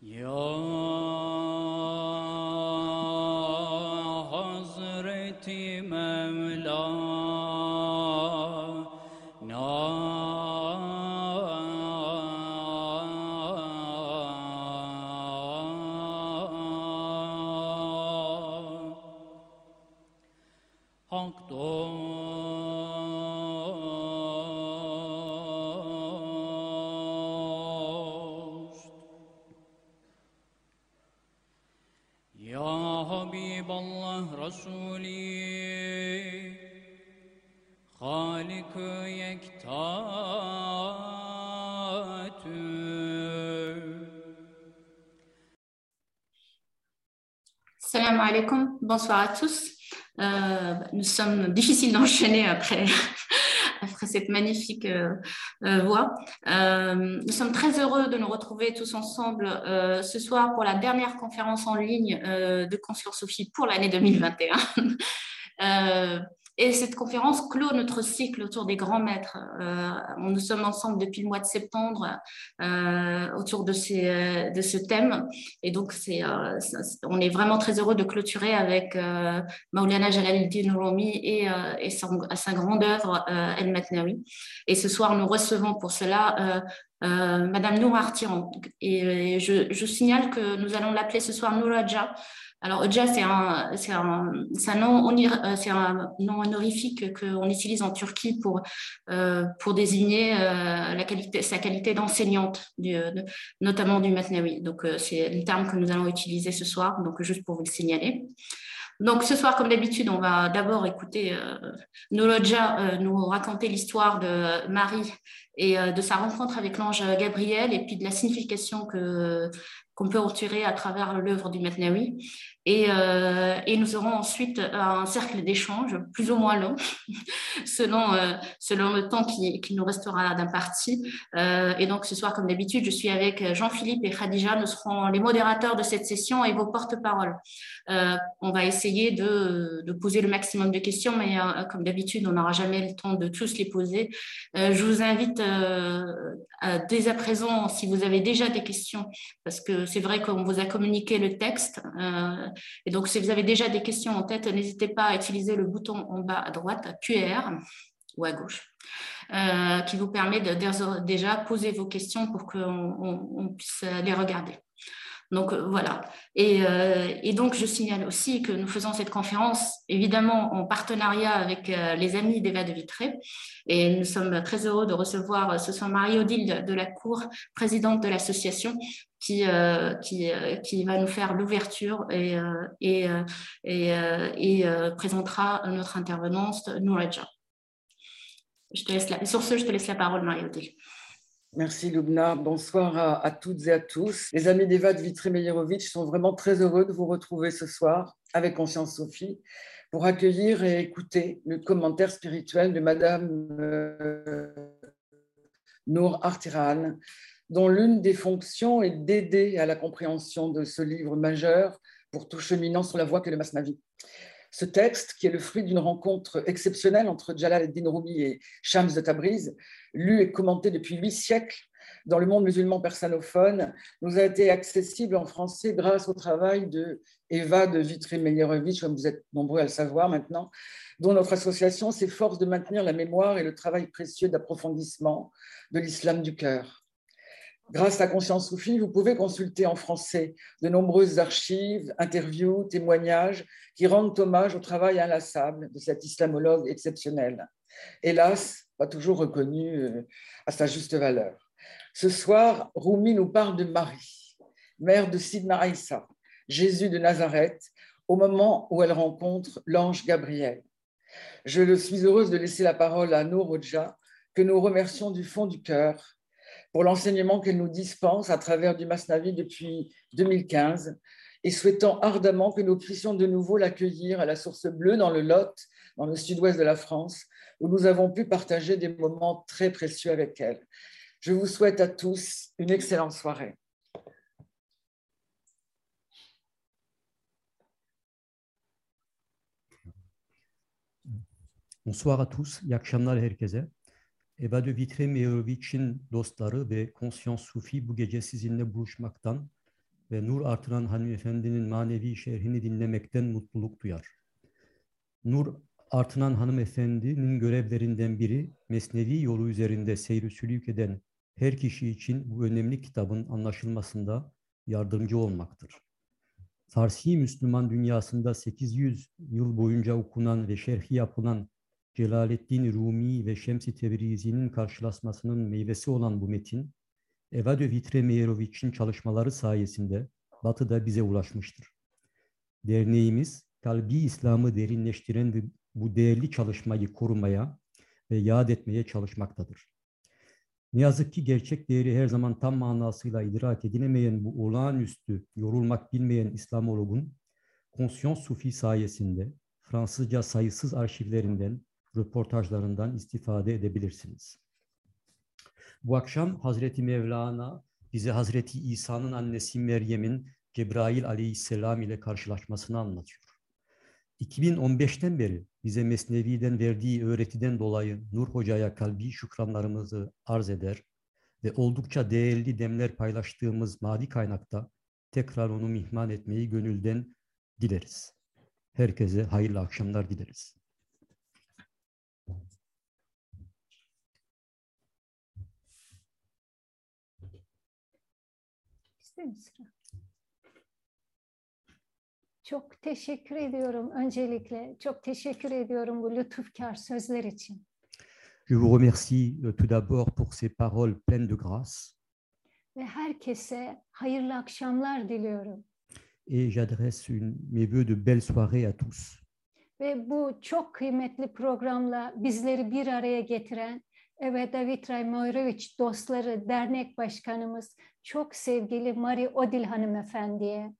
有. 0.00 0.95
Bonsoir 48.86 49.18
à 49.18 49.28
tous. 49.28 49.70
Euh, 50.20 50.74
nous 50.92 51.02
sommes 51.02 51.52
difficiles 51.52 51.92
d'enchaîner 51.92 52.46
après, 52.46 52.86
cette 54.06 54.28
magnifique 54.28 54.86
euh, 54.86 55.14
euh, 55.64 55.82
voix. 55.82 56.14
Nous 56.46 57.32
sommes 57.32 57.52
très 57.52 57.78
heureux 57.80 58.08
de 58.08 58.16
nous 58.16 58.28
retrouver 58.28 58.72
tous 58.72 58.94
ensemble 58.94 59.48
ce 60.02 60.18
soir 60.18 60.54
pour 60.54 60.64
la 60.64 60.74
dernière 60.74 61.16
conférence 61.16 61.66
en 61.66 61.74
ligne 61.74 62.18
de 62.22 62.76
Conscience 62.76 63.18
Sophie 63.18 63.50
pour 63.54 63.66
l'année 63.66 63.88
2021. 63.88 64.56
Et 66.58 66.72
cette 66.72 66.94
conférence 66.94 67.42
clôt 67.48 67.72
notre 67.74 68.02
cycle 68.02 68.42
autour 68.42 68.64
des 68.64 68.76
grands 68.76 68.98
maîtres. 68.98 69.38
Euh, 69.60 69.90
nous 70.18 70.38
sommes 70.38 70.64
ensemble 70.64 70.98
depuis 70.98 71.22
le 71.22 71.28
mois 71.28 71.38
de 71.38 71.44
septembre 71.44 72.08
euh, 72.62 73.30
autour 73.36 73.64
de, 73.64 73.72
ces, 73.72 74.06
euh, 74.08 74.50
de 74.50 74.62
ce 74.62 74.78
thème. 74.78 75.26
Et 75.62 75.70
donc, 75.70 75.92
c'est, 75.92 76.22
euh, 76.24 76.58
on 77.04 77.20
est 77.20 77.28
vraiment 77.28 77.58
très 77.58 77.78
heureux 77.78 77.94
de 77.94 78.04
clôturer 78.04 78.54
avec 78.54 78.96
euh, 78.96 79.42
Maulana 79.72 80.10
Jalaluddin 80.10 80.72
Rumi 80.74 81.20
et, 81.22 81.48
euh, 81.48 81.74
et 81.78 81.90
sa 81.90 82.52
grande 82.52 82.82
œuvre 82.82 83.24
El 83.58 83.70
Matnawi. 83.72 84.24
Et 84.66 84.74
ce 84.74 84.88
soir, 84.88 85.14
nous 85.16 85.26
recevons 85.26 85.74
pour 85.74 85.90
cela 85.92 86.62
Madame 87.02 87.78
Nour 87.78 87.94
Artiran. 87.96 88.50
Et 88.80 89.36
euh, 89.36 89.38
je, 89.38 89.72
je 89.72 89.86
signale 89.86 90.30
que 90.30 90.56
nous 90.56 90.74
allons 90.74 90.92
l'appeler 90.92 91.20
ce 91.20 91.32
soir 91.32 91.54
Nouraja. 91.56 92.14
Alors, 92.66 92.80
Oja, 92.80 93.06
c'est 93.06 93.22
un, 93.22 93.70
un, 93.70 94.74
nom, 94.74 95.08
euh, 95.08 95.56
un 95.70 96.10
nom 96.18 96.40
honorifique 96.40 97.16
qu'on 97.16 97.48
utilise 97.48 97.80
en 97.80 97.92
Turquie 97.92 98.40
pour, 98.40 98.60
euh, 99.08 99.44
pour 99.60 99.72
désigner 99.72 100.32
euh, 100.34 100.94
la 100.94 101.04
qualité, 101.04 101.42
sa 101.42 101.58
qualité 101.58 101.94
d'enseignante, 101.94 102.72
notamment 103.60 104.00
du 104.00 104.10
Matnawi. 104.10 104.62
Donc, 104.62 104.84
c'est 104.98 105.28
le 105.28 105.44
terme 105.44 105.70
que 105.70 105.76
nous 105.76 105.92
allons 105.92 106.08
utiliser 106.08 106.50
ce 106.50 106.64
soir, 106.64 107.00
donc 107.04 107.22
juste 107.22 107.44
pour 107.44 107.54
vous 107.54 107.62
le 107.64 107.70
signaler. 107.70 108.24
Donc, 108.98 109.24
ce 109.24 109.36
soir, 109.36 109.56
comme 109.56 109.68
d'habitude, 109.68 110.08
on 110.08 110.18
va 110.18 110.48
d'abord 110.48 110.86
écouter 110.86 111.34
euh, 111.34 111.58
Nolodja 112.10 112.78
euh, 112.78 112.96
nous 112.96 113.26
raconter 113.26 113.68
l'histoire 113.68 114.20
de 114.20 114.66
Marie 114.68 115.12
et 115.58 115.76
de 115.76 116.02
sa 116.02 116.16
rencontre 116.16 116.58
avec 116.58 116.76
l'ange 116.76 117.02
Gabriel 117.18 117.72
et 117.72 117.86
puis 117.86 117.96
de 117.96 118.04
la 118.04 118.10
signification 118.10 118.84
que 118.84 119.50
qu'on 119.94 120.10
peut 120.10 120.18
en 120.18 120.28
tirer 120.28 120.64
à 120.64 120.72
travers 120.72 121.18
l'œuvre 121.18 121.48
du 121.48 121.60
Matnawi. 121.60 122.22
Et, 122.66 122.86
euh, 122.90 123.60
et 123.66 123.76
nous 123.76 123.94
aurons 123.94 124.12
ensuite 124.12 124.60
un 124.72 125.06
cercle 125.06 125.42
d'échange 125.44 125.96
plus 126.12 126.32
ou 126.32 126.36
moins 126.36 126.56
long, 126.56 126.74
selon, 127.64 128.12
euh, 128.12 128.32
selon 128.58 128.92
le 128.92 129.08
temps 129.08 129.24
qui, 129.24 129.60
qui 129.60 129.76
nous 129.76 129.84
restera 129.84 130.34
d'imparti. 130.34 131.06
Euh, 131.36 131.74
et 131.78 131.86
donc 131.86 132.04
ce 132.04 132.16
soir, 132.16 132.34
comme 132.34 132.48
d'habitude, 132.48 132.84
je 132.84 132.90
suis 132.90 133.08
avec 133.08 133.54
Jean-Philippe 133.54 134.04
et 134.04 134.10
Khadija. 134.10 134.56
Nous 134.56 134.66
serons 134.66 135.06
les 135.06 135.20
modérateurs 135.20 135.76
de 135.76 135.84
cette 135.84 136.06
session 136.06 136.44
et 136.44 136.52
vos 136.52 136.66
porte-paroles. 136.66 137.36
Euh, 137.88 138.16
on 138.40 138.50
va 138.50 138.64
essayer 138.64 139.12
de, 139.12 139.82
de 139.86 139.92
poser 139.92 140.20
le 140.20 140.28
maximum 140.28 140.72
de 140.72 140.80
questions, 140.80 141.16
mais 141.16 141.38
comme 141.70 141.84
d'habitude, 141.84 142.26
on 142.26 142.32
n'aura 142.32 142.50
jamais 142.50 142.88
le 142.88 142.96
temps 142.96 143.14
de 143.14 143.28
tous 143.28 143.56
les 143.58 143.66
poser. 143.66 144.10
Je 144.54 144.82
vous 144.82 145.02
invite 145.02 145.40
dès 146.88 147.08
à 147.08 147.14
présent, 147.14 147.68
si 147.68 147.86
vous 147.86 148.02
avez 148.02 148.20
déjà 148.20 148.48
des 148.48 148.64
questions, 148.64 149.06
parce 149.44 149.60
que 149.60 149.86
c'est 149.86 150.00
vrai 150.00 150.20
qu'on 150.20 150.42
vous 150.42 150.58
a 150.58 150.64
communiqué 150.64 151.18
le 151.18 151.38
texte, 151.38 151.80
et 152.84 152.90
donc 152.90 153.08
si 153.08 153.18
vous 153.20 153.30
avez 153.30 153.42
déjà 153.42 153.68
des 153.68 153.82
questions 153.82 154.12
en 154.16 154.22
tête, 154.22 154.46
n'hésitez 154.46 154.88
pas 154.88 155.04
à 155.04 155.14
utiliser 155.16 155.56
le 155.56 155.64
bouton 155.64 155.96
en 156.10 156.20
bas 156.20 156.40
à 156.40 156.50
droite, 156.50 156.96
QR 157.02 157.50
ou 158.16 158.24
à 158.24 158.32
gauche, 158.32 158.72
euh, 159.34 159.80
qui 159.80 159.96
vous 159.96 160.08
permet 160.08 160.40
de 160.40 160.54
déjà 161.04 161.36
poser 161.36 161.72
vos 161.72 161.86
questions 161.86 162.26
pour 162.32 162.46
qu'on 162.46 162.60
on- 162.60 163.28
on 163.36 163.48
puisse 163.48 163.84
les 164.04 164.14
regarder. 164.14 164.58
Donc 165.32 165.52
euh, 165.52 165.66
voilà. 165.68 166.02
Et, 166.34 166.64
euh, 166.64 167.08
et 167.22 167.32
donc 167.32 167.54
je 167.54 167.66
signale 167.66 168.06
aussi 168.06 168.42
que 168.42 168.52
nous 168.52 168.68
faisons 168.68 168.92
cette 168.92 169.10
conférence 169.10 169.74
évidemment 169.88 170.54
en 170.54 170.64
partenariat 170.66 171.32
avec 171.32 171.68
euh, 171.68 171.94
les 171.96 172.14
amis 172.16 172.40
d'Eva 172.40 172.64
de 172.64 172.72
Vitré. 172.72 173.14
Et 173.66 173.96
nous 173.96 174.04
sommes 174.04 174.42
très 174.42 174.66
heureux 174.66 174.86
de 174.86 174.94
recevoir 174.94 175.58
ce 175.60 175.72
soir 175.72 175.90
Marie-Odile 175.90 176.64
de, 176.66 176.74
la 176.74 176.86
Cour, 176.86 177.22
présidente 177.54 178.02
de 178.02 178.08
l'association, 178.08 178.74
qui, 179.18 179.44
qui, 180.02 180.30
qui 180.62 180.84
va 180.84 180.98
nous 180.98 181.06
faire 181.08 181.34
l'ouverture 181.34 182.06
et, 182.10 182.36
et, 182.80 183.08
et, 183.64 184.64
présentera 184.96 185.62
notre 185.66 185.96
intervenante, 185.96 186.68
la... 189.10 189.26
Sur 189.26 189.42
ce, 189.42 189.58
je 189.58 189.64
te 189.64 189.72
laisse 189.72 189.88
la 189.88 189.96
parole, 189.96 190.22
Marie-Odile. 190.22 190.70
Merci 191.56 191.88
Lubna. 191.88 192.34
Bonsoir 192.34 193.24
à, 193.24 193.30
toutes 193.30 193.66
et 193.66 193.72
à 193.72 193.80
tous. 193.80 194.28
Les 194.34 194.46
amis 194.46 194.66
d'Eva 194.66 194.92
de 194.92 195.00
Vitré-Meyerovic 195.00 195.80
sont 195.80 196.04
vraiment 196.04 196.34
très 196.34 196.60
heureux 196.60 196.84
de 196.84 196.92
vous 196.92 197.06
retrouver 197.06 197.50
ce 197.50 197.66
soir 197.66 198.14
avec 198.34 198.54
Conscience 198.54 198.96
Sophie 198.96 199.40
pour 199.90 200.04
accueillir 200.04 200.62
et 200.64 200.80
écouter 200.80 201.40
le 201.46 201.56
commentaire 201.56 202.10
spirituel 202.10 202.74
de 202.74 202.80
Madame 202.80 203.48
euh, 203.58 204.48
Nour 205.86 206.18
Artiran, 206.22 206.92
dont 207.48 207.68
l'une 207.68 208.02
des 208.02 208.12
fonctions 208.12 208.82
est 208.82 208.90
d'aider 208.90 209.56
à 209.56 209.64
la 209.64 209.76
compréhension 209.76 210.50
de 210.50 210.62
ce 210.62 210.82
livre 210.82 211.16
majeur 211.16 211.80
pour 212.10 212.28
tout 212.28 212.38
cheminant 212.38 212.82
sur 212.82 212.98
la 212.98 213.04
voie 213.04 213.22
que 213.22 213.30
le 213.30 213.38
Masnavi. 213.38 213.78
Ce 214.50 214.64
texte, 214.64 215.14
qui 215.18 215.26
est 215.26 215.30
le 215.30 215.38
fruit 215.38 215.64
d'une 215.64 215.78
rencontre 215.78 216.42
exceptionnelle 216.46 217.08
entre 217.08 217.36
Jalal 217.36 217.62
el-Din 217.62 217.88
Rumi 217.90 218.22
et 218.22 218.40
Shams 218.62 218.92
de 218.92 219.00
Tabriz, 219.00 219.54
lu 219.94 220.20
et 220.20 220.32
commenté 220.32 220.70
depuis 220.70 220.96
huit 220.96 221.12
siècles 221.12 221.58
dans 222.06 222.18
le 222.18 222.26
monde 222.26 222.44
musulman 222.44 222.80
persanophone, 222.80 223.74
nous 224.00 224.18
a 224.18 224.22
été 224.22 224.50
accessible 224.50 225.16
en 225.16 225.24
français 225.24 225.74
grâce 225.74 226.08
au 226.08 226.14
travail 226.14 226.68
de 226.68 227.02
Eva 227.30 227.66
de 227.66 227.80
Vitré-Meyerovic, 227.80 228.80
comme 228.80 228.94
vous 228.94 229.06
êtes 229.06 229.24
nombreux 229.32 229.60
à 229.60 229.64
le 229.64 229.68
savoir 229.68 230.08
maintenant, 230.08 230.50
dont 231.00 231.12
notre 231.12 231.32
association 231.32 231.90
s'efforce 231.90 232.38
de 232.38 232.46
maintenir 232.46 232.84
la 232.84 232.92
mémoire 232.92 233.38
et 233.38 233.42
le 233.42 233.54
travail 233.54 233.88
précieux 233.88 234.28
d'approfondissement 234.28 235.32
de 235.72 235.80
l'islam 235.80 236.22
du 236.22 236.36
cœur. 236.36 236.85
Grâce 237.72 238.00
à 238.00 238.06
Conscience 238.06 238.48
Soufie, 238.48 238.78
vous 238.78 238.88
pouvez 238.88 239.16
consulter 239.16 239.66
en 239.66 239.74
français 239.74 240.36
de 240.62 240.68
nombreuses 240.68 241.18
archives, 241.18 241.92
interviews, 241.98 242.64
témoignages 242.64 243.44
qui 243.74 243.88
rendent 243.88 244.18
hommage 244.20 244.54
au 244.54 244.60
travail 244.60 245.00
inlassable 245.00 245.72
de 245.72 245.78
cet 245.80 246.04
islamologue 246.04 246.68
exceptionnel. 246.68 247.44
Hélas, 248.04 248.66
pas 248.78 248.86
toujours 248.86 249.18
reconnu 249.18 249.82
euh, 249.82 250.06
à 250.46 250.52
sa 250.52 250.66
juste 250.66 250.94
valeur. 250.94 251.50
Ce 251.92 252.08
soir, 252.08 252.70
Rumi 252.76 253.14
nous 253.14 253.28
parle 253.28 253.56
de 253.56 253.64
Marie, 253.64 254.36
mère 254.78 255.10
de 255.10 255.18
Sidna 255.18 255.58
Aïssa, 255.58 256.06
Jésus 256.48 256.88
de 256.88 256.98
Nazareth, 256.98 257.60
au 258.06 258.14
moment 258.14 258.68
où 258.70 258.84
elle 258.84 258.92
rencontre 258.92 259.60
l'ange 259.66 260.06
Gabriel. 260.06 260.62
Je 261.44 261.74
suis 261.74 262.04
heureuse 262.04 262.30
de 262.30 262.36
laisser 262.36 262.62
la 262.62 262.74
parole 262.74 263.12
à 263.12 263.24
Nour 263.24 263.48
Rodja, 263.48 263.98
que 264.34 264.42
nous 264.42 264.60
remercions 264.60 265.10
du 265.10 265.24
fond 265.24 265.46
du 265.46 265.62
cœur 265.62 266.15
pour 266.76 266.84
l'enseignement 266.84 267.40
qu'elle 267.40 267.56
nous 267.56 267.70
dispense 267.70 268.28
à 268.28 268.36
travers 268.36 268.76
du 268.76 268.84
Masnavi 268.84 269.32
depuis 269.32 269.96
2015 270.12 271.00
et 271.42 271.50
souhaitant 271.50 271.98
ardemment 272.00 272.52
que 272.52 272.60
nous 272.60 272.76
puissions 272.76 273.14
de 273.14 273.26
nouveau 273.26 273.56
l'accueillir 273.56 274.20
à 274.20 274.26
la 274.26 274.36
Source 274.36 274.66
Bleue 274.66 274.98
dans 274.98 275.08
le 275.08 275.22
Lot, 275.22 275.54
dans 275.96 276.04
le 276.04 276.14
sud-ouest 276.16 276.58
de 276.58 276.62
la 276.62 276.76
France, 276.76 277.24
où 277.60 277.68
nous 277.68 277.86
avons 277.86 278.12
pu 278.12 278.28
partager 278.28 278.76
des 278.76 278.90
moments 278.90 279.46
très 279.48 279.72
précieux 279.72 280.10
avec 280.10 280.38
elle. 280.38 280.60
Je 281.20 281.32
vous 281.32 281.46
souhaite 281.46 281.80
à 281.80 281.88
tous 281.88 282.50
une 282.58 282.70
excellente 282.70 283.12
soirée. 283.12 283.54
Bonsoir 291.86 292.20
à 292.20 292.26
tous. 292.26 292.60
Evadü 294.40 294.76
Vitre 294.76 295.06
Meyerovic'in 295.06 296.02
dostları 296.12 296.70
ve 296.70 296.92
Konsyans 296.92 297.40
Sufi 297.40 297.88
bu 297.88 297.96
gece 297.96 298.22
sizinle 298.22 298.74
buluşmaktan 298.74 299.50
ve 300.10 300.26
nur 300.26 300.44
artıran 300.44 300.86
hanımefendinin 300.86 301.68
manevi 301.68 302.16
şerhini 302.16 302.62
dinlemekten 302.62 303.24
mutluluk 303.24 303.82
duyar. 303.82 304.06
Nur 305.24 305.54
artıran 305.90 306.34
hanımefendinin 306.34 307.38
görevlerinden 307.38 308.18
biri 308.18 308.50
Mesnevi 308.68 309.22
yolu 309.22 309.48
üzerinde 309.48 309.96
seyri 309.96 310.30
sülük 310.30 310.68
eden 310.68 311.00
her 311.34 311.56
kişi 311.56 311.88
için 311.88 312.30
bu 312.30 312.44
önemli 312.44 312.80
kitabın 312.80 313.26
anlaşılmasında 313.28 314.32
yardımcı 314.66 315.18
olmaktır. 315.18 315.74
Farsi 316.68 317.16
Müslüman 317.16 317.70
dünyasında 317.70 318.34
800 318.34 319.10
yıl 319.18 319.56
boyunca 319.56 319.94
okunan 319.94 320.48
ve 320.48 320.56
şerhi 320.56 320.94
yapılan 320.94 321.48
Celaleddin 321.96 322.72
Rumi 322.72 323.26
ve 323.26 323.36
Şems-i 323.36 323.74
Tebrizi'nin 323.74 324.48
karşılaşmasının 324.48 325.38
meyvesi 325.38 325.90
olan 325.90 326.20
bu 326.20 326.28
metin, 326.28 326.70
Evadö 327.32 327.70
Vitre 327.70 328.02
Meyeroviç'in 328.02 328.70
çalışmaları 328.70 329.32
sayesinde 329.32 330.08
Batı'da 330.44 330.86
bize 330.86 331.02
ulaşmıştır. 331.02 331.66
Derneğimiz, 332.64 333.46
kalbi 333.60 333.94
İslam'ı 333.94 334.56
derinleştiren 334.56 335.52
bu 335.74 335.96
değerli 335.96 336.30
çalışmayı 336.30 336.92
korumaya 336.92 337.58
ve 338.10 338.16
yad 338.16 338.48
etmeye 338.48 338.86
çalışmaktadır. 338.86 339.68
Ne 340.72 340.80
yazık 340.80 341.12
ki 341.12 341.24
gerçek 341.24 341.68
değeri 341.68 341.96
her 341.96 342.06
zaman 342.06 342.38
tam 342.38 342.56
manasıyla 342.56 343.22
idrak 343.22 343.64
edilemeyen 343.64 344.24
bu 344.24 344.46
olağanüstü, 344.46 345.26
yorulmak 345.36 345.92
bilmeyen 345.92 346.30
İslamologun, 346.30 347.14
Conscience 347.76 348.20
Sufi 348.20 348.52
sayesinde 348.52 349.32
Fransızca 349.62 350.22
sayısız 350.22 350.74
arşivlerinden, 350.74 351.60
röportajlarından 351.96 352.94
istifade 352.94 353.54
edebilirsiniz. 353.54 354.38
Bu 355.84 355.96
akşam 355.96 356.40
Hazreti 356.40 356.82
Mevlana 356.82 357.64
bize 357.92 358.10
Hazreti 358.10 358.58
İsa'nın 358.60 359.12
annesi 359.12 359.58
Meryem'in 359.58 360.28
Cebrail 360.54 361.06
aleyhisselam 361.06 361.82
ile 361.82 362.00
karşılaşmasını 362.00 362.78
anlatıyor. 362.78 363.22
2015'ten 364.20 365.18
beri 365.18 365.46
bize 365.64 365.84
Mesnevi'den 365.84 366.58
verdiği 366.58 367.04
öğretiden 367.04 367.58
dolayı 367.58 368.04
Nur 368.12 368.28
Hoca'ya 368.28 368.74
kalbi 368.74 369.10
şükranlarımızı 369.10 370.12
arz 370.26 370.50
eder 370.50 370.82
ve 371.44 371.52
oldukça 371.52 372.10
değerli 372.10 372.58
demler 372.58 372.96
paylaştığımız 372.96 373.82
mavi 373.82 374.08
kaynakta 374.08 374.70
tekrar 375.10 375.50
onu 375.50 375.68
mihman 375.68 376.10
etmeyi 376.10 376.50
gönülden 376.50 377.16
dileriz. 377.60 378.14
Herkese 378.72 379.22
hayırlı 379.22 379.60
akşamlar 379.60 380.10
dileriz. 380.10 380.54
Sıra? 389.26 389.66
Çok 392.42 392.82
teşekkür 392.82 393.36
ediyorum 393.36 393.90
öncelikle. 393.90 394.76
Çok 394.80 395.02
teşekkür 395.02 395.50
ediyorum 395.50 396.02
bu 396.02 396.16
lütufkar 396.16 396.74
sözler 396.74 397.24
için. 397.24 397.66
Je 398.48 398.54
vous 398.56 398.78
remercie 398.80 399.42
euh, 399.44 399.56
tout 399.56 399.70
d'abord 399.70 400.06
pour 400.16 400.32
ces 400.32 400.48
paroles 400.56 400.94
pleines 401.08 401.28
de 401.30 401.34
grâce 401.34 401.96
Ve 402.76 402.84
herkese 402.84 403.82
hayırlı 403.90 404.34
akşamlar 404.34 405.08
diliyorum. 405.08 405.64
et 406.26 406.50
j'adresse 406.50 407.08
mes 407.52 407.66
voeux 407.72 407.88
de 407.88 408.06
belles 408.06 408.24
soirées 408.24 408.66
à 408.66 408.76
tous. 408.76 409.16
Ve 409.80 410.10
bu 410.10 410.38
çok 410.42 410.74
kıymetli 410.74 411.32
programla 411.32 412.14
bizleri 412.16 412.70
bir 412.70 412.86
araya 412.86 413.20
getiren 413.20 413.82
Eveda 414.18 414.66
Vitray 414.66 415.04
Mojrovic 415.04 415.66
Dostları 415.78 416.48
Dernek 416.48 416.98
Başkanımız 416.98 417.76
çok 418.02 418.34
sevgili 418.34 418.92
Mari 418.92 419.28
Odil 419.28 419.64
Hanımefendi'ye, 419.64 420.74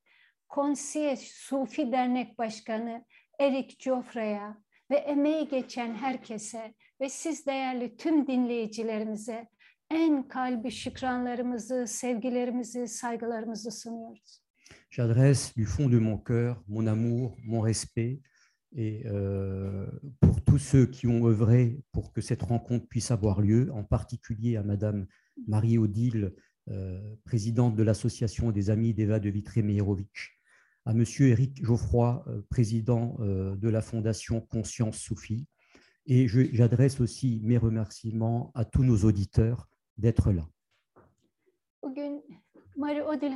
Konsiye 0.48 1.16
Sufi 1.16 1.92
Dernek 1.92 2.38
Başkanı 2.38 3.04
Erik 3.40 3.82
Jofra'ya 3.82 4.58
ve 4.90 4.96
emeği 4.96 5.48
geçen 5.48 5.94
herkese 5.94 6.74
ve 7.00 7.08
siz 7.08 7.46
değerli 7.46 7.96
tüm 7.96 8.26
dinleyicilerimize 8.26 9.48
en 9.90 10.28
kalbi 10.28 10.70
şükranlarımızı, 10.70 11.86
sevgilerimizi, 11.86 12.88
saygılarımızı 12.88 13.70
sunuyoruz. 13.70 14.42
J'adresse 14.90 15.54
du 15.56 15.64
fond 15.64 15.92
de 15.92 15.98
mon 15.98 16.18
cœur 16.18 16.56
mon 16.66 16.86
amour, 16.86 17.30
mon 17.44 17.66
respect 17.66 18.22
et 18.76 19.02
euh, 19.06 19.87
pour 20.20 20.44
tous 20.44 20.58
ceux 20.58 20.84
qui 20.87 21.06
ont 21.06 21.26
œuvré 21.26 21.81
pour 21.93 22.12
que 22.12 22.20
cette 22.20 22.43
rencontre 22.43 22.87
puisse 22.87 23.11
avoir 23.11 23.40
lieu, 23.40 23.73
en 23.73 23.82
particulier 23.82 24.56
à 24.56 24.62
Madame 24.62 25.06
Marie-Odile, 25.49 26.34
euh, 26.69 27.00
présidente 27.25 27.75
de 27.75 27.82
l'Association 27.82 28.52
des 28.52 28.69
Amis 28.69 28.93
d'Eva 28.93 29.19
de 29.19 29.31
Vitré-Meyerovitch, 29.31 30.38
à 30.84 30.93
Monsieur 30.93 31.28
Éric 31.28 31.64
Geoffroy, 31.64 32.23
euh, 32.28 32.43
président 32.50 33.17
de 33.19 33.69
la 33.69 33.81
Fondation 33.81 34.40
Conscience 34.43 34.99
Soufi, 34.99 35.46
et 36.06 36.29
j'adresse 36.29 37.00
aussi 37.00 37.40
mes 37.44 37.58
remerciements 37.58 38.52
à 38.55 38.64
tous 38.64 38.84
nos 38.84 38.99
auditeurs 39.05 39.69
d'être 39.96 40.32
là. 40.32 40.46
Bugün 41.82 42.22
Mari 42.76 43.02
Odil 43.02 43.32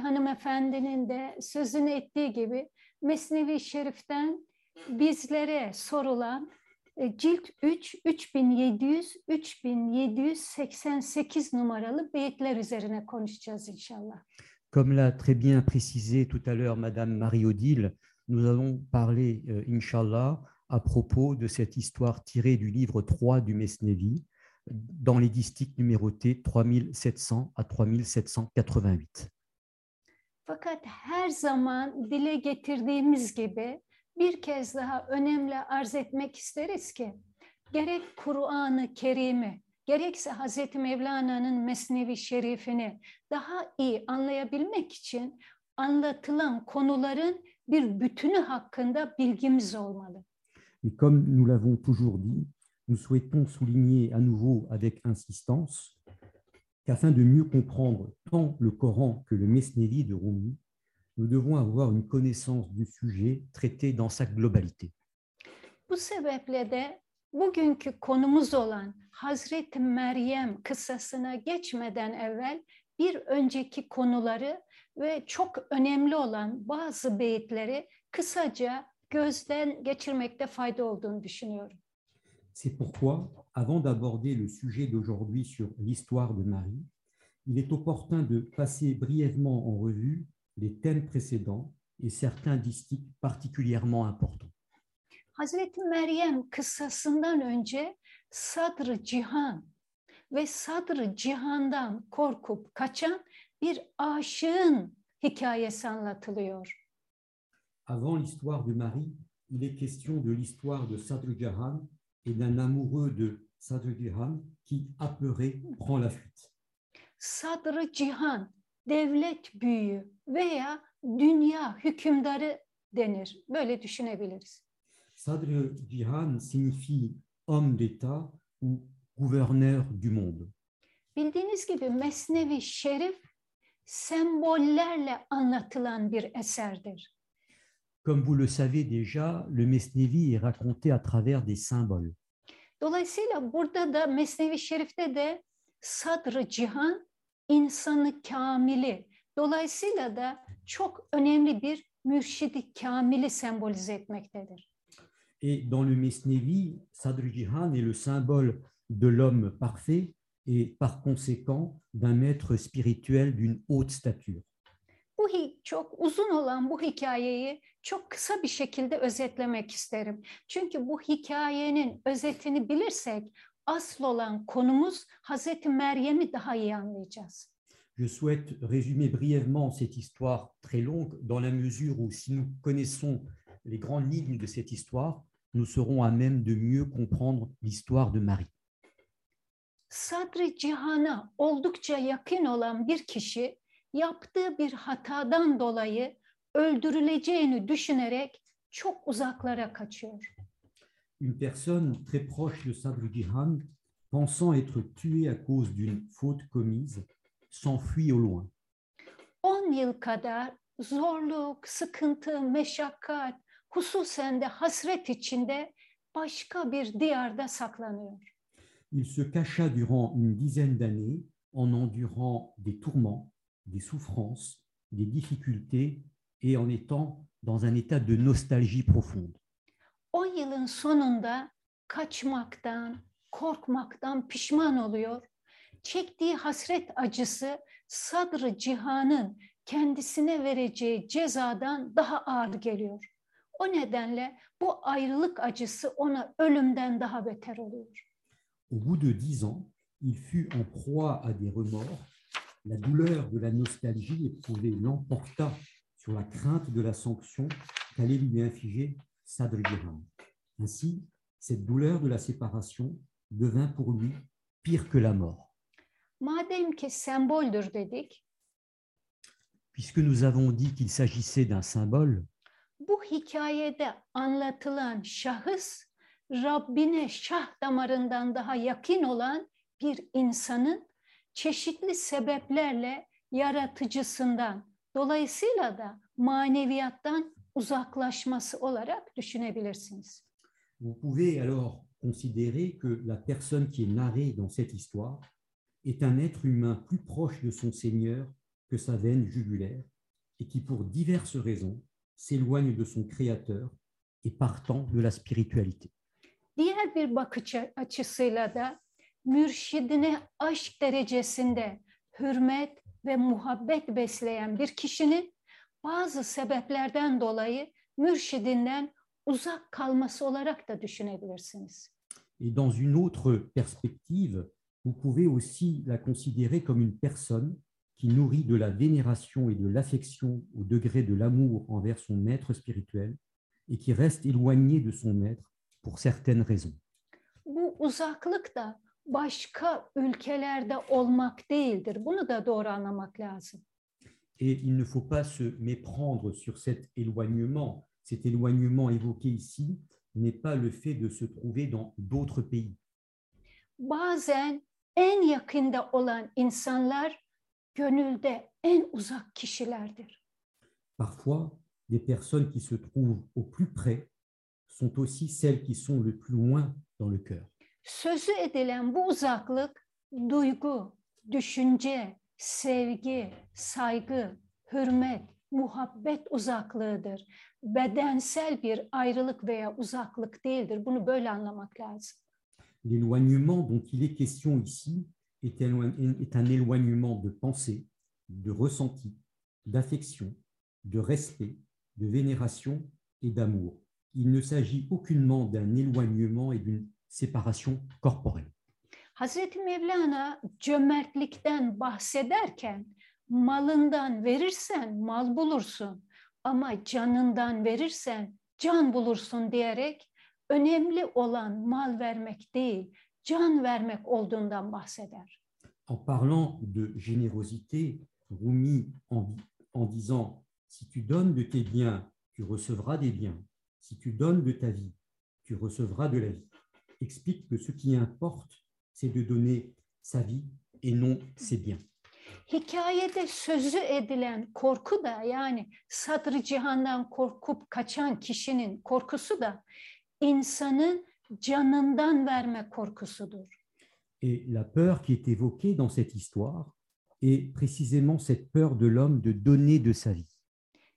de 1.09 1.41
sözünü 1.41 1.91
ettiği 1.91 2.33
gibi 2.33 2.69
Mesnevi 3.03 3.61
Şerif'ten 3.61 4.50
bizlere 4.89 5.71
sorulan 5.75 6.51
e, 6.97 7.17
cilt 7.17 7.49
3 7.63 7.95
3700 8.05 9.17
3788 9.29 11.53
numaralı 11.53 12.11
beyitler 12.15 12.57
üzerine 12.57 13.07
konuşacağız 13.07 13.69
inşallah. 13.69 14.25
Comme 14.73 14.97
l'a 14.97 15.17
très 15.17 15.35
bien 15.35 15.63
précisé 15.63 16.29
tout 16.29 16.43
à 16.47 16.55
l'heure 16.55 16.77
Madame 16.77 17.19
Marie-Odile, 17.19 17.97
nous 18.29 18.47
allons 18.47 18.79
parler, 18.93 19.43
euh, 19.49 19.65
Inch'Allah, 19.69 20.41
à 20.69 20.81
propos 20.81 21.35
de 21.35 21.49
cette 21.49 21.77
histoire 21.77 22.23
tirée 22.23 22.57
du 22.57 22.71
livre 22.71 23.03
3 23.03 23.41
du 23.41 23.55
Mesnevi, 23.55 24.25
dans 24.71 25.19
les 25.19 25.29
distiques 25.29 25.77
numérotés 25.79 26.43
3700 26.43 27.53
à 27.57 27.65
3788. 27.65 29.31
Fakat 30.47 30.81
her 30.85 31.29
zaman 31.29 32.11
dile 32.11 32.37
getirdiğimiz 32.37 33.35
gibi 33.35 33.81
bir 34.21 34.43
kez 34.43 34.75
daha 34.75 35.07
önemli 35.07 35.59
arz 35.59 35.95
etmek 35.95 36.37
isteriz 36.37 36.93
ki 36.93 37.15
gerek 37.73 38.03
Kur'an-ı 38.17 38.95
Kerim'i 38.95 39.63
gerekse 39.87 40.31
Hazreti 40.31 40.79
Mevlana'nın 40.79 41.61
Mesnevi 41.61 42.17
Şerifini 42.17 43.01
daha 43.31 43.73
iyi 43.79 44.05
anlayabilmek 44.07 44.93
için 44.93 45.41
anlatılan 45.77 46.65
konuların 46.65 47.45
bir 47.69 48.01
bütünü 48.01 48.39
hakkında 48.39 49.15
bilgimiz 49.19 49.75
olmalı. 49.75 50.25
Mais 50.83 50.97
comme 50.97 51.25
nous 51.37 51.49
l'avons 51.49 51.77
toujours 51.77 52.19
dit, 52.19 52.47
nous 52.89 53.01
souhaitons 53.01 53.47
souligner 53.47 54.13
à 54.13 54.19
nouveau 54.19 54.67
avec 54.71 55.01
insistance 55.05 55.97
qu'afin 56.87 57.17
de 57.17 57.23
mieux 57.23 57.51
comprendre 57.51 58.13
tant 58.31 58.57
le 58.61 58.71
Coran 58.71 59.25
que 59.29 59.35
le 59.35 59.47
Mesnevi 59.47 60.05
de 60.05 60.15
Rumi, 60.15 60.57
nous 61.21 61.27
devons 61.27 61.57
avoir 61.57 61.93
une 61.93 62.09
connaissance 62.09 62.73
du 62.73 62.87
sujet 62.87 63.43
traité 63.53 63.93
dans 63.93 64.09
sa 64.09 64.25
globalité. 64.25 64.91
Bu 65.89 65.97
sebeple 65.97 66.71
de 66.71 67.01
bugünkü 67.33 68.01
konumuz 68.01 68.55
olan 68.55 68.95
Hazreti 69.11 69.81
Meryem 69.81 70.63
kıssasına 70.63 71.35
geçmeden 71.35 72.13
evvel 72.13 72.65
bir 72.99 73.15
önceki 73.17 73.89
konuları 73.89 74.61
ve 74.97 75.25
çok 75.27 75.59
önemli 75.71 76.17
olan 76.17 76.69
bazı 76.69 77.19
beyitleri 77.19 77.89
kısaca 78.11 78.87
gözden 79.11 79.85
geçirmekte 79.85 80.47
fayda 80.47 80.85
olduğunu 80.85 81.23
düşünüyorum. 81.23 81.79
C'est 82.55 82.77
pourquoi, 82.77 83.31
avant 83.55 83.85
d'aborder 83.85 84.35
le 84.37 84.49
sujet 84.49 84.93
d'aujourd'hui 84.93 85.45
sur 85.45 85.69
l'histoire 85.79 86.35
de 86.35 86.43
Marie, 86.43 86.85
il 87.47 87.59
est 87.59 87.73
opportun 87.73 88.23
de 88.23 88.41
passer 88.57 88.95
brièvement 88.95 89.67
en 89.69 89.79
revue 89.79 90.27
les 90.61 90.79
thèmes 90.81 91.07
précédents 91.07 91.73
et 92.03 92.11
certains 92.11 92.57
distiques 92.57 93.09
particulièrement 93.21 94.07
importants. 94.07 94.51
Hazreti 95.33 95.81
Meryem 95.85 96.51
kıssasından 96.51 97.41
önce 97.41 97.97
Sadr 98.31 99.03
Cihan 99.03 99.67
ve 100.33 100.47
Sadr 100.47 101.17
Cihan'dan 101.17 102.07
korkup 102.11 102.75
kaçan 102.75 103.25
bir 103.63 103.81
aşığın 103.99 104.97
hikayesi 105.23 105.89
anlatılıyor. 105.89 106.87
Avant 107.87 108.23
l'histoire 108.23 108.65
de 108.67 108.73
Marie, 108.73 109.13
il 109.51 109.63
est 109.63 109.79
question 109.79 110.25
de 110.25 110.31
l'histoire 110.31 110.89
de 110.89 110.97
Sadr 110.97 111.39
Jahan 111.39 111.89
et 112.27 112.39
d'un 112.39 112.59
amoureux 112.59 113.11
de 113.11 113.49
Sadr 113.59 113.93
Jahan 113.99 114.43
qui, 114.65 114.89
apeuré, 114.99 115.61
prend 115.79 115.99
la 115.99 116.09
fuite. 116.11 116.51
Sadr 117.19 117.93
Cihan, 117.93 118.53
devlet 118.89 119.55
büyüğü 119.55 120.11
veya 120.31 120.83
dünya 121.05 121.79
hükümdarı 121.79 122.61
denir. 122.93 123.45
Böyle 123.49 123.83
düşünebiliriz. 123.83 124.63
Sadr 125.15 125.47
Jahan 125.91 126.39
signifie 126.39 127.11
homme 127.47 127.79
d'État 127.79 128.33
ou 128.63 128.81
gouverneur 129.17 129.85
du 130.03 130.11
monde. 130.11 130.45
Bildiğiniz 131.17 131.67
gibi 131.67 131.91
Mesnevi 131.91 132.61
Şerif 132.61 133.21
sembollerle 133.85 135.27
anlatılan 135.31 136.13
bir 136.13 136.31
eserdir. 136.35 137.15
Comme 138.05 138.23
vous 138.23 138.39
le 138.39 138.49
savez 138.49 138.85
déjà, 138.85 139.47
le 139.51 139.67
Mesnevi 139.67 140.35
est 140.35 140.43
raconté 140.43 140.93
à 140.93 140.99
travers 140.99 141.47
des 141.47 141.57
symboles. 141.57 142.15
Dolayısıyla 142.81 143.53
burada 143.53 143.93
da 143.95 144.07
Mesnevi 144.07 144.59
Şerif'te 144.59 145.15
de 145.15 145.43
sadrı 145.81 146.49
cihan 146.49 147.09
insanı 147.49 148.23
kamili. 148.23 149.10
Dolayısıyla 149.41 150.17
da 150.17 150.45
çok 150.67 151.09
önemli 151.13 151.63
bir 151.63 151.91
mürşidi 152.05 152.73
kamili 152.73 153.31
sembolize 153.31 153.93
etmektedir. 153.93 154.71
Et 155.43 155.71
dans 155.71 155.91
le 155.91 155.97
Mesnevi, 155.97 156.79
Sadr 156.93 157.23
Jihan 157.33 157.75
est 157.75 157.85
le 157.85 157.95
symbole 157.95 158.63
de 158.91 159.07
l'homme 159.07 159.59
parfait 159.59 160.15
et 160.47 160.77
par 160.81 161.03
conséquent 161.03 161.81
d'un 161.95 162.15
maître 162.15 162.57
spirituel 162.57 163.37
d'une 163.37 163.63
haute 163.69 163.91
stature. 163.91 164.43
Bu 165.19 165.29
çok 165.65 165.95
uzun 165.99 166.31
olan 166.31 166.71
bu 166.71 166.81
hikayeyi 166.83 167.61
çok 167.83 168.11
kısa 168.11 168.43
bir 168.43 168.49
şekilde 168.49 168.99
özetlemek 168.99 169.71
isterim. 169.71 170.23
Çünkü 170.49 170.87
bu 170.87 171.01
hikayenin 171.01 172.03
özetini 172.05 172.69
bilirsek 172.69 173.25
asıl 173.67 174.05
olan 174.05 174.47
konumuz 174.47 175.07
Hazreti 175.23 175.69
Meryem'i 175.69 176.33
daha 176.33 176.57
iyi 176.57 176.77
anlayacağız. 176.77 177.50
Je 178.01 178.07
souhaite 178.07 178.55
résumer 178.63 179.11
brièvement 179.11 179.71
cette 179.71 179.99
histoire 179.99 180.57
très 180.63 180.81
longue 180.81 181.19
dans 181.21 181.39
la 181.39 181.51
mesure 181.51 182.01
où 182.01 182.11
si 182.11 182.33
nous 182.33 182.49
connaissons 182.63 183.23
les 183.67 183.79
grandes 183.79 184.11
lignes 184.11 184.39
de 184.39 184.47
cette 184.47 184.73
histoire, 184.73 185.23
nous 185.53 185.67
serons 185.67 186.03
à 186.03 186.11
même 186.11 186.43
de 186.43 186.55
mieux 186.55 186.87
comprendre 186.87 187.51
l'histoire 187.61 188.11
de 188.11 188.19
Marie. 188.19 188.47
Sadri 189.91 190.57
cihana 190.57 191.31
oldukça 191.39 191.99
yakın 191.99 192.45
olan 192.45 192.89
bir 192.89 193.07
kişi 193.07 193.59
yaptığı 193.93 194.59
bir 194.59 194.73
hatadan 194.73 195.59
dolayı 195.59 196.17
öldürüleceğini 196.55 197.69
düşünerek 197.69 198.43
çok 198.71 199.09
uzaklara 199.09 199.73
kaçıyor. 199.73 200.35
Une 201.21 201.39
personne 201.39 202.05
très 202.07 202.27
proche 202.27 202.65
de 202.65 202.73
Sadr 202.73 203.13
Jihan, 203.13 203.61
pensant 204.11 204.55
être 204.55 204.95
tuée 204.97 205.29
à 205.29 205.35
cause 205.47 205.77
d'une 205.77 206.09
faute 206.11 206.49
commise, 206.49 207.05
s'enfuit 207.51 208.13
au 208.13 208.19
loin. 208.19 208.51
10 209.43 209.73
yıl 209.73 209.93
kadar 209.93 210.55
zorluk, 210.79 211.69
sıkıntı, 211.69 212.41
meşakkat, 212.41 213.35
hususen 213.71 214.41
de 214.41 214.47
hasret 214.47 215.09
içinde 215.09 215.73
başka 216.15 216.73
bir 216.73 217.01
diyarda 217.01 217.49
saklanıyor. 217.49 218.19
Il 218.93 219.05
se 219.05 219.33
cacha 219.33 219.77
durant 219.77 220.17
une 220.17 220.39
dizaine 220.39 220.79
d'années 220.79 221.23
en 221.53 221.73
endurant 221.73 222.55
des 222.59 222.81
tourments, 222.81 223.33
des 223.67 223.81
souffrances, 223.81 224.61
des 224.93 225.07
difficultés 225.07 226.03
et 226.43 226.57
en 226.57 226.69
étant 226.69 227.27
dans 227.43 227.65
un 227.65 227.75
état 227.75 228.01
de 228.01 228.17
nostalgie 228.17 228.83
profonde. 228.83 229.37
10 230.13 230.27
yılın 230.27 230.67
sonunda 230.67 231.51
kaçmaktan, 231.89 232.97
korkmaktan 233.33 234.29
pişman 234.29 234.77
oluyor. 234.77 235.30
Çektiği 235.83 236.35
hasret 236.35 236.91
acısı 236.97 237.59
sadrı 237.89 238.59
cihanın 238.59 239.39
kendisine 239.65 240.45
vereceği 240.45 241.09
cezadan 241.09 241.97
daha 241.97 242.19
ağır 242.19 242.55
geliyor. 242.55 243.05
O 243.59 243.67
nedenle 243.67 244.39
bu 244.61 244.87
ayrılık 244.87 245.41
acısı 245.41 245.89
ona 245.89 246.35
ölümden 246.39 247.01
daha 247.01 247.27
beter 247.27 247.57
oluyor. 247.57 248.07
Au 248.73 248.87
bout 248.87 249.03
de 249.03 249.21
dix 249.21 249.45
ans, 249.45 249.63
il 250.01 250.15
fut 250.15 250.49
en 250.55 250.65
proie 250.65 251.21
à 251.25 251.33
des 251.33 251.51
remords. 251.51 252.07
La 252.67 252.77
douleur 252.77 253.31
de 253.31 253.41
la 253.41 253.51
nostalgie 253.51 254.27
éprouvée 254.27 254.71
l'emporta 254.71 255.53
sur 255.97 256.13
la 256.13 256.25
crainte 256.25 256.71
de 256.71 256.83
la 256.83 256.93
sanction 256.93 257.49
qu'allait 257.97 258.19
lui 258.19 258.43
infliger 258.43 258.97
Sadr 259.25 259.59
Jihan. 259.69 260.03
Ainsi, 260.59 261.05
cette 261.39 261.65
douleur 261.65 262.01
de 262.01 262.09
la 262.09 262.19
séparation 262.19 262.99
devint 263.31 263.69
pour 263.69 263.93
lui 263.93 264.13
pire 264.63 264.89
que 264.89 264.99
la 264.99 265.13
mort. 265.13 265.50
Madem 266.21 266.73
ki 266.73 266.91
semboldür 266.91 267.75
dedik, 267.75 268.25
Puisque 269.73 269.99
nous 269.99 270.25
avons 270.25 270.53
dit 270.53 270.75
qu'il 270.75 270.91
s'agissait 270.91 271.47
d'un 271.47 271.63
symbole, 271.63 272.25
bu 272.81 273.03
hikayede 273.05 273.95
anlatılan 274.15 275.03
şahıs 275.03 275.85
Rabbine 276.31 277.09
şah 277.09 277.61
damarından 277.63 278.35
daha 278.35 278.55
yakın 278.55 279.03
olan 279.03 279.49
bir 279.83 280.09
insanın 280.15 280.89
çeşitli 281.35 281.95
sebeplerle 281.95 283.09
yaratıcısından 283.33 284.65
dolayısıyla 284.97 285.79
da 285.79 286.01
maneviyattan 286.17 287.35
uzaklaşması 287.55 288.59
olarak 288.59 289.17
düşünebilirsiniz. 289.17 290.25
Vous 290.81 291.01
pouvez 291.01 291.41
alors 291.41 291.85
considérer 292.03 292.79
que 292.79 293.07
la 293.07 293.17
personne 293.17 293.71
qui 293.71 293.83
est 293.85 293.95
narrée 293.97 294.37
dans 294.37 294.57
cette 294.57 294.75
histoire 294.75 295.21
est 295.85 296.03
un 296.03 296.19
être 296.19 296.45
humain 296.45 296.75
plus 296.89 296.99
proche 296.99 297.43
de 297.43 297.51
son 297.51 297.73
Seigneur 297.73 298.27
que 298.69 298.77
sa 298.77 298.97
veine 298.97 299.27
jugulaire 299.27 299.83
et 300.39 300.47
qui, 300.47 300.61
pour 300.61 300.85
diverses 300.85 301.37
raisons, 301.37 301.81
s'éloigne 302.17 302.75
de 302.75 302.85
son 302.85 303.05
Créateur 303.05 303.71
et 304.25 304.31
partant 304.31 304.83
de 304.93 305.01
la 305.01 305.11
spiritualité. 305.11 305.91
Diğer 306.57 306.95
bir 306.95 307.15
bakış 307.17 307.55
açısıyla 307.77 308.55
da 308.55 308.81
mürşidine 309.25 310.21
aşk 310.39 310.83
derecesinde 310.83 311.81
hürmet 312.19 312.83
ve 313.05 313.17
muhabbet 313.17 313.89
besleyen 313.89 314.59
bir 314.59 314.69
kişinin 314.69 315.35
bazı 315.85 316.25
sebeplerden 316.25 317.21
dolayı 317.21 317.73
mürşidinden 317.99 318.95
uzak 319.27 319.73
kalması 319.73 320.27
olarak 320.27 320.69
da 320.69 320.83
düşünebilirsiniz. 320.83 321.91
Et 322.41 322.57
dans 322.57 322.79
une 322.79 322.97
autre 322.97 323.53
perspective, 323.55 324.45
vous 324.85 324.93
pouvez 324.93 325.27
aussi 325.27 325.83
la 325.87 325.99
considérer 325.99 326.63
comme 326.63 326.81
une 326.81 326.97
personne 326.97 327.57
qui 327.99 328.09
nourrit 328.09 328.45
de 328.45 328.55
la 328.55 328.71
vénération 328.71 329.51
et 329.51 329.55
de 329.55 329.69
l'affection 329.69 330.43
au 330.55 330.65
degré 330.65 331.03
de 331.03 331.15
l'amour 331.15 331.67
envers 331.69 331.99
son 331.99 332.17
maître 332.17 332.55
spirituel 332.55 333.17
et 333.69 333.79
qui 333.79 333.93
reste 333.93 334.25
éloigné 334.25 334.81
de 334.81 334.91
son 334.91 335.13
maître 335.13 335.53
pour 335.83 335.99
certaines 335.99 336.43
raisons. 336.43 336.75
Bu 337.47 337.77
uzaklık 337.79 338.57
da 338.57 338.81
başka 339.07 339.89
ülkelerde 339.97 340.75
olmak 340.89 341.51
değildir. 341.51 342.05
Bunu 342.05 342.29
da 342.29 342.47
doğru 342.47 342.69
anlamak 342.69 343.21
lazım. 343.21 343.61
Et 344.39 344.53
il 344.53 344.79
ne 344.79 344.85
faut 344.85 345.09
pas 345.09 345.25
se 345.25 345.45
méprendre 345.59 346.33
sur 346.33 346.59
cet 346.59 346.91
éloignement. 346.97 347.87
Cet 348.05 348.25
éloignement 348.27 348.91
évoqué 348.91 349.29
ici 349.29 349.79
n'est 350.15 350.41
pas 350.43 350.55
le 350.55 350.71
fait 350.71 350.95
de 350.95 351.09
se 351.09 351.27
trouver 351.27 351.67
dans 351.67 351.95
d'autres 351.99 352.43
pays. 352.43 352.75
Bazen 353.79 354.63
en 355.01 355.23
yakında 355.23 355.91
olan 355.93 356.31
insanlar 356.37 357.25
gönülde 357.75 358.51
en 358.65 358.89
uzak 358.93 359.35
kişilerdir. 359.35 360.25
Parfois, 360.99 361.51
des 361.91 362.07
personnes 362.07 362.53
qui 362.53 362.61
se 362.61 362.75
trouvent 362.75 363.23
au 363.35 363.51
plus 363.51 363.75
près 363.75 364.09
sont 364.69 364.99
aussi 364.99 365.29
celles 365.29 365.65
qui 365.65 365.75
sont 365.75 366.03
le 366.05 366.19
plus 366.19 366.35
loin 366.35 366.75
dans 366.99 367.13
le 367.13 367.19
cœur. 367.19 367.45
Sözü 367.85 368.33
edilen 368.33 368.95
bu 368.95 369.07
uzaklık 369.07 369.89
duygu, 370.29 370.97
düşünce, 371.31 372.21
sevgi, 372.37 373.33
saygı, 373.55 374.39
hürmet, 374.73 375.23
muhabbet 375.51 376.27
uzaklığıdır. 376.31 377.27
Bedensel 377.63 378.63
bir 378.63 378.89
ayrılık 378.93 379.45
veya 379.45 379.77
uzaklık 379.77 380.45
değildir. 380.45 380.85
Bunu 380.85 381.07
böyle 381.07 381.31
anlamak 381.31 381.81
lazım. 381.81 382.19
L'éloignement 382.85 383.61
dont 383.61 383.83
il 383.93 384.03
est 384.03 384.15
question 384.15 384.61
ici 384.61 385.07
est 385.43 385.63
un, 385.63 386.47
éloignement 386.47 387.17
de 387.17 387.31
pensée, 387.31 387.87
de 388.29 388.51
ressenti, 388.51 389.15
d'affection, 389.67 390.35
de 390.85 390.99
respect, 390.99 391.57
de 391.97 392.07
vénération 392.07 392.83
et 393.23 393.31
d'amour. 393.31 393.79
Il 394.15 394.31
ne 394.31 394.41
s'agit 394.41 394.87
aucunement 394.91 395.45
d'un 395.45 395.77
éloignement 395.77 396.53
et 396.53 396.59
d'une 396.59 396.89
séparation 397.09 397.81
corporelle. 398.01 398.51
Önemli 410.51 411.07
olan 411.15 411.69
mal 411.69 411.99
vermek 411.99 412.55
değil, 412.55 412.91
can 413.25 413.63
vermek 413.63 414.09
olduğundan 414.09 414.73
bahseder. 414.73 415.41
En 415.89 416.05
parlant 416.05 416.61
de 416.63 416.99
générosité, 416.99 417.99
Rumi, 418.31 418.93
en, 419.11 419.37
en 419.73 419.87
disant 419.87 420.45
Si 420.69 420.89
tu 420.89 421.03
donnes 421.03 421.35
de 421.35 421.43
tes 421.43 421.65
biens, 421.65 422.05
tu 422.35 422.45
recevras 422.45 422.97
des 422.97 423.11
biens. 423.11 423.39
Si 423.81 423.99
tu 423.99 424.13
donnes 424.13 424.45
de 424.45 424.53
ta 424.53 424.71
vie, 424.71 424.93
tu 425.45 425.57
recevras 425.57 426.09
de 426.09 426.19
la 426.19 426.29
vie. 426.29 426.49
Explique 427.01 427.49
que 427.49 427.57
ce 427.57 427.73
qui 427.73 427.97
importe, 427.97 428.53
c'est 428.93 429.09
de 429.09 429.23
donner 429.23 429.75
sa 430.03 430.23
vie 430.23 430.45
et 430.83 430.93
non 430.93 431.19
ses 431.37 431.57
biens. 431.57 431.79
hikayede 432.53 433.27
sözü 433.27 433.79
edilen 433.79 434.53
korku 434.53 435.05
da 435.05 435.23
yani 435.23 435.71
sadrı 435.89 436.43
cihandan 436.43 437.11
korkup 437.11 437.71
kaçan 437.71 438.21
kişinin 438.21 438.81
korkusu 438.81 439.41
da 439.41 439.65
insanın 440.21 441.07
canından 441.41 442.27
verme 442.27 442.71
korkusudur. 442.71 443.61
Et 444.23 444.45
la 444.47 444.65
peur 444.65 445.03
qui 445.03 445.13
est 445.13 445.29
évoquée 445.29 445.75
dans 445.75 445.89
cette 445.89 446.15
histoire 446.15 446.77
est 447.23 447.53
précisément 447.55 448.19
cette 448.19 448.53
peur 448.53 448.77
de 448.77 448.87
l'homme 448.87 449.21
de 449.21 449.33
donner 449.33 449.79
de 449.85 449.93
sa 449.93 450.13
vie. 450.13 450.27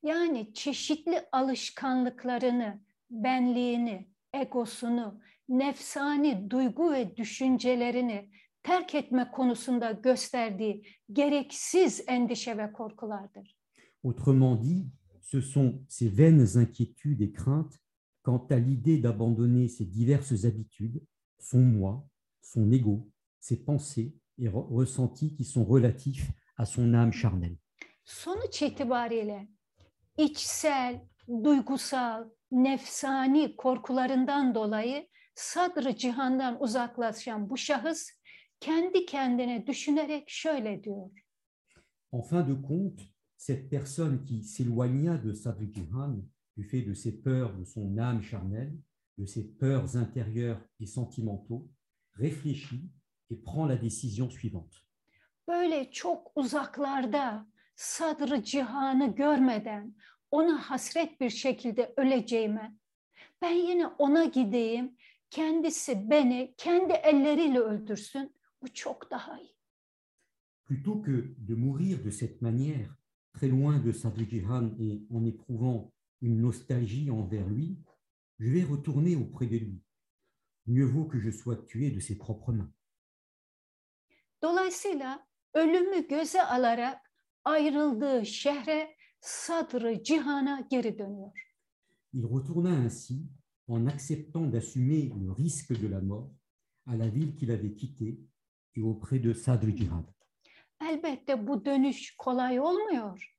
Yani 0.03 0.53
çeşitli 0.53 1.21
alışkanlıklarını, 1.31 2.81
benliğini, 3.09 4.09
egosunu, 4.33 5.19
nefsani 5.49 6.49
duygu 6.49 6.91
ve 6.91 7.17
düşüncelerini 7.17 8.29
terk 8.63 8.95
etme 8.95 9.31
konusunda 9.31 9.91
gösterdiği 9.91 10.83
gereksiz 11.11 12.03
endişe 12.07 12.57
ve 12.57 12.73
korkulardır. 12.73 13.57
Autrement 14.03 14.63
dit, 14.63 14.85
ce 15.21 15.41
sont 15.41 15.81
ces 15.89 16.19
vaines 16.19 16.55
inquiétudes 16.55 17.21
et 17.21 17.33
craintes 17.33 17.82
quant 18.23 18.45
à 18.49 18.57
l'idée 18.57 18.97
d'abandonner 18.97 19.67
ses 19.67 19.85
diverses 19.85 20.45
habitudes, 20.45 21.01
son 21.39 21.59
moi, 21.61 22.07
son 22.41 22.71
ego, 22.71 23.09
ses 23.39 23.57
pensées 23.63 24.15
et 24.37 24.47
re- 24.47 24.67
ressentis 24.73 25.35
qui 25.35 25.43
sont 25.43 25.65
relatifs 25.65 26.31
à 26.57 26.65
son 26.65 26.93
âme 26.93 27.11
charnelle. 27.11 27.57
Sonuç 28.05 28.61
itibariyle 28.61 29.47
içsel, 30.17 31.01
duygusal, 31.43 32.29
nefsani 32.51 33.55
korkularından 33.55 34.55
dolayı 34.55 35.07
sadrı 35.35 35.95
cihandan 35.95 36.63
uzaklaşan 36.63 37.49
bu 37.49 37.57
şahıs 37.57 38.09
kendi 38.59 39.05
kendine 39.05 39.67
düşünerek 39.67 40.29
şöyle 40.29 40.83
diyor. 40.83 41.09
En 42.11 42.21
fin 42.21 42.47
de 42.47 42.53
compte, 42.67 43.01
cette 43.37 43.69
personne 43.69 44.23
qui 44.25 44.43
s'éloigna 44.43 45.17
de 45.17 45.33
Sadhguru 45.33 46.23
du 46.57 46.63
fait 46.63 46.81
de 46.81 46.93
ses 46.93 47.21
peurs 47.21 47.53
de 47.57 47.65
son 47.65 47.97
âme 47.97 48.21
charnelle, 48.21 48.73
de 49.17 49.25
ses 49.25 49.43
peurs 49.43 49.95
intérieures 49.95 50.61
et 50.79 50.85
sentimentaux, 50.85 51.69
réfléchit 52.13 52.89
et 53.29 53.35
prend 53.35 53.65
la 53.65 53.75
décision 53.75 54.29
suivante. 54.29 54.73
Böyle 55.47 55.91
çok 55.91 56.31
uzaklarda 56.35 57.47
sadrı 57.75 58.43
cihanı 58.43 59.15
görmeden 59.15 59.95
ona 60.31 60.69
hasret 60.69 61.21
bir 61.21 61.29
şekilde 61.29 61.93
öleceğime 61.97 62.75
ben 63.41 63.53
yine 63.53 63.87
ona 63.87 64.25
gideyim 64.25 64.95
kendisi 65.29 66.09
beni 66.09 66.53
kendi 66.57 66.93
elleriyle 66.93 67.59
öldürsün 67.59 68.35
bu 68.61 68.73
çok 68.73 69.11
daha 69.11 69.39
iyi. 69.39 69.53
Plutôt 70.65 71.03
que 71.05 71.35
de 71.37 71.55
mourir 71.55 72.05
de 72.05 72.11
cette 72.11 72.41
manière, 72.41 72.89
très 73.33 73.49
loin 73.49 73.85
de 73.85 73.91
Sadhguru 73.91 74.71
et 74.79 75.01
en 75.09 75.25
éprouvant 75.25 75.91
une 76.23 76.41
nostalgie 76.41 77.11
envers 77.11 77.47
lui, 77.49 77.77
je 78.39 78.49
vais 78.49 78.63
retourner 78.63 79.15
auprès 79.15 79.45
de 79.45 79.57
lui. 79.57 79.83
Mieux 80.65 80.85
vaut 80.85 81.05
que 81.05 81.19
je 81.19 81.29
sois 81.29 81.57
tué 81.67 81.91
de 81.91 81.99
ses 81.99 82.17
propres 82.17 82.53
mains. 82.53 82.71
Dolayısıyla 84.41 85.27
ölümü 85.53 86.07
göze 86.07 86.41
alarak 86.41 86.99
ayrıldığı 87.43 88.25
şehre 88.25 88.95
sadrı 89.19 90.03
cihana 90.03 90.67
geri 90.69 90.97
dönüyor. 90.97 91.31
Il 92.13 92.23
retourna 92.23 92.69
ainsi, 92.69 93.27
en 93.67 93.85
acceptant 93.85 94.53
d'assumer 94.53 95.09
le 95.09 95.31
risque 95.31 95.73
de 95.73 95.87
la 95.87 96.01
mort, 96.01 96.31
à 96.85 96.95
la 96.95 97.09
ville 97.09 97.35
qu'il 97.35 97.51
avait 97.51 97.75
quittée 97.75 98.19
et 98.75 98.81
auprès 98.81 99.19
de 99.19 99.33
Sadhguru. 99.33 100.03
Elbette 100.81 101.47
bu 101.47 101.65
dönüş 101.65 102.15
kolay 102.17 102.59
olmuyor. 102.59 103.35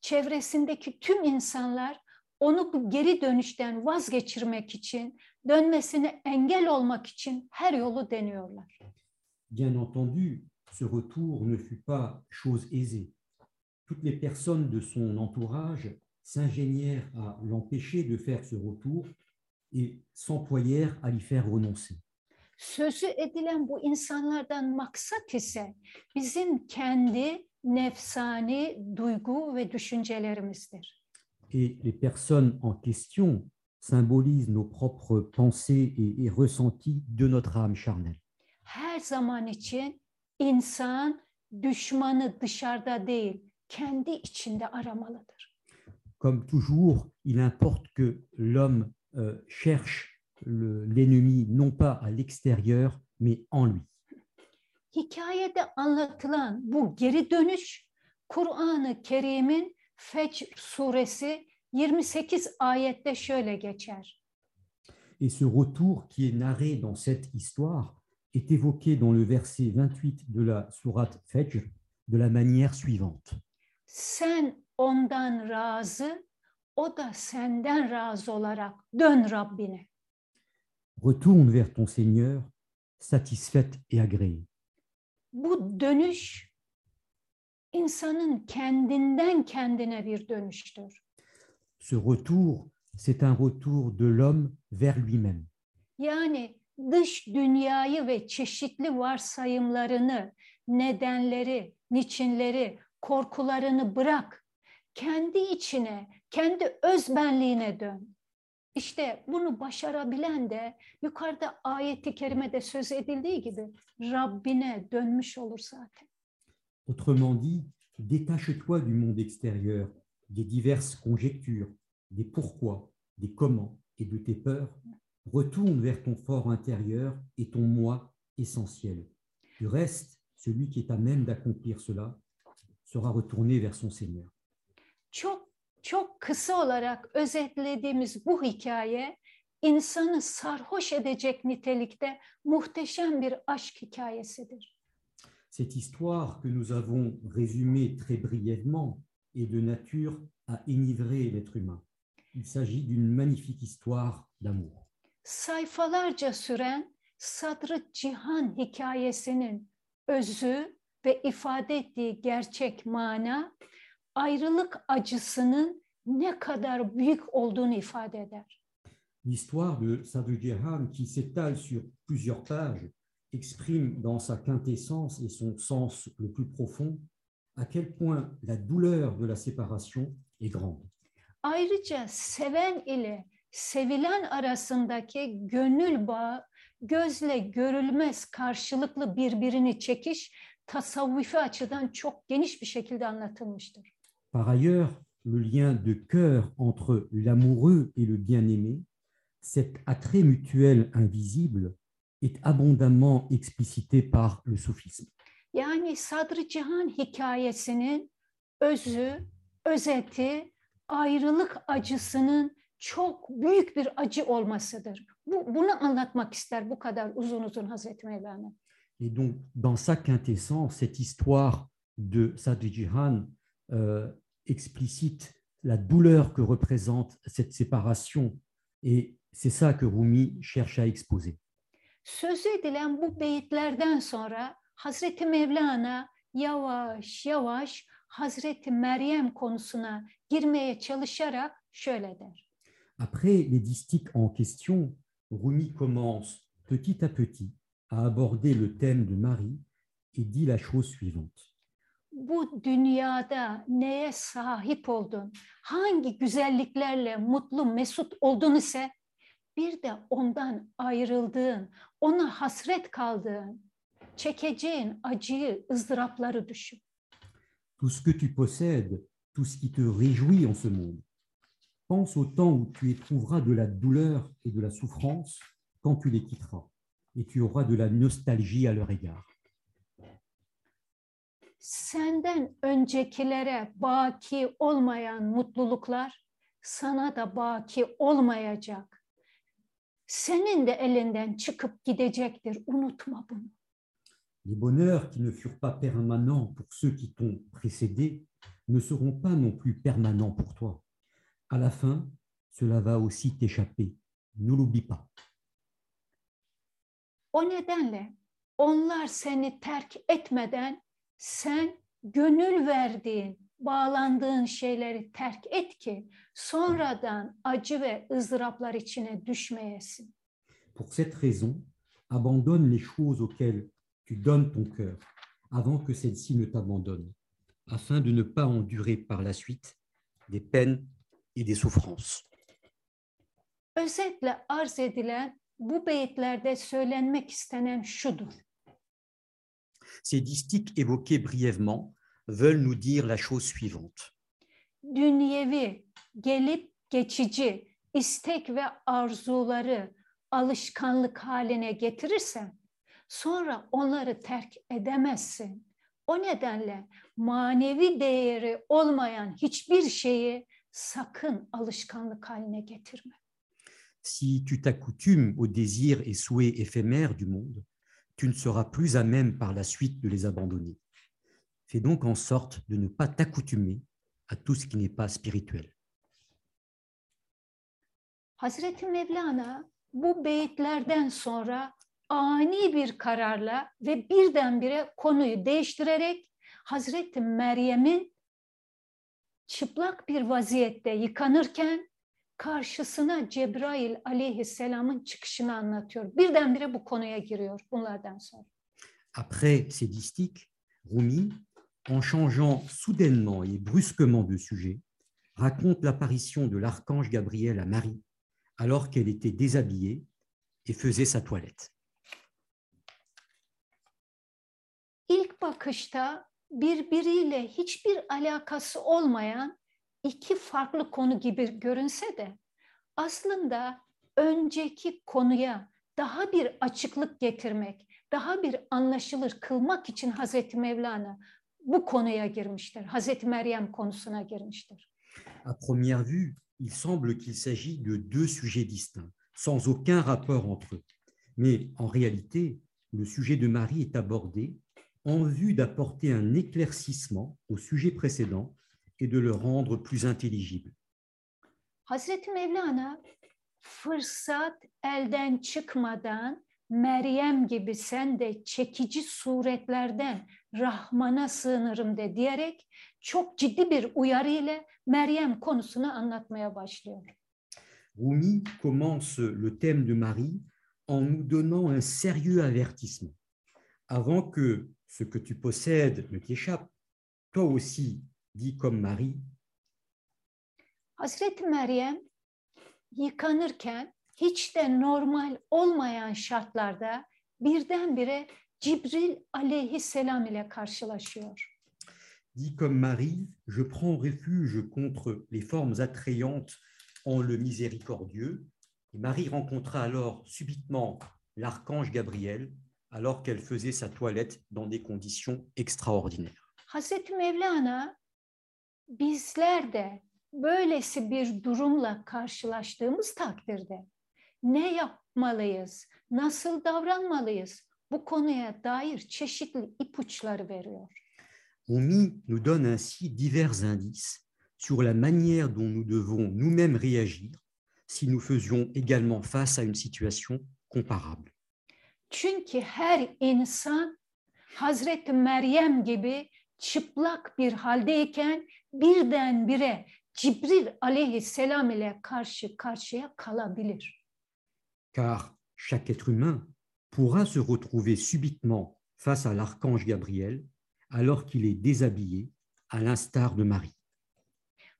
Çevresindeki 0.00 1.00
tüm 1.00 1.24
insanlar 1.24 2.05
onu 2.40 2.72
bu 2.72 2.90
geri 2.90 3.20
dönüşten 3.20 3.86
vazgeçirmek 3.86 4.74
için, 4.74 5.18
dönmesine 5.48 6.22
engel 6.24 6.68
olmak 6.68 7.06
için 7.06 7.48
her 7.52 7.72
yolu 7.72 8.10
deniyorlar. 8.10 8.78
Bien 9.50 9.74
entendu, 9.74 10.40
ce 10.72 10.84
retour 10.84 11.46
ne 11.46 11.56
fut 11.56 11.82
pas 11.82 12.22
chose 12.30 12.66
aisée. 12.72 13.12
Toutes 13.86 14.04
les 14.04 14.20
personnes 14.20 14.70
de 14.70 14.80
son 14.80 15.16
entourage 15.16 15.88
s'ingénièrent 16.22 17.08
à 17.16 17.40
l'empêcher 17.44 18.02
de 18.02 18.16
faire 18.16 18.44
ce 18.44 18.56
retour 18.56 19.06
et 19.72 20.02
s'employèrent 20.14 20.98
à 21.02 21.10
l'y 21.10 21.20
faire 21.20 21.46
renoncer. 21.50 21.94
Sözü 22.58 23.06
edilen 23.06 23.68
bu 23.68 23.80
insanlardan 23.80 24.76
maksat 24.76 25.34
ise 25.34 25.74
bizim 26.14 26.66
kendi 26.66 27.48
nefsani 27.64 28.78
duygu 28.96 29.54
ve 29.54 29.70
düşüncelerimizdir. 29.70 31.05
Et 31.52 31.78
les 31.84 31.92
personnes 31.92 32.58
en 32.62 32.74
question 32.74 33.48
symbolisent 33.80 34.48
nos 34.48 34.64
propres 34.64 35.20
pensées 35.20 35.94
et, 35.98 36.24
et 36.24 36.30
ressentis 36.30 37.02
de 37.08 37.28
notre 37.28 37.56
âme 37.56 37.74
charnelle. 37.76 38.16
Her 38.64 39.00
zaman 39.00 39.46
için 39.46 40.00
insan 40.38 41.20
düşmanı 41.62 42.34
dışarıda 42.40 43.06
değil, 43.06 43.42
kendi 43.68 44.10
içinde 44.10 44.68
aramalıdır. 44.68 45.56
Comme 46.18 46.46
toujours, 46.46 47.06
il 47.24 47.38
importe 47.38 47.86
que 47.94 48.18
l'homme 48.38 48.90
euh, 49.14 49.38
cherche 49.48 50.20
le- 50.46 50.84
l'ennemi 50.86 51.46
non 51.48 51.70
pas 51.70 52.00
à 52.02 52.10
l'extérieur, 52.10 52.90
mais 53.20 53.40
en 53.50 53.66
lui. 53.66 53.80
Hikayede 54.96 55.74
anlatılan 55.76 56.60
bu 56.72 56.96
geri 56.96 57.30
dönüş 57.30 57.86
Kur'an-ı 58.28 59.02
Kerim'in 59.02 59.75
Fecr 59.96 60.44
suresi 60.56 61.48
28 61.72 62.48
ayette 62.58 63.14
şöyle 63.14 63.56
geçer. 63.56 64.22
Et 65.20 65.30
ce 65.30 65.44
retour 65.44 66.08
qui 66.08 66.28
est 66.28 66.38
narré 66.38 66.76
dans 66.82 66.94
cette 66.94 67.34
histoire 67.34 68.02
est 68.34 68.50
évoqué 68.50 68.96
dans 68.96 69.12
le 69.12 69.24
verset 69.24 69.70
28 69.70 70.30
de 70.30 70.42
la 70.42 70.70
sourate 70.70 71.22
Fajr 71.26 71.62
de 72.08 72.18
la 72.18 72.28
manière 72.28 72.74
suivante. 72.74 73.30
Sen 73.86 74.64
ondan 74.78 75.48
razı, 75.48 76.26
o 76.76 76.96
da 76.96 77.12
senden 77.14 77.90
razı 77.90 78.32
olarak 78.32 78.74
dön 78.98 79.30
Rabbine. 79.30 79.86
Retourne 81.04 81.52
vers 81.52 81.74
ton 81.74 81.86
Seigneur, 81.86 82.42
satisfaite 82.98 83.78
et 83.90 84.00
agréée. 84.00 84.46
Bu 85.32 85.80
dönüş 85.80 86.52
insanın 87.76 88.38
kendinden 88.38 89.42
kendine 89.42 90.06
bir 90.06 90.28
dönüştür. 90.28 91.02
Ce 91.80 91.96
retour, 91.96 92.66
c'est 92.96 93.22
un 93.22 93.34
retour 93.34 93.98
de 93.98 94.04
l'homme 94.04 94.50
vers 94.72 94.96
lui-même. 94.96 95.42
Yani 95.98 96.58
dış 96.90 97.26
dünyayı 97.26 98.06
ve 98.06 98.26
çeşitli 98.26 98.98
varsayımlarını, 98.98 100.32
nedenleri, 100.68 101.74
niçinleri, 101.90 102.78
korkularını 103.02 103.96
bırak. 103.96 104.46
Kendi 104.94 105.38
içine, 105.38 106.08
kendi 106.30 106.78
özbenliğine 106.82 107.80
dön. 107.80 108.16
İşte 108.74 109.24
bunu 109.26 109.60
başarabilen 109.60 110.50
de 110.50 110.76
yukarıda 111.02 111.60
ayeti 111.64 112.14
kerimede 112.14 112.60
söz 112.60 112.92
edildiği 112.92 113.40
gibi 113.40 113.66
Rabbine 114.00 114.88
dönmüş 114.92 115.38
olur 115.38 115.58
zaten. 115.58 116.05
Autrement 116.86 117.34
dit, 117.34 117.68
détache-toi 117.98 118.80
du 118.80 118.94
monde 118.94 119.18
extérieur, 119.18 119.90
des 120.28 120.44
diverses 120.44 120.94
conjectures, 120.94 121.68
des 122.10 122.24
pourquoi, 122.24 122.92
des 123.18 123.32
comment 123.32 123.80
et 123.98 124.04
de 124.04 124.18
tes 124.18 124.34
peurs. 124.34 124.78
Retourne 125.32 125.80
vers 125.80 126.02
ton 126.02 126.14
fort 126.14 126.50
intérieur 126.50 127.18
et 127.38 127.50
ton 127.50 127.62
moi 127.62 128.14
essentiel. 128.38 129.04
Du 129.58 129.66
reste, 129.66 130.20
celui 130.36 130.68
qui 130.68 130.80
est 130.80 130.90
à 130.90 130.96
même 130.96 131.24
d'accomplir 131.24 131.80
cela 131.80 132.18
sera 132.84 133.10
retourné 133.10 133.58
vers 133.58 133.74
son 133.74 133.90
Seigneur. 133.90 134.30
Çok 135.10 135.46
çok 135.82 136.20
kısa 136.20 136.64
olarak 136.64 137.10
özetlediğimiz 137.14 138.26
bu 138.26 138.42
hikaye 138.42 139.16
insanı 139.62 140.22
sarhoş 140.22 140.92
edecek 140.92 141.44
nitelikte 141.44 142.18
muhteşem 142.44 143.22
bir 143.22 143.34
aşk 143.46 143.82
hikayesidir. 143.82 144.75
Cette 145.56 145.74
histoire 145.74 146.38
que 146.42 146.48
nous 146.48 146.70
avons 146.70 147.18
résumée 147.30 147.96
très 147.96 148.18
brièvement 148.18 149.02
est 149.34 149.46
de 149.46 149.58
nature 149.58 150.20
à 150.48 150.62
enivrer 150.68 151.30
l'être 151.30 151.56
humain. 151.56 151.82
Il 152.34 152.44
s'agit 152.44 152.82
d'une 152.82 153.08
magnifique 153.08 153.62
histoire 153.62 154.28
d'amour. 154.42 154.86
Sayfalarca 155.24 156.32
süren 156.34 156.84
Sadrı 157.18 157.82
Cihan 157.92 158.54
hikayesinin 158.58 159.70
özü 160.08 160.78
ve 161.04 161.22
ifade 161.24 161.76
ettiği 161.76 162.20
gerçek 162.20 162.86
mana 162.86 163.52
ayrılık 164.14 164.78
acısının 164.88 165.82
ne 166.06 166.38
kadar 166.38 166.98
büyük 166.98 167.34
olduğunu 167.34 167.74
ifade 167.74 168.18
eder. 168.20 168.62
L'histoire 169.24 169.80
de 169.80 170.04
Sadhu 170.04 170.36
Jihan, 170.36 170.92
qui 170.92 171.06
s'étale 171.06 171.56
sur 171.56 171.82
plusieurs 172.06 172.44
pages, 172.44 172.90
exprime 173.32 174.00
dans 174.00 174.18
sa 174.18 174.36
quintessence 174.36 175.20
et 175.20 175.28
son 175.28 175.56
sens 175.58 176.08
le 176.18 176.30
plus 176.30 176.46
profond 176.46 176.98
à 177.56 177.64
quel 177.64 177.94
point 177.94 178.30
la 178.42 178.56
douleur 178.56 179.16
de 179.16 179.26
la 179.26 179.36
séparation 179.36 180.14
est 180.40 180.50
grande. 180.50 180.84
Ayrıca 181.42 182.06
seven 182.08 182.82
ile 182.86 183.24
sevilen 183.50 184.22
arasındaki 184.30 185.46
gönül 185.46 186.06
bağı 186.06 186.42
gözle 186.82 187.38
görülmez 187.38 188.24
karşılıklı 188.24 189.16
birbirini 189.16 189.78
çekiş 189.78 190.32
tasavvufi 190.66 191.38
açıdan 191.38 191.88
çok 191.88 192.28
geniş 192.28 192.62
bir 192.62 192.66
şekilde 192.66 193.06
anlatılmıştır. 193.06 193.92
Par 194.32 194.46
ailleurs, 194.46 194.90
le 195.24 195.52
lien 195.52 195.74
de 195.86 196.06
cœur 196.08 196.44
entre 196.58 197.08
l'amoureux 197.12 197.92
et 197.96 198.06
le 198.08 198.16
bien-aimé, 198.28 198.82
cet 199.40 199.76
attrait 199.86 200.24
mutuel 200.24 200.90
invisible, 200.94 201.74
est 202.22 202.38
abondamment 202.42 203.28
explicité 203.30 204.02
par 204.02 204.42
le 204.46 204.56
soufisme. 204.56 205.06
Yani 205.54 205.96
Sadrı 205.96 206.48
Cihan 206.48 206.88
hikayesinin 206.88 208.10
özü, 208.60 209.28
özeti 209.64 210.52
ayrılık 210.88 211.56
acısının 211.68 212.56
çok 212.78 213.30
büyük 213.30 213.76
bir 213.76 213.88
acı 213.96 214.24
olmasıdır. 214.24 215.06
Bu, 215.26 215.54
bunu 215.54 215.84
anlatmak 215.84 216.34
ister 216.34 216.70
bu 216.70 216.78
kadar 216.78 217.12
uzun 217.14 217.42
uzun 217.42 217.64
Hazreti 217.64 218.06
Mevlana. 218.06 218.52
Et 219.00 219.16
donc, 219.16 219.36
dans 219.54 219.76
sa 219.76 219.96
quintessence, 219.96 220.76
cette 220.76 220.98
histoire 220.98 221.68
de 221.98 222.34
Sadhvi 222.36 222.72
Jihan 222.72 223.26
euh, 223.72 224.10
explicite 224.46 225.34
la 225.62 225.76
douleur 225.76 226.32
que 226.32 226.42
représente 226.42 227.18
cette 227.26 227.52
séparation. 227.52 228.38
Et 228.82 229.18
c'est 229.32 229.50
ça 229.50 229.74
que 229.74 229.84
Rumi 229.84 230.38
cherche 230.42 230.78
à 230.78 230.86
exposer. 230.86 231.38
Sözü 232.06 232.48
edilen 232.48 233.02
bu 233.02 233.20
beyitlerden 233.20 233.98
sonra 233.98 234.54
Hazreti 234.74 235.26
Mevlana 235.26 236.08
yavaş 236.34 237.26
yavaş 237.26 237.86
Hazreti 238.08 238.70
Meryem 238.70 239.34
konusuna 239.34 240.08
girmeye 240.30 240.78
çalışarak 240.78 241.52
şöyle 241.72 242.18
der. 242.18 242.50
Après 242.98 243.50
les 243.50 243.64
distiques 243.64 244.10
en 244.14 244.34
question, 244.36 244.96
Rumi 245.32 245.74
commence 245.74 246.28
petit 246.66 247.04
à 247.04 247.08
petit 247.08 247.50
à 247.90 248.06
aborder 248.06 248.54
le 248.54 248.78
thème 248.78 249.06
de 249.06 249.16
Marie 249.16 249.58
et 250.14 250.32
dit 250.32 250.46
la 250.46 250.58
chose 250.58 250.90
suivante. 250.90 251.40
Bu 252.12 252.64
dünyada 252.64 253.64
neye 253.68 254.12
sahip 254.12 254.88
oldun, 254.88 255.32
hangi 255.62 256.18
güzelliklerle 256.18 257.16
mutlu 257.16 257.64
mesut 257.64 258.14
oldun 258.20 258.54
ise 258.54 258.90
bir 259.56 259.82
de 259.82 259.92
ondan 260.10 260.72
ayrıldığın, 260.78 261.70
ona 262.00 262.30
hasret 262.40 262.90
kaldığın, 262.90 263.62
çekeceğin 264.16 265.00
acıyı, 265.02 265.66
ızdırapları 265.70 266.48
düşün. 266.48 266.82
Tout 267.78 267.92
ce 267.92 268.02
que 268.04 268.18
tu 268.18 268.34
possèdes, 268.34 269.00
tout 269.34 269.46
ce 269.46 269.58
qui 269.60 269.72
te 269.72 269.82
réjouit 269.82 270.46
en 270.46 270.54
ce 270.54 270.68
monde, 270.68 271.02
pense 271.88 272.16
au 272.16 272.24
temps 272.24 272.52
où 272.52 272.72
tu 272.72 272.90
éprouveras 272.90 273.40
de 273.40 273.52
la 273.52 273.66
douleur 273.66 274.30
et 274.44 274.50
de 274.50 274.60
la 274.60 274.70
souffrance 274.70 275.40
quand 275.82 275.96
tu 276.02 276.10
les 276.10 276.24
quitteras, 276.24 276.64
et 277.16 277.26
tu 277.26 277.40
auras 277.40 277.64
de 277.64 277.76
la 277.76 277.88
nostalgie 277.90 278.66
à 278.66 278.72
leur 278.72 278.90
égard. 278.90 279.26
Senden 281.58 282.56
öncekilere 282.62 283.72
baki 283.74 284.56
olmayan 284.58 285.22
mutluluklar 285.24 286.24
sana 286.62 287.16
da 287.16 287.36
baki 287.36 287.96
olmayacak. 287.98 288.95
Senin 290.06 290.66
de 290.66 290.72
elinden 290.72 291.34
çıkıp 291.34 291.84
gidecektir. 291.84 292.62
Unutma 292.66 293.26
bunu. 293.30 293.50
Les 294.46 294.60
bonheurs 294.60 295.10
qui 295.10 295.20
ne 295.20 295.30
furent 295.32 295.58
pas 295.58 295.80
permanents 295.80 296.54
pour 296.54 296.66
ceux 296.70 296.94
qui 296.94 297.12
t'ont 297.14 297.42
précédé 297.52 298.24
ne 298.68 298.80
seront 298.80 299.20
pas 299.20 299.34
non 299.34 299.52
plus 299.52 299.82
permanents 299.82 300.30
pour 300.30 300.54
toi. 300.54 300.82
À 301.50 301.58
la 301.58 301.70
fin, 301.70 302.06
cela 302.50 302.80
va 302.80 302.98
aussi 302.98 303.36
t'échapper. 303.36 303.96
Ne 304.36 304.52
l'oublie 304.52 304.86
pas. 304.86 305.08
O 307.32 307.42
nedenle 307.42 308.16
onlar 308.58 309.06
seni 309.06 309.60
terk 309.60 309.96
etmeden 310.08 310.82
sen 311.16 311.76
gönül 312.02 312.66
verdiğin, 312.66 313.45
bağlandığın 313.58 314.44
şeyleri 314.44 315.12
terk 315.12 315.46
et 315.50 315.78
ki 315.78 316.08
sonradan 316.34 317.40
acı 317.44 317.80
ve 317.80 318.06
ızdıraplar 318.12 318.74
içine 318.74 319.26
düşmeyesin. 319.26 320.14
Pour 320.74 320.90
cette 320.90 321.16
raison, 321.22 321.64
abandonne 322.10 322.70
les 322.70 322.84
choses 322.96 323.20
auxquelles 323.20 323.70
tu 324.06 324.24
donnes 324.24 324.52
ton 324.52 324.64
cœur 324.64 324.98
avant 325.50 325.78
que 325.78 325.94
celles-ci 325.94 326.36
ne 326.36 326.44
t'abandonnent, 326.44 327.12
afin 327.66 328.00
de 328.00 328.12
ne 328.12 328.22
pas 328.22 328.46
endurer 328.46 328.96
par 328.96 329.22
la 329.22 329.32
suite 329.32 329.76
des 330.28 330.40
peines 330.40 330.86
et 331.34 331.44
des 331.44 331.54
souffrances. 331.54 332.22
Özetle 333.76 334.44
arz 334.48 334.78
edilen 334.78 335.40
bu 335.58 335.86
beyitlerde 335.86 336.56
söylenmek 336.56 337.30
istenen 337.30 337.82
şudur. 337.82 338.32
Ces 340.02 340.20
distiques 340.20 340.78
évoqués 340.78 341.18
brièvement 341.18 341.95
veulent 342.28 342.62
nous 342.62 342.74
dire 342.74 343.06
la 343.06 343.16
chose 343.16 343.44
suivante. 343.44 344.12
Dünyevi, 344.94 345.86
gelip 346.20 346.72
geçici 346.90 347.76
istek 347.94 348.50
ve 348.50 348.62
arzuları 348.86 349.94
alışkanlık 350.30 351.18
haline 351.18 351.72
getirirsen 351.72 352.58
sonra 353.08 353.68
onları 353.72 354.20
terk 354.20 354.54
edemezsin. 354.70 355.66
O 356.06 356.18
nedenle 356.18 356.88
manevi 357.16 358.00
değeri 358.00 358.64
olmayan 358.68 359.36
hiçbir 359.42 359.82
şeyi 359.82 360.46
sakın 360.70 361.48
alışkanlık 361.52 362.30
haline 362.30 362.60
getirme. 362.60 363.14
Si 364.02 364.44
tu 364.44 364.62
t'accoutumes 364.62 365.34
aux 365.38 365.48
désirs 365.48 366.00
et 366.06 366.14
souhaits 366.14 366.58
éphémères 366.58 367.16
du 367.16 367.26
monde, 367.26 367.64
tu 368.16 368.28
ne 368.28 368.32
seras 368.32 368.70
plus 368.70 368.96
à 368.96 369.02
même 369.02 369.38
par 369.38 369.52
la 369.52 369.64
suite 369.64 370.00
de 370.00 370.08
les 370.08 370.24
abandonner. 370.26 370.78
Fais 371.66 371.80
donc 371.80 372.04
en 372.04 372.14
sorte 372.14 372.60
de 372.68 372.76
ne 372.76 372.88
pas 372.88 373.08
t'accoutumer 373.08 373.80
à 374.28 374.36
tout 374.36 374.54
ce 374.54 374.66
qui 374.66 374.76
n'est 374.76 374.94
pas 374.96 375.08
spirituel. 375.08 375.72
Hazreti 378.36 378.86
Mevlana 378.86 379.64
bu 379.92 380.24
beyitlerden 380.24 381.08
sonra 381.08 381.72
ani 382.08 382.74
bir 382.74 382.98
kararla 382.98 383.70
ve 383.80 384.08
birdenbire 384.08 384.92
konuyu 384.96 385.44
değiştirerek 385.44 386.28
Hazreti 386.64 387.20
Meryem'in 387.20 388.14
çıplak 389.46 390.08
bir 390.08 390.22
vaziyette 390.22 390.90
yıkanırken 390.90 391.88
karşısına 392.36 393.30
Cebrail 393.30 393.96
aleyhisselamın 394.04 395.04
çıkışını 395.04 395.56
anlatıyor. 395.56 396.16
Birdenbire 396.16 396.74
bu 396.74 396.84
konuya 396.84 397.18
giriyor 397.18 397.60
bunlardan 397.72 398.18
sonra. 398.18 398.44
Après 399.14 399.70
ces 399.70 399.92
distiques, 399.92 400.46
Rumi, 400.90 401.32
en 401.88 402.00
changeant 402.00 402.62
soudainement 402.68 403.44
et 403.44 403.58
brusquement 403.58 404.24
de 404.24 404.36
sujet, 404.36 404.80
raconte 405.36 405.82
l'apparition 405.82 406.46
de 406.46 406.56
l'archange 406.56 407.10
Gabriel 407.10 407.60
à 407.60 407.66
Marie 407.66 408.02
alors 408.58 408.90
qu'elle 408.90 409.08
était 409.08 409.30
déshabillée 409.30 410.04
et 410.66 410.72
faisait 410.72 411.04
sa 411.04 411.20
toilette. 411.20 411.72
İlk 415.08 415.42
bakışta 415.42 416.28
birbiriyle 416.50 417.48
hiçbir 417.48 418.00
alakası 418.08 418.80
olmayan 418.80 419.58
iki 420.02 420.36
farklı 420.36 420.90
konu 420.90 421.20
gibi 421.20 421.60
görünse 421.60 422.16
de 422.16 422.38
aslında 422.96 423.80
önceki 424.16 425.02
konuya 425.06 425.72
daha 425.98 426.32
bir 426.32 426.56
açıklık 426.60 427.20
getirmek, 427.20 427.88
daha 428.12 428.42
bir 428.42 428.56
anlaşılır 428.70 429.40
kılmak 429.40 429.88
için 429.88 430.10
Hazreti 430.10 430.56
Mevlana 430.56 431.18
bu 431.66 431.84
konuya 431.84 432.26
girmiştir. 432.26 432.82
Hazreti 432.82 433.26
Meryem 433.26 433.72
konusuna 433.72 434.22
girmiştir. 434.22 434.90
À 435.44 435.54
première 435.54 436.04
vue, 436.04 436.36
il 436.60 436.70
semble 436.70 437.18
qu'il 437.18 437.34
s'agit 437.34 437.78
de 437.78 437.96
deux 437.96 438.28
sujets 438.28 438.64
distincts, 438.64 439.12
sans 439.34 439.68
aucun 439.68 440.00
rapport 440.00 440.50
entre 440.50 440.74
eux. 440.74 440.84
Mais 441.36 441.70
en 441.78 441.86
réalité, 441.86 442.60
le 442.92 443.04
sujet 443.04 443.36
de 443.36 443.48
Marie 443.48 443.82
est 443.82 443.96
abordé 443.96 444.56
en 445.04 445.24
vue 445.24 445.54
d'apporter 445.54 446.12
un 446.12 446.34
éclaircissement 446.34 447.38
au 447.48 447.56
sujet 447.58 447.90
précédent 447.90 448.54
et 448.98 449.06
de 449.06 449.18
le 449.18 449.32
rendre 449.32 449.76
plus 449.76 450.06
intelligible. 450.06 450.72
Hazreti 451.88 452.30
Mevlana 452.30 453.00
fırsat 453.60 454.56
elden 454.82 455.38
çıkmadan 455.38 456.45
Meryem 456.70 457.46
gibi 457.46 457.74
sen 457.74 458.18
de 458.18 458.44
çekici 458.44 459.02
suretlerden 459.02 460.26
Rahman'a 460.54 461.28
sığınırım 461.28 461.96
de 461.96 462.16
diyerek 462.16 462.68
çok 463.00 463.38
ciddi 463.38 463.70
bir 463.70 463.92
uyarı 463.94 464.28
ile 464.28 464.66
Meryem 464.86 465.40
konusunu 465.40 465.92
anlatmaya 465.92 466.54
başlıyor. 466.54 467.02
Rumi 467.98 468.44
commence 468.62 469.22
le 469.22 469.58
thème 469.58 469.88
de 469.88 469.94
Marie 469.94 470.40
en 470.88 471.00
nous 471.00 471.30
donnant 471.30 471.70
un 471.70 471.80
sérieux 471.80 472.44
avertissement. 472.44 473.14
Avant 473.88 474.30
que 474.30 474.68
ce 474.86 475.04
que 475.04 475.18
tu 475.18 475.40
possèdes 475.40 476.10
ne 476.10 476.18
t'échappe, 476.18 476.68
toi 477.32 477.44
aussi, 477.44 478.02
dis 478.34 478.56
comme 478.56 478.80
Marie, 478.80 479.16
Hazreti 480.96 481.44
Meryem 481.44 481.98
yıkanırken 482.96 483.95
hiç 484.16 484.56
de 484.56 484.80
normal 484.80 485.36
olmayan 485.50 486.12
şartlarda 486.12 487.04
birdenbire 487.40 488.26
Cibril 488.60 489.16
aleyhisselam 489.32 490.26
ile 490.26 490.48
karşılaşıyor. 490.48 491.56
dis 492.36 492.54
comme 492.54 492.78
Marie, 492.78 493.26
je 493.48 493.62
prends 493.62 493.96
refuge 493.96 494.68
contre 494.70 495.26
les 495.30 495.40
formes 495.40 495.80
attrayantes 495.80 496.54
en 497.04 497.20
le 497.22 497.36
miséricordieux. 497.36 498.46
Et 498.94 498.98
Marie 498.98 499.28
rencontra 499.28 499.82
alors 499.82 500.22
subitement 500.26 500.98
l'archange 501.36 501.90
Gabriel 501.90 502.52
alors 502.90 503.22
qu'elle 503.22 503.40
faisait 503.40 503.72
sa 503.72 503.88
toilette 503.88 504.42
dans 504.50 504.66
des 504.66 504.82
conditions 504.82 505.44
extraordinaires. 505.56 506.54
Hazreti 506.66 507.14
Mevlana 507.14 507.96
bizler 508.88 509.72
de 509.72 510.02
böylesi 510.32 511.10
bir 511.10 511.42
durumla 511.42 512.04
karşılaştığımız 512.04 513.14
takdirde 513.14 513.86
ne 514.54 514.74
yapmalıyız, 514.74 515.86
nasıl 516.10 516.64
davranmalıyız 516.64 517.62
bu 517.90 518.04
konuya 518.04 518.64
dair 518.64 518.98
çeşitli 518.98 519.70
ipuçları 519.78 520.48
veriyor. 520.48 520.88
Omi 521.68 522.12
nous 522.28 522.44
donne 522.44 522.68
ainsi 522.68 523.18
divers 523.18 523.62
indices 523.62 524.26
sur 524.58 524.82
la 524.82 524.94
manière 524.94 525.48
dont 525.48 525.74
nous 525.74 525.88
devons 525.88 526.30
nous-mêmes 526.30 526.76
réagir 526.76 527.30
si 527.86 528.06
nous 528.08 528.20
faisions 528.20 528.70
également 528.74 529.22
face 529.22 529.58
à 529.58 529.62
une 529.62 529.74
situation 529.74 530.40
comparable. 530.68 531.30
Çünkü 532.10 532.60
her 532.60 533.08
insan 533.20 533.98
Hazreti 534.54 535.12
Meryem 535.12 535.84
gibi 535.84 536.30
çıplak 536.58 537.38
bir 537.38 537.52
haldeyken 537.52 538.46
birdenbire 538.72 539.86
Cibril 540.14 540.66
aleyhisselam 540.80 541.70
ile 541.70 541.98
karşı 542.02 542.56
karşıya 542.56 543.14
kalabilir. 543.16 544.05
Car 544.96 545.36
chaque 545.56 545.90
être 545.90 546.08
humain 546.08 546.46
pourra 546.90 547.26
se 547.26 547.38
retrouver 547.38 547.96
subitement 547.96 548.80
face 548.96 549.26
à 549.26 549.34
l'archange 549.34 549.84
Gabriel 549.84 550.42
alors 550.88 551.26
qu'il 551.26 551.44
est 551.44 551.54
déshabillé, 551.54 552.32
à 552.70 552.80
l'instar 552.80 553.34
de 553.34 553.44
Marie. 553.44 553.76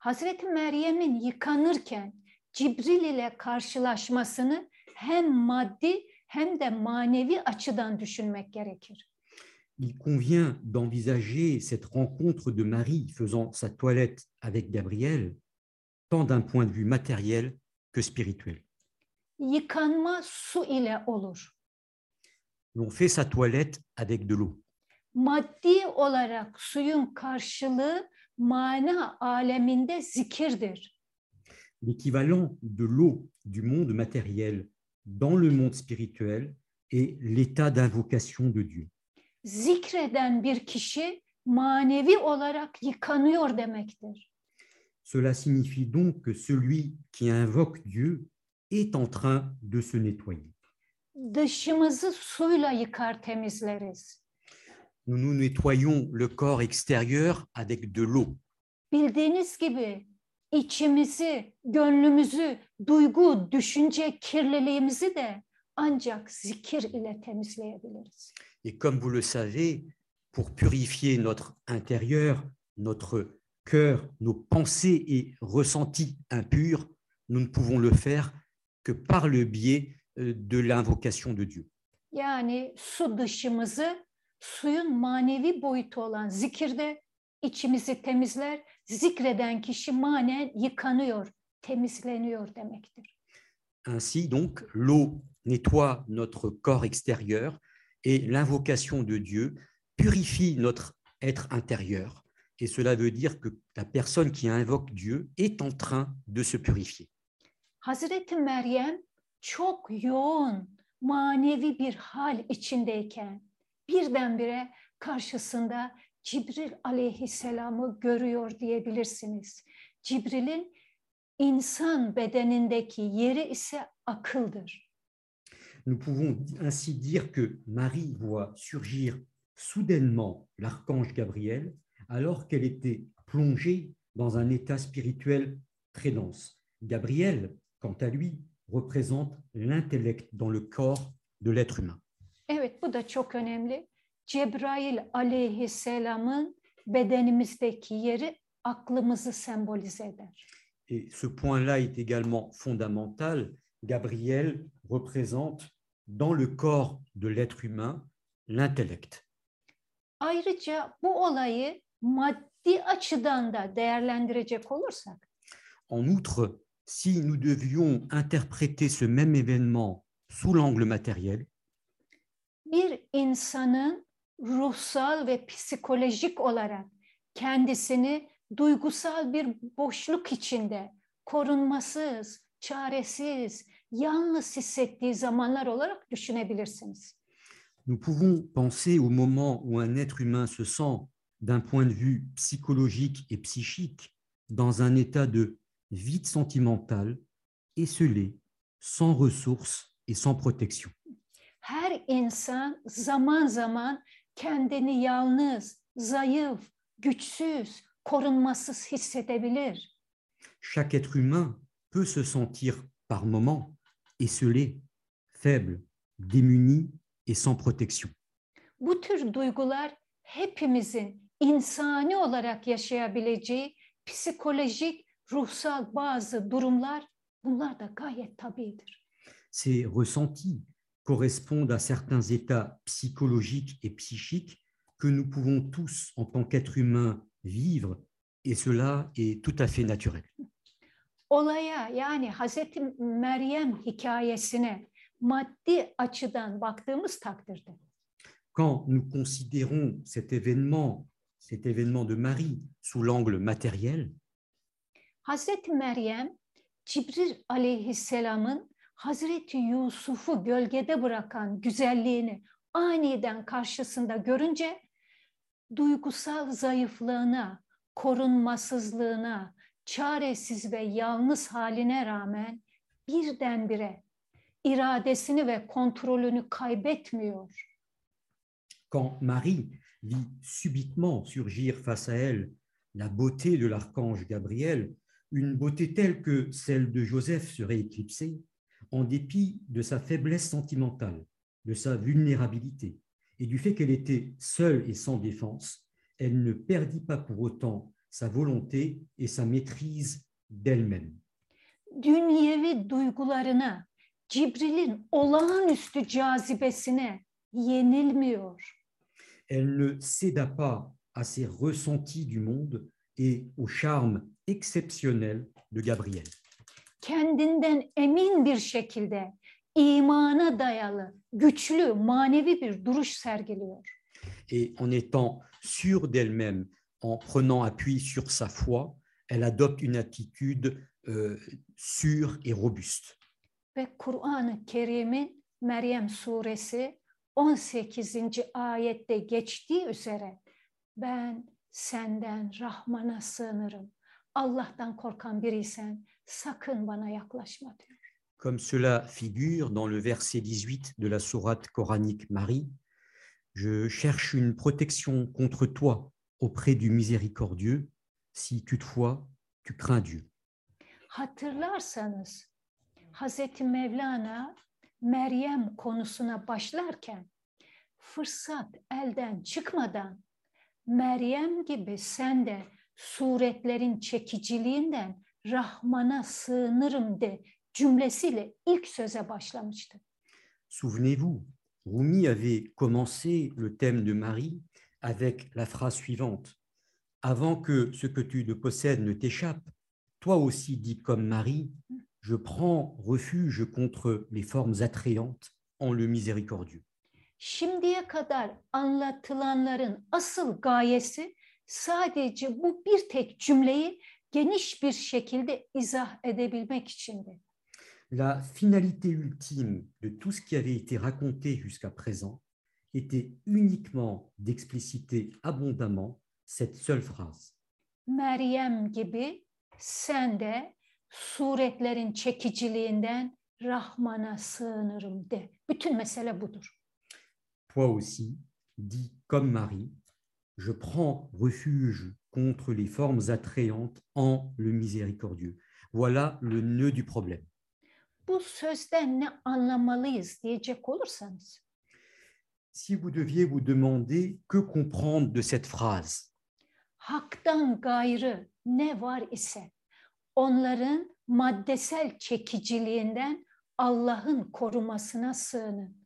Hazreti 0.00 0.46
Meryem'in 0.46 1.20
yıkanırken 1.20 2.14
Cibril 2.52 3.05
ile 3.05 3.37
karşılaşmasını 3.38 4.70
hem 4.94 5.35
maddi 5.35 5.94
hem 6.26 6.61
de 6.61 6.70
manevi 6.70 7.40
açıdan 7.40 8.00
düşünmek 8.00 8.52
gerekir. 8.52 9.11
Il 9.79 9.98
convient 9.98 10.57
d'envisager 10.64 11.61
cette 11.61 11.85
rencontre 11.85 12.50
de 12.50 12.64
Marie 12.64 13.09
faisant 13.09 13.52
sa 13.52 13.68
toilette 13.68 14.24
avec 14.40 14.70
Gabriel, 14.70 15.37
tant 16.09 16.24
d'un 16.24 16.40
point 16.40 16.64
de 16.64 16.72
vue 16.72 16.87
matériel 16.87 17.59
que 17.92 18.00
spirituel. 18.00 18.65
Yıkanma 19.38 20.20
su 20.22 20.64
ile 20.64 21.03
olur. 21.07 21.57
L'on 22.75 22.90
fait 22.90 23.09
sa 23.09 23.25
toilette 23.25 23.81
avec 23.96 24.27
de 24.27 24.35
l'eau. 24.35 24.62
Maddi 25.14 25.87
olarak 25.94 26.61
suyun 26.61 27.14
karşılığı 27.14 28.09
mana 28.38 29.16
aleminde 29.20 30.03
zikirdir. 30.03 30.96
L'équivalent 31.83 32.59
de 32.62 32.85
l'eau 32.85 33.29
du 33.44 33.62
monde 33.62 33.92
matériel 33.92 34.68
dans 35.07 35.37
le 35.37 35.51
monde 35.51 35.75
spirituel 35.75 36.55
est 36.90 37.18
l'état 37.20 37.70
d'invocation 37.70 38.51
de 38.51 38.62
Dieu. 38.62 38.88
Zikreden 39.44 40.42
bir 40.42 40.66
kişi 40.66 41.22
manevi 41.46 42.18
olarak 42.18 42.83
yıkanıyor 42.83 43.59
demektir. 43.59 44.31
Cela 45.05 45.35
signifie 45.35 45.92
donc 45.92 46.25
que 46.25 46.35
celui 46.35 46.96
qui 47.12 47.31
invoque 47.31 47.83
Dieu 47.87 48.29
est 48.70 48.94
en 48.94 49.07
train 49.07 49.57
de 49.62 49.81
se 49.81 49.98
nettoyer. 49.98 50.46
Dışımızı 51.35 52.12
suyla 52.12 52.70
yıkar 52.70 53.22
temizleriz. 53.22 54.22
Nous 55.07 55.18
nous 55.18 55.35
nettoyons 55.35 56.09
le 56.12 56.29
corps 56.29 56.62
extérieur 56.62 57.46
avec 57.55 57.94
de 57.94 58.02
l'eau. 58.02 58.37
Bildiğiniz 58.92 59.59
gibi 59.59 60.07
içimizi, 60.52 61.55
gönlümüzü, 61.64 62.59
duygu, 62.87 63.52
düşünce 63.52 64.18
kirliliğimizi 64.20 65.14
de 65.14 65.42
ancak 65.76 66.31
zikir 66.31 66.83
ile 66.83 67.20
temizleyebiliriz. 67.24 68.35
Et 68.64 68.79
comme 68.79 69.00
vous 69.00 69.14
le 69.14 69.22
savez, 69.22 69.85
pour 70.33 70.55
purifier 70.55 71.18
notre 71.18 71.57
intérieur, 71.66 72.42
notre 72.76 73.38
cœur, 73.64 74.09
nos 74.20 74.35
pensées 74.35 75.05
et 75.09 75.35
ressentis 75.40 76.18
impurs, 76.31 76.88
nous 77.29 77.40
ne 77.40 77.46
pouvons 77.46 77.79
le 77.79 77.90
faire 77.90 78.33
que 78.87 78.92
par 78.92 79.27
le 79.27 79.44
biais 79.44 79.96
euh, 80.18 80.33
de 80.37 80.59
l'invocation 80.59 81.33
de 81.33 81.44
Dieu. 81.44 81.68
Yani 82.12 82.72
su 82.77 83.18
dışımızı 83.18 84.07
suyun 84.40 84.96
manevi 84.96 85.62
boyutu 85.62 86.01
olan 86.01 86.29
zikirde 86.29 87.03
içimizi 87.42 88.03
temizler. 88.03 88.61
Zikreden 88.85 89.61
kişi 89.61 89.92
manen 89.92 90.53
yıkanıyor, 90.55 91.27
temizleniyor 91.62 92.55
demektir. 92.55 93.16
Ainsi 93.87 94.31
donc, 94.31 94.64
l'eau 94.75 95.22
nettoie 95.44 96.05
notre 96.09 96.51
corps 96.62 96.85
extérieur 96.85 97.59
et 98.05 98.18
l'invocation 98.18 99.03
de 99.03 99.18
Dieu 99.18 99.59
purifie 99.96 100.57
notre 100.57 100.94
être 101.22 101.49
intérieur. 101.51 102.25
Et 102.61 102.68
cela 102.68 102.94
veut 102.94 103.11
dire 103.11 103.40
que 103.40 103.49
la 103.77 103.85
personne 103.85 104.31
qui 104.31 104.49
invoque 104.49 104.92
Dieu 104.92 105.29
est 105.37 105.61
en 105.61 105.72
train 105.72 106.14
de 106.27 106.42
se 106.42 106.57
purifier. 106.57 107.09
Hazreti 107.87 108.37
Meryem 108.37 109.03
çok 109.40 109.88
yoğun 110.03 110.70
manevi 111.01 111.79
bir 111.79 111.94
hal 111.94 112.44
içindeyken 112.49 113.42
birdenbire 113.88 114.72
karşısında 114.99 115.94
Cibril 116.22 116.72
aleyhisselamı 116.85 118.01
görüyor 118.01 118.59
diyebilirsiniz. 118.59 119.64
Cibril'in 120.03 120.75
insan 121.38 122.16
bedenindeki 122.16 123.03
yeri 123.03 123.49
ise 123.49 123.87
akıldır. 124.07 124.90
Nous 125.87 126.05
pouvons 126.05 126.61
ainsi 126.61 127.03
dire 127.03 127.33
que 127.33 127.62
Marie 127.66 128.16
voit 128.20 128.55
surgir 128.57 129.14
soudainement 129.57 130.49
l'archange 130.59 131.14
Gabriel 131.14 131.72
alors 132.09 132.49
qu'elle 132.49 132.64
était 132.64 133.01
plongée 133.27 133.94
dans 134.16 134.37
un 134.37 134.51
état 134.51 134.79
spirituel 134.79 135.59
très 135.92 136.14
dense. 136.16 136.57
Gabriel, 136.83 137.57
quant 137.87 138.07
à 138.07 138.11
lui, 138.11 138.38
représente 138.72 139.33
l'intellect 139.55 140.29
dans 140.33 140.51
le 140.51 140.61
corps 140.61 141.12
de 141.40 141.51
l'être 141.51 141.79
humain. 141.81 142.01
Evet 142.49 142.83
bu 142.83 142.92
da 142.92 143.07
çok 143.07 143.35
önemli. 143.35 143.88
Cebrail 144.27 144.99
aleyhisselamın 145.12 146.57
bedenimizdeki 146.87 147.94
yeri 147.94 148.38
aklımızı 148.64 149.33
sembolize 149.33 150.07
eder. 150.07 150.46
Et 150.88 151.11
ce 151.12 151.27
point-là 151.27 151.79
est 151.79 151.99
également 151.99 152.51
fondamental. 152.53 153.57
Gabriel 153.83 154.66
représente 154.90 155.62
dans 156.09 156.38
le 156.38 156.57
corps 156.57 157.01
de 157.16 157.29
l'être 157.29 157.64
humain 157.64 158.09
l'intellect. 158.49 159.25
Ayrıca 160.20 160.92
bu 161.03 161.25
olayı 161.25 161.83
maddi 162.01 162.83
açıdan 162.87 163.53
da 163.53 163.77
değerlendirecek 163.77 164.72
olursak 164.72 165.29
En 165.88 166.09
outre, 166.09 166.51
si 166.87 167.20
nous 167.20 167.37
devions 167.37 168.07
interpréter 168.11 168.88
ce 168.88 169.05
même 169.05 169.35
événement 169.35 170.05
sous 170.31 170.55
l'angle 170.55 170.85
matériel, 170.85 171.46
bir 172.66 172.99
insanın 173.12 174.07
ruhsal 174.40 175.27
ve 175.27 175.46
psikolojik 175.46 176.40
olarak 176.40 176.87
kendisini 177.35 178.29
duygusal 178.57 179.33
bir 179.33 179.46
boşluk 179.79 180.33
içinde 180.33 180.92
korunmasız, 181.25 182.40
çaresiz, 182.61 183.66
yalnız 183.92 184.57
hissettiği 184.57 185.14
zamanlar 185.14 185.66
olarak 185.66 186.11
düşünebilirsiniz. 186.11 187.16
nous 187.87 187.96
pouvons 187.96 188.42
penser 188.55 188.99
au 188.99 189.09
moment 189.09 189.62
où 189.64 189.79
un 189.79 189.94
être 189.94 190.20
humain 190.20 190.46
se 190.46 190.64
sent, 190.64 190.99
d'un 191.40 191.61
point 191.61 191.87
de 191.87 191.92
vue 191.92 192.25
psychologique 192.35 193.27
et 193.31 193.37
psychique, 193.37 194.16
dans 194.51 194.83
un 194.83 194.96
état 194.96 195.27
de 195.27 195.59
vide 195.90 196.27
sentimental, 196.27 197.18
esselé, 197.77 198.38
sans 198.81 199.14
ressources 199.14 199.94
et 200.07 200.14
sans 200.14 200.35
protection. 200.35 200.90
Her 201.61 202.03
insan 202.09 202.77
zaman 202.87 203.46
zaman 203.46 204.03
kendini 204.35 205.03
yalnız, 205.03 205.83
zayıf, 205.96 206.61
güçsüz, 206.99 207.85
korunmasız 208.05 208.87
hissedebilir. 208.92 209.96
Chaque 210.61 210.94
être 210.94 211.16
humain 211.16 211.61
peut 211.90 212.07
se 212.07 212.25
sentir 212.25 212.75
par 213.09 213.25
moments 213.25 213.77
esselé, 214.20 214.81
faible, 215.33 215.83
démuni 216.18 216.90
et 217.27 217.35
sans 217.35 217.57
protection. 217.57 218.11
Bu 218.81 219.01
tür 219.01 219.35
duygular 219.35 219.96
hepimizin 220.22 221.31
insani 221.40 222.16
olarak 222.16 222.66
yaşayabileceği 222.66 223.77
psikolojik, 224.07 225.05
ruhsal 225.32 225.94
bazı 225.94 226.50
durumlar 226.50 227.04
bunlar 227.44 227.80
da 227.80 227.86
gayet 227.96 228.38
tabidir. 228.38 229.06
Ces 229.50 229.86
ressentis 229.86 230.62
correspondent 231.04 231.72
à 231.72 231.78
certains 231.78 232.22
états 232.22 232.80
psychologiques 232.84 233.78
et 233.82 233.90
psychiques 233.90 234.62
que 234.98 235.08
nous 235.08 235.30
pouvons 235.30 235.70
tous, 235.70 236.12
en 236.16 236.24
tant 236.24 236.44
qu'êtres 236.44 236.78
humains, 236.78 237.22
vivre, 237.44 238.02
et 238.44 238.54
cela 238.54 239.10
est 239.16 239.44
tout 239.44 239.56
à 239.58 239.66
fait 239.66 239.84
naturel. 239.84 240.24
Olaya 241.30 241.88
yani 241.88 242.30
Hazreti 242.30 242.80
Meryem 242.98 243.76
hikayesine 243.86 244.86
maddi 245.20 245.94
açıdan 245.98 246.60
baktığımız 246.60 247.20
takdirde 247.20 247.78
Quand 248.52 248.88
nous 248.88 249.08
considérons 249.12 250.02
cet 250.04 250.32
événement, 250.32 251.06
cet 251.38 251.66
événement 251.66 252.06
de 252.08 252.14
Marie 252.14 252.62
sous 252.80 253.02
l'angle 253.02 253.38
matériel, 253.38 254.12
Hazreti 255.26 255.72
Meryem 255.72 256.36
Cibril 256.84 257.34
aleyhisselamın 257.48 258.70
Hazreti 258.94 259.56
Yusuf'u 259.56 260.44
gölgede 260.44 261.02
bırakan 261.02 261.60
güzelliğini 261.60 262.42
aniden 262.74 263.44
karşısında 263.44 264.16
görünce 264.16 264.80
duygusal 265.76 266.50
zayıflığına, 266.50 267.62
korunmasızlığına, 267.94 269.54
çaresiz 269.84 270.72
ve 270.72 270.82
yalnız 270.82 271.48
haline 271.48 272.06
rağmen 272.06 272.62
birdenbire 273.08 274.02
iradesini 274.64 275.46
ve 275.46 275.66
kontrolünü 275.66 276.48
kaybetmiyor. 276.50 277.66
quand 278.92 279.22
Marie 279.22 279.64
vit 280.02 280.44
subitement 280.44 281.26
surgir 281.26 281.72
face 281.72 282.12
à 282.12 282.14
elle 282.14 282.50
la 282.94 283.08
beauté 283.08 283.58
de 283.58 283.66
l'archange 283.66 284.24
Gabriel, 284.28 284.94
une 285.37 285.55
beauté 285.55 285.92
telle 285.92 286.22
que 286.22 286.51
celle 286.51 286.90
de 286.90 287.05
Joseph 287.05 287.53
serait 287.53 287.81
éclipsée, 287.81 288.40
en 288.90 289.05
dépit 289.05 289.61
de 289.68 289.83
sa 289.83 290.01
faiblesse 290.01 290.49
sentimentale, 290.49 291.27
de 291.66 291.75
sa 291.75 291.96
vulnérabilité 291.96 292.99
et 293.38 293.46
du 293.46 293.59
fait 293.59 293.75
qu'elle 293.75 293.90
était 293.90 294.35
seule 294.38 294.88
et 294.88 294.94
sans 294.94 295.18
défense, 295.18 295.87
elle 296.18 296.42
ne 296.42 296.55
perdit 296.55 297.03
pas 297.03 297.18
pour 297.18 297.38
autant 297.40 297.92
sa 298.09 298.29
volonté 298.29 299.03
et 299.18 299.27
sa 299.27 299.44
maîtrise 299.44 300.25
d'elle-même. 300.49 301.12
Dünyevi 302.03 302.88
duygularına, 302.88 303.87
Cibril'in 304.29 305.07
olağanüstü 305.12 306.07
cazibesine 306.09 307.25
yenilmiyor. 307.53 308.61
Elle 309.49 309.77
ne 309.77 310.01
céda 310.01 310.46
pas 310.46 310.96
à 311.14 311.25
ses 311.25 311.46
ressentis 311.46 312.25
du 312.25 312.40
monde 312.40 312.88
et 313.18 313.46
au 313.57 313.66
charme 313.66 314.29
exceptionnel 314.46 315.46
de 315.72 315.80
Gabriel. 315.80 316.26
kendinden 317.00 317.92
emin 317.96 318.44
bir 318.44 318.56
şekilde 318.56 319.32
imana 319.74 320.59
dayalı, 320.59 321.14
güçlü, 321.32 321.92
manevi 321.92 322.61
bir 322.61 322.85
duruş 322.85 323.12
sergiliyor. 323.12 323.87
Et 324.50 324.80
en 324.80 324.90
étant 324.90 325.40
sûre 325.61 326.12
d'elle-même, 326.12 326.68
en 327.00 327.18
prenant 327.18 327.64
appui 327.64 328.00
sur 328.00 328.30
sa 328.30 328.48
foi, 328.48 328.96
elle 329.28 329.44
adopte 329.44 329.82
une 329.82 329.96
attitude 329.96 330.78
euh, 331.09 331.38
sûre 331.76 332.38
et 332.44 332.54
robuste. 332.54 333.16
Ve 333.76 333.87
Kur'an-ı 333.98 334.64
Kerim'in 334.66 335.44
Meryem 335.61 336.09
suresi 336.09 336.98
18. 337.37 338.16
ayette 338.54 339.18
geçtiği 339.18 339.87
üzere 339.87 340.40
ben 340.96 341.46
senden 341.70 342.50
Rahman'a 342.61 343.20
sığınırım. 343.20 343.92
Allah'tan 344.37 344.96
korkan 344.96 345.42
biriysen 345.42 346.07
sakın 346.27 346.87
bana 346.87 347.11
yaklaşma 347.11 347.79
diyor. 347.79 347.99
Comme 348.38 348.59
cela 348.59 349.01
figure 349.01 349.75
dans 349.75 349.90
le 349.90 350.05
verset 350.05 350.42
18 350.42 350.94
de 350.99 351.11
la 351.11 351.18
sourate 351.18 351.68
coranique 351.68 352.31
Marie, 352.31 352.68
je 353.55 353.88
cherche 353.88 354.35
une 354.35 354.57
protection 354.57 355.33
contre 355.33 355.66
toi 355.66 356.12
auprès 356.40 356.75
du 356.75 356.90
miséricordieux, 356.90 357.88
si 358.33 358.64
toutefois 358.64 359.27
tu 359.64 359.77
crains 359.77 360.05
Dieu. 360.05 360.29
Hatırlarsanız 361.09 362.51
Hazreti 363.12 363.64
Mevlana 363.64 364.55
Meryem 365.01 365.77
konusuna 365.77 366.49
başlarken 366.49 367.31
fırsat 367.99 368.75
elden 368.90 369.42
çıkmadan 369.42 370.25
Meryem 370.87 371.64
gibi 371.64 371.99
sen 371.99 372.46
de 372.46 372.75
suretlerin 372.96 374.00
çekiciliğinden 374.00 375.22
Rahman'a 375.46 376.22
sığınırım 376.22 377.20
de 377.20 377.42
cümlesiyle 377.74 378.54
ilk 378.66 378.87
söze 378.87 379.28
başlamıştı. 379.28 380.00
Souvenez-vous, 380.68 381.42
Rumi 381.87 382.28
avait 382.28 382.64
commencé 382.76 383.50
le 383.56 383.76
thème 383.76 384.04
de 384.04 384.12
Marie 384.12 384.61
avec 385.02 385.54
la 385.56 385.66
phrase 385.66 385.94
suivante. 385.94 386.56
Avant 387.22 387.62
que 387.62 387.92
ce 387.92 388.06
que 388.06 388.20
tu 388.20 388.44
ne 388.44 388.54
possèdes 388.54 389.00
ne 389.00 389.12
t'échappe, 389.12 389.64
toi 390.20 390.37
aussi 390.37 390.76
dis 390.76 391.02
comme 391.02 391.28
Marie, 391.28 391.70
je 392.20 392.35
prends 392.35 392.96
refuge 392.98 393.64
contre 393.72 394.26
les 394.30 394.42
formes 394.42 394.74
attrayantes 394.80 395.52
en 395.78 395.92
le 395.92 396.06
miséricordieux. 396.09 396.82
Şimdiye 397.38 398.06
kadar 398.09 398.50
anlatılanların 398.72 400.06
asıl 400.12 400.61
gayesi 400.61 401.36
sadece 401.66 402.59
bu 402.59 402.85
bir 402.87 403.09
tek 403.09 403.40
cümleyi 403.40 404.00
geniş 404.33 404.83
bir 404.83 404.92
şekilde 404.92 405.66
izah 405.74 406.18
edebilmek 406.24 406.88
içindi. 406.88 407.40
La 408.12 408.42
finalité 408.55 409.09
ultime 409.09 409.83
de 410.02 410.18
tout 410.18 410.33
ce 410.33 410.40
qui 410.40 410.57
avait 410.57 410.76
été 410.76 410.96
raconté 410.96 411.57
jusqu'à 411.57 411.90
présent 411.90 412.40
était 412.94 413.31
uniquement 413.46 414.33
d'expliciter 414.38 415.31
abondamment 415.42 416.20
cette 416.44 416.76
seule 416.76 417.02
phrase. 417.02 417.52
Meryem 418.07 418.92
gibi 418.92 419.44
sen 419.79 420.40
de 420.40 420.74
suretlerin 421.11 422.12
çekiciliğinden 422.12 423.38
Rahman'a 423.62 424.38
sığınırım 424.38 425.31
de. 425.31 425.50
Bütün 425.68 425.96
mesele 425.96 426.40
budur. 426.40 426.81
Toi 427.68 427.87
aussi, 427.87 428.38
dis 428.79 429.12
comme 429.29 429.50
Marie, 429.52 429.90
je 430.56 430.72
prends 430.72 431.30
refuge 431.32 432.14
contre 432.30 432.72
les 432.72 432.86
formes 432.86 433.22
attrayantes 433.28 434.00
en 434.14 434.52
le 434.58 434.72
miséricordieux. 434.72 435.58
Voilà 435.92 436.38
le 436.42 436.60
nœud 436.60 436.92
du 436.92 437.04
problème. 437.04 437.44
Bu 438.26 438.40
sözden 438.40 439.20
ne 439.20 439.28
anlamalıyız 439.44 440.42
diyecek 440.42 440.88
olursanız, 440.88 441.66
Si 442.72 442.94
vous 442.94 443.10
deviez 443.10 443.46
vous 443.46 443.60
demander 443.60 444.38
que 444.48 444.58
comprendre 444.58 445.32
de 445.32 445.42
cette 445.42 445.66
phrase, 445.66 446.30
haktan 446.98 447.80
gayrı 447.80 448.48
ne 448.66 449.00
var 449.00 449.22
ise 449.30 449.70
onların 450.34 451.16
maddesel 451.26 452.18
çekiciliğinden 452.18 453.46
Allah'ın 453.78 454.50
korumasına 454.50 455.34
sığının. 455.34 455.96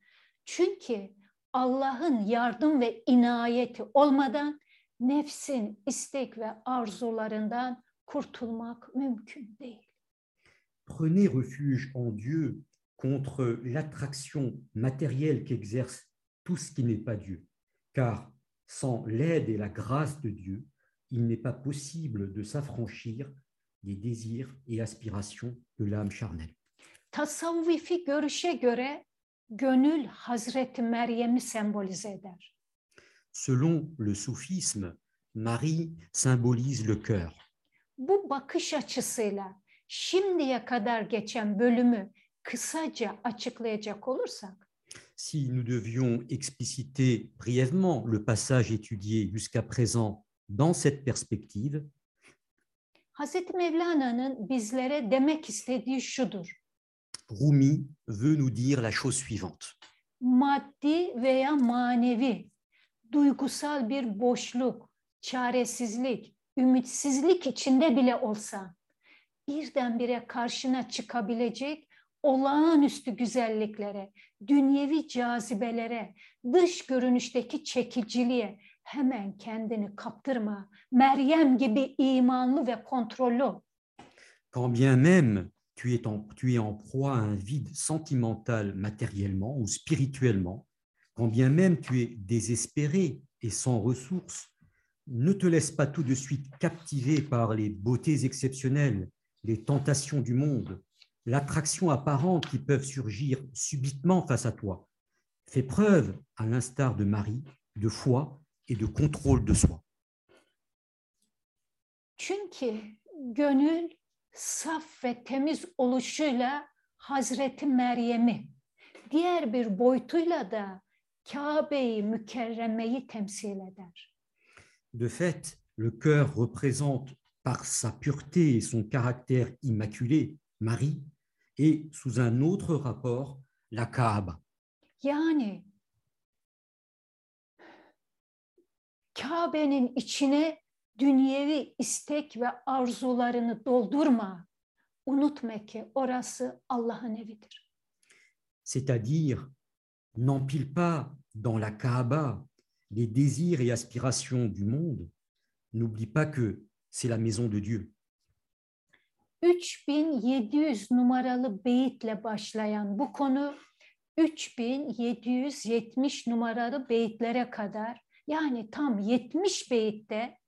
Çünkü 0.45 1.11
Allah'ın 1.53 2.27
yardım 2.27 2.81
ve 2.81 3.03
inayeti 3.07 3.85
olmadan 3.95 4.61
nefsin 5.01 5.83
istek 5.87 6.39
ve 6.39 6.51
arzularından 6.65 7.83
kurtulmak 8.07 8.95
mümkün 8.95 9.57
değil. 9.61 9.91
prenez 10.91 11.29
refuge 11.29 11.91
en 11.95 12.11
Dieu 12.11 12.63
contre 12.97 13.61
l'attraction 13.65 14.61
matérielle 14.75 15.45
qu'exerce 15.45 16.09
tout 16.45 16.57
ce 16.57 16.73
qui 16.73 16.85
n'est 16.85 16.99
pas 16.99 17.17
Dieu. 17.17 17.47
Car 17.95 18.31
sans 18.67 19.05
l'aide 19.07 19.49
et 19.49 19.57
la 19.57 19.69
grâce 19.69 20.21
de 20.21 20.31
Dieu, 20.31 20.67
il 21.11 21.27
n'est 21.27 21.37
pas 21.37 21.53
possible 21.53 22.33
de 22.33 22.43
s'affranchir 22.43 23.31
des 23.83 23.97
désirs 23.97 24.55
et 24.67 24.81
aspirations 24.81 25.57
de 25.79 25.85
l'âme 25.85 26.11
charnelle. 26.11 26.55
Tasavvufi 27.11 28.05
görüşe 28.05 28.53
göre 28.53 29.05
gönül 29.51 30.05
Hazreti 30.07 30.83
Meryem'i 30.83 31.41
sembolize 31.41 32.11
eder. 32.11 32.57
Selon 33.33 33.97
le 33.99 34.15
soufisme, 34.15 34.97
Marie 35.35 35.91
symbolise 36.13 36.89
le 36.89 37.03
cœur. 37.03 37.33
Bu 37.99 38.31
bakış 38.31 38.75
açısıyla 38.75 39.63
şimdiye 39.89 40.65
kadar 40.65 41.03
geçen 41.03 41.59
bölümü 41.59 42.13
kısaca 42.43 43.17
açıklayacak 43.25 44.09
olursak, 44.09 44.71
Si 45.17 45.49
nous 45.49 45.67
devions 45.67 46.25
expliciter 46.31 47.31
brièvement 47.39 48.07
le 48.07 48.25
passage 48.25 48.73
étudié 48.73 49.29
jusqu'à 49.29 49.63
présent 49.63 50.25
dans 50.49 50.73
cette 50.73 51.05
perspective, 51.05 51.85
Hazreti 53.13 53.57
Mevlana'nın 53.57 54.49
bizlere 54.49 55.11
demek 55.11 55.49
istediği 55.49 56.01
şudur. 56.01 56.60
Rumi 57.31 57.87
veut 58.09 58.37
nous 58.37 58.51
dire 58.51 58.83
la 58.83 58.91
chose 58.91 59.17
suivante. 59.17 59.67
Maddi 60.21 61.23
veya 61.23 61.57
manevi, 61.57 62.51
duygusal 63.13 63.89
bir 63.89 64.21
boşluk, 64.21 64.91
çaresizlik, 65.21 66.37
ümitsizlik 66.57 67.47
içinde 67.47 67.97
bile 67.97 68.17
olsan 68.17 68.75
birdenbire 69.49 70.25
karşına 70.27 70.89
çıkabilecek 70.89 71.89
olağanüstü 72.23 73.11
güzelliklere, 73.11 74.13
dünyevi 74.47 75.09
cazibelere, 75.09 76.15
dış 76.53 76.87
görünüşteki 76.87 77.65
çekiciliğe 77.65 78.59
hemen 78.85 79.39
kendini 79.39 79.97
kaptırma. 79.97 80.71
Meryem 80.93 81.59
gibi 81.59 81.95
imanlı 81.99 82.67
ve 82.67 82.85
kontrollü. 82.85 83.43
ol. 83.43 83.61
Quand 84.53 84.79
bien 84.79 84.99
même 84.99 85.51
tu 85.81 85.95
es, 85.95 86.07
en, 86.07 86.29
tu 86.37 86.53
es 86.53 86.59
en 86.59 86.75
proie 86.75 87.17
à 87.17 87.21
un 87.21 87.35
vide 87.35 87.75
sentimental 87.75 88.75
matériellement 88.75 89.57
ou 89.57 89.67
spirituellement, 89.67 90.67
quand 91.15 91.27
bien 91.27 91.49
même 91.49 91.81
tu 91.81 92.03
es 92.03 92.17
désespéré 92.19 93.23
et 93.41 93.49
sans 93.49 93.81
ressources, 93.81 94.51
ne 95.07 95.33
te 95.33 95.47
laisse 95.47 95.71
pas 95.71 95.87
tout 95.87 96.03
de 96.03 96.15
suite 96.15 96.55
captiver 96.59 97.23
par 97.23 97.55
les 97.55 97.71
beautés 97.71 98.27
exceptionnelles, 98.27 99.09
les 99.43 99.65
tentations 99.65 100.21
du 100.21 100.35
monde, 100.35 100.83
l'attraction 101.25 101.89
apparente 101.89 102.47
qui 102.47 102.59
peuvent 102.59 102.85
surgir 102.85 103.39
subitement 103.55 104.27
face 104.27 104.45
à 104.45 104.53
toi. 104.53 104.87
Fais 105.49 105.63
preuve, 105.63 106.15
à 106.37 106.45
l'instar 106.45 106.95
de 106.95 107.05
Marie, 107.05 107.43
de 107.77 107.89
foi 107.89 108.39
et 108.69 108.77
de 108.77 108.85
contrôle 108.85 109.47
de 109.47 109.55
soi. 109.55 109.83
Saf 114.33 115.05
ve 115.05 115.25
temiz 115.25 115.65
oluşuyla 115.79 116.69
Hazreti 116.97 117.67
Meryem'i, 117.67 118.49
diğer 119.11 119.53
bir 119.53 119.79
boyutuyla 119.79 120.51
da 120.51 120.83
Kabe'yi 121.33 122.03
mükerremeyi 122.03 123.07
temsil 123.07 123.61
eder. 123.73 124.17
De 124.95 125.09
fait, 125.09 125.59
le 125.79 125.91
cœur 125.91 126.35
représente 126.35 127.15
par 127.43 127.65
sa 127.65 127.93
pureté 127.93 128.57
et 128.57 128.61
son 128.61 128.85
caractère 128.85 129.53
immaculé 129.63 130.37
Marie 130.61 131.03
et 131.59 131.89
sous 131.93 132.21
un 132.21 132.41
autre 132.41 132.75
rapport 132.75 133.41
la 133.71 133.87
Kaaba. 133.87 134.41
Yani 135.03 135.65
Kabe'nin 139.15 139.93
içine 139.97 140.60
dünyevi 141.01 141.75
istek 141.79 142.37
ve 142.37 142.49
arzularını 142.67 143.65
doldurma. 143.65 144.47
Unutma 145.07 145.67
ki 145.67 145.91
orası 145.95 146.61
Allah'ın 146.69 147.17
evidir. 147.17 147.71
C'est-à-dire, 148.65 149.41
n'empile 150.17 150.75
pas 150.75 151.07
dans 151.35 151.61
la 151.61 151.79
Kaaba 151.79 152.45
les 152.91 153.07
désirs 153.07 153.61
et 153.61 153.73
aspirations 153.73 154.47
du 154.47 154.65
monde. 154.65 155.09
N'oublie 155.73 156.07
pas 156.07 156.27
que 156.27 156.65
c'est 156.91 157.09
la 157.09 157.19
maison 157.19 157.49
de 157.49 157.59
Dieu. 157.59 157.93
3700 159.43 160.91
numaralı 160.91 161.65
beyitle 161.65 162.25
başlayan 162.25 162.99
bu 162.99 163.13
konu 163.13 163.55
3770 164.17 166.27
numaralı 166.27 166.89
beyitlere 166.89 167.51
kadar 167.51 168.01
yani 168.27 168.71
tam 168.71 168.99
70 168.99 169.71
beyitte 169.71 170.40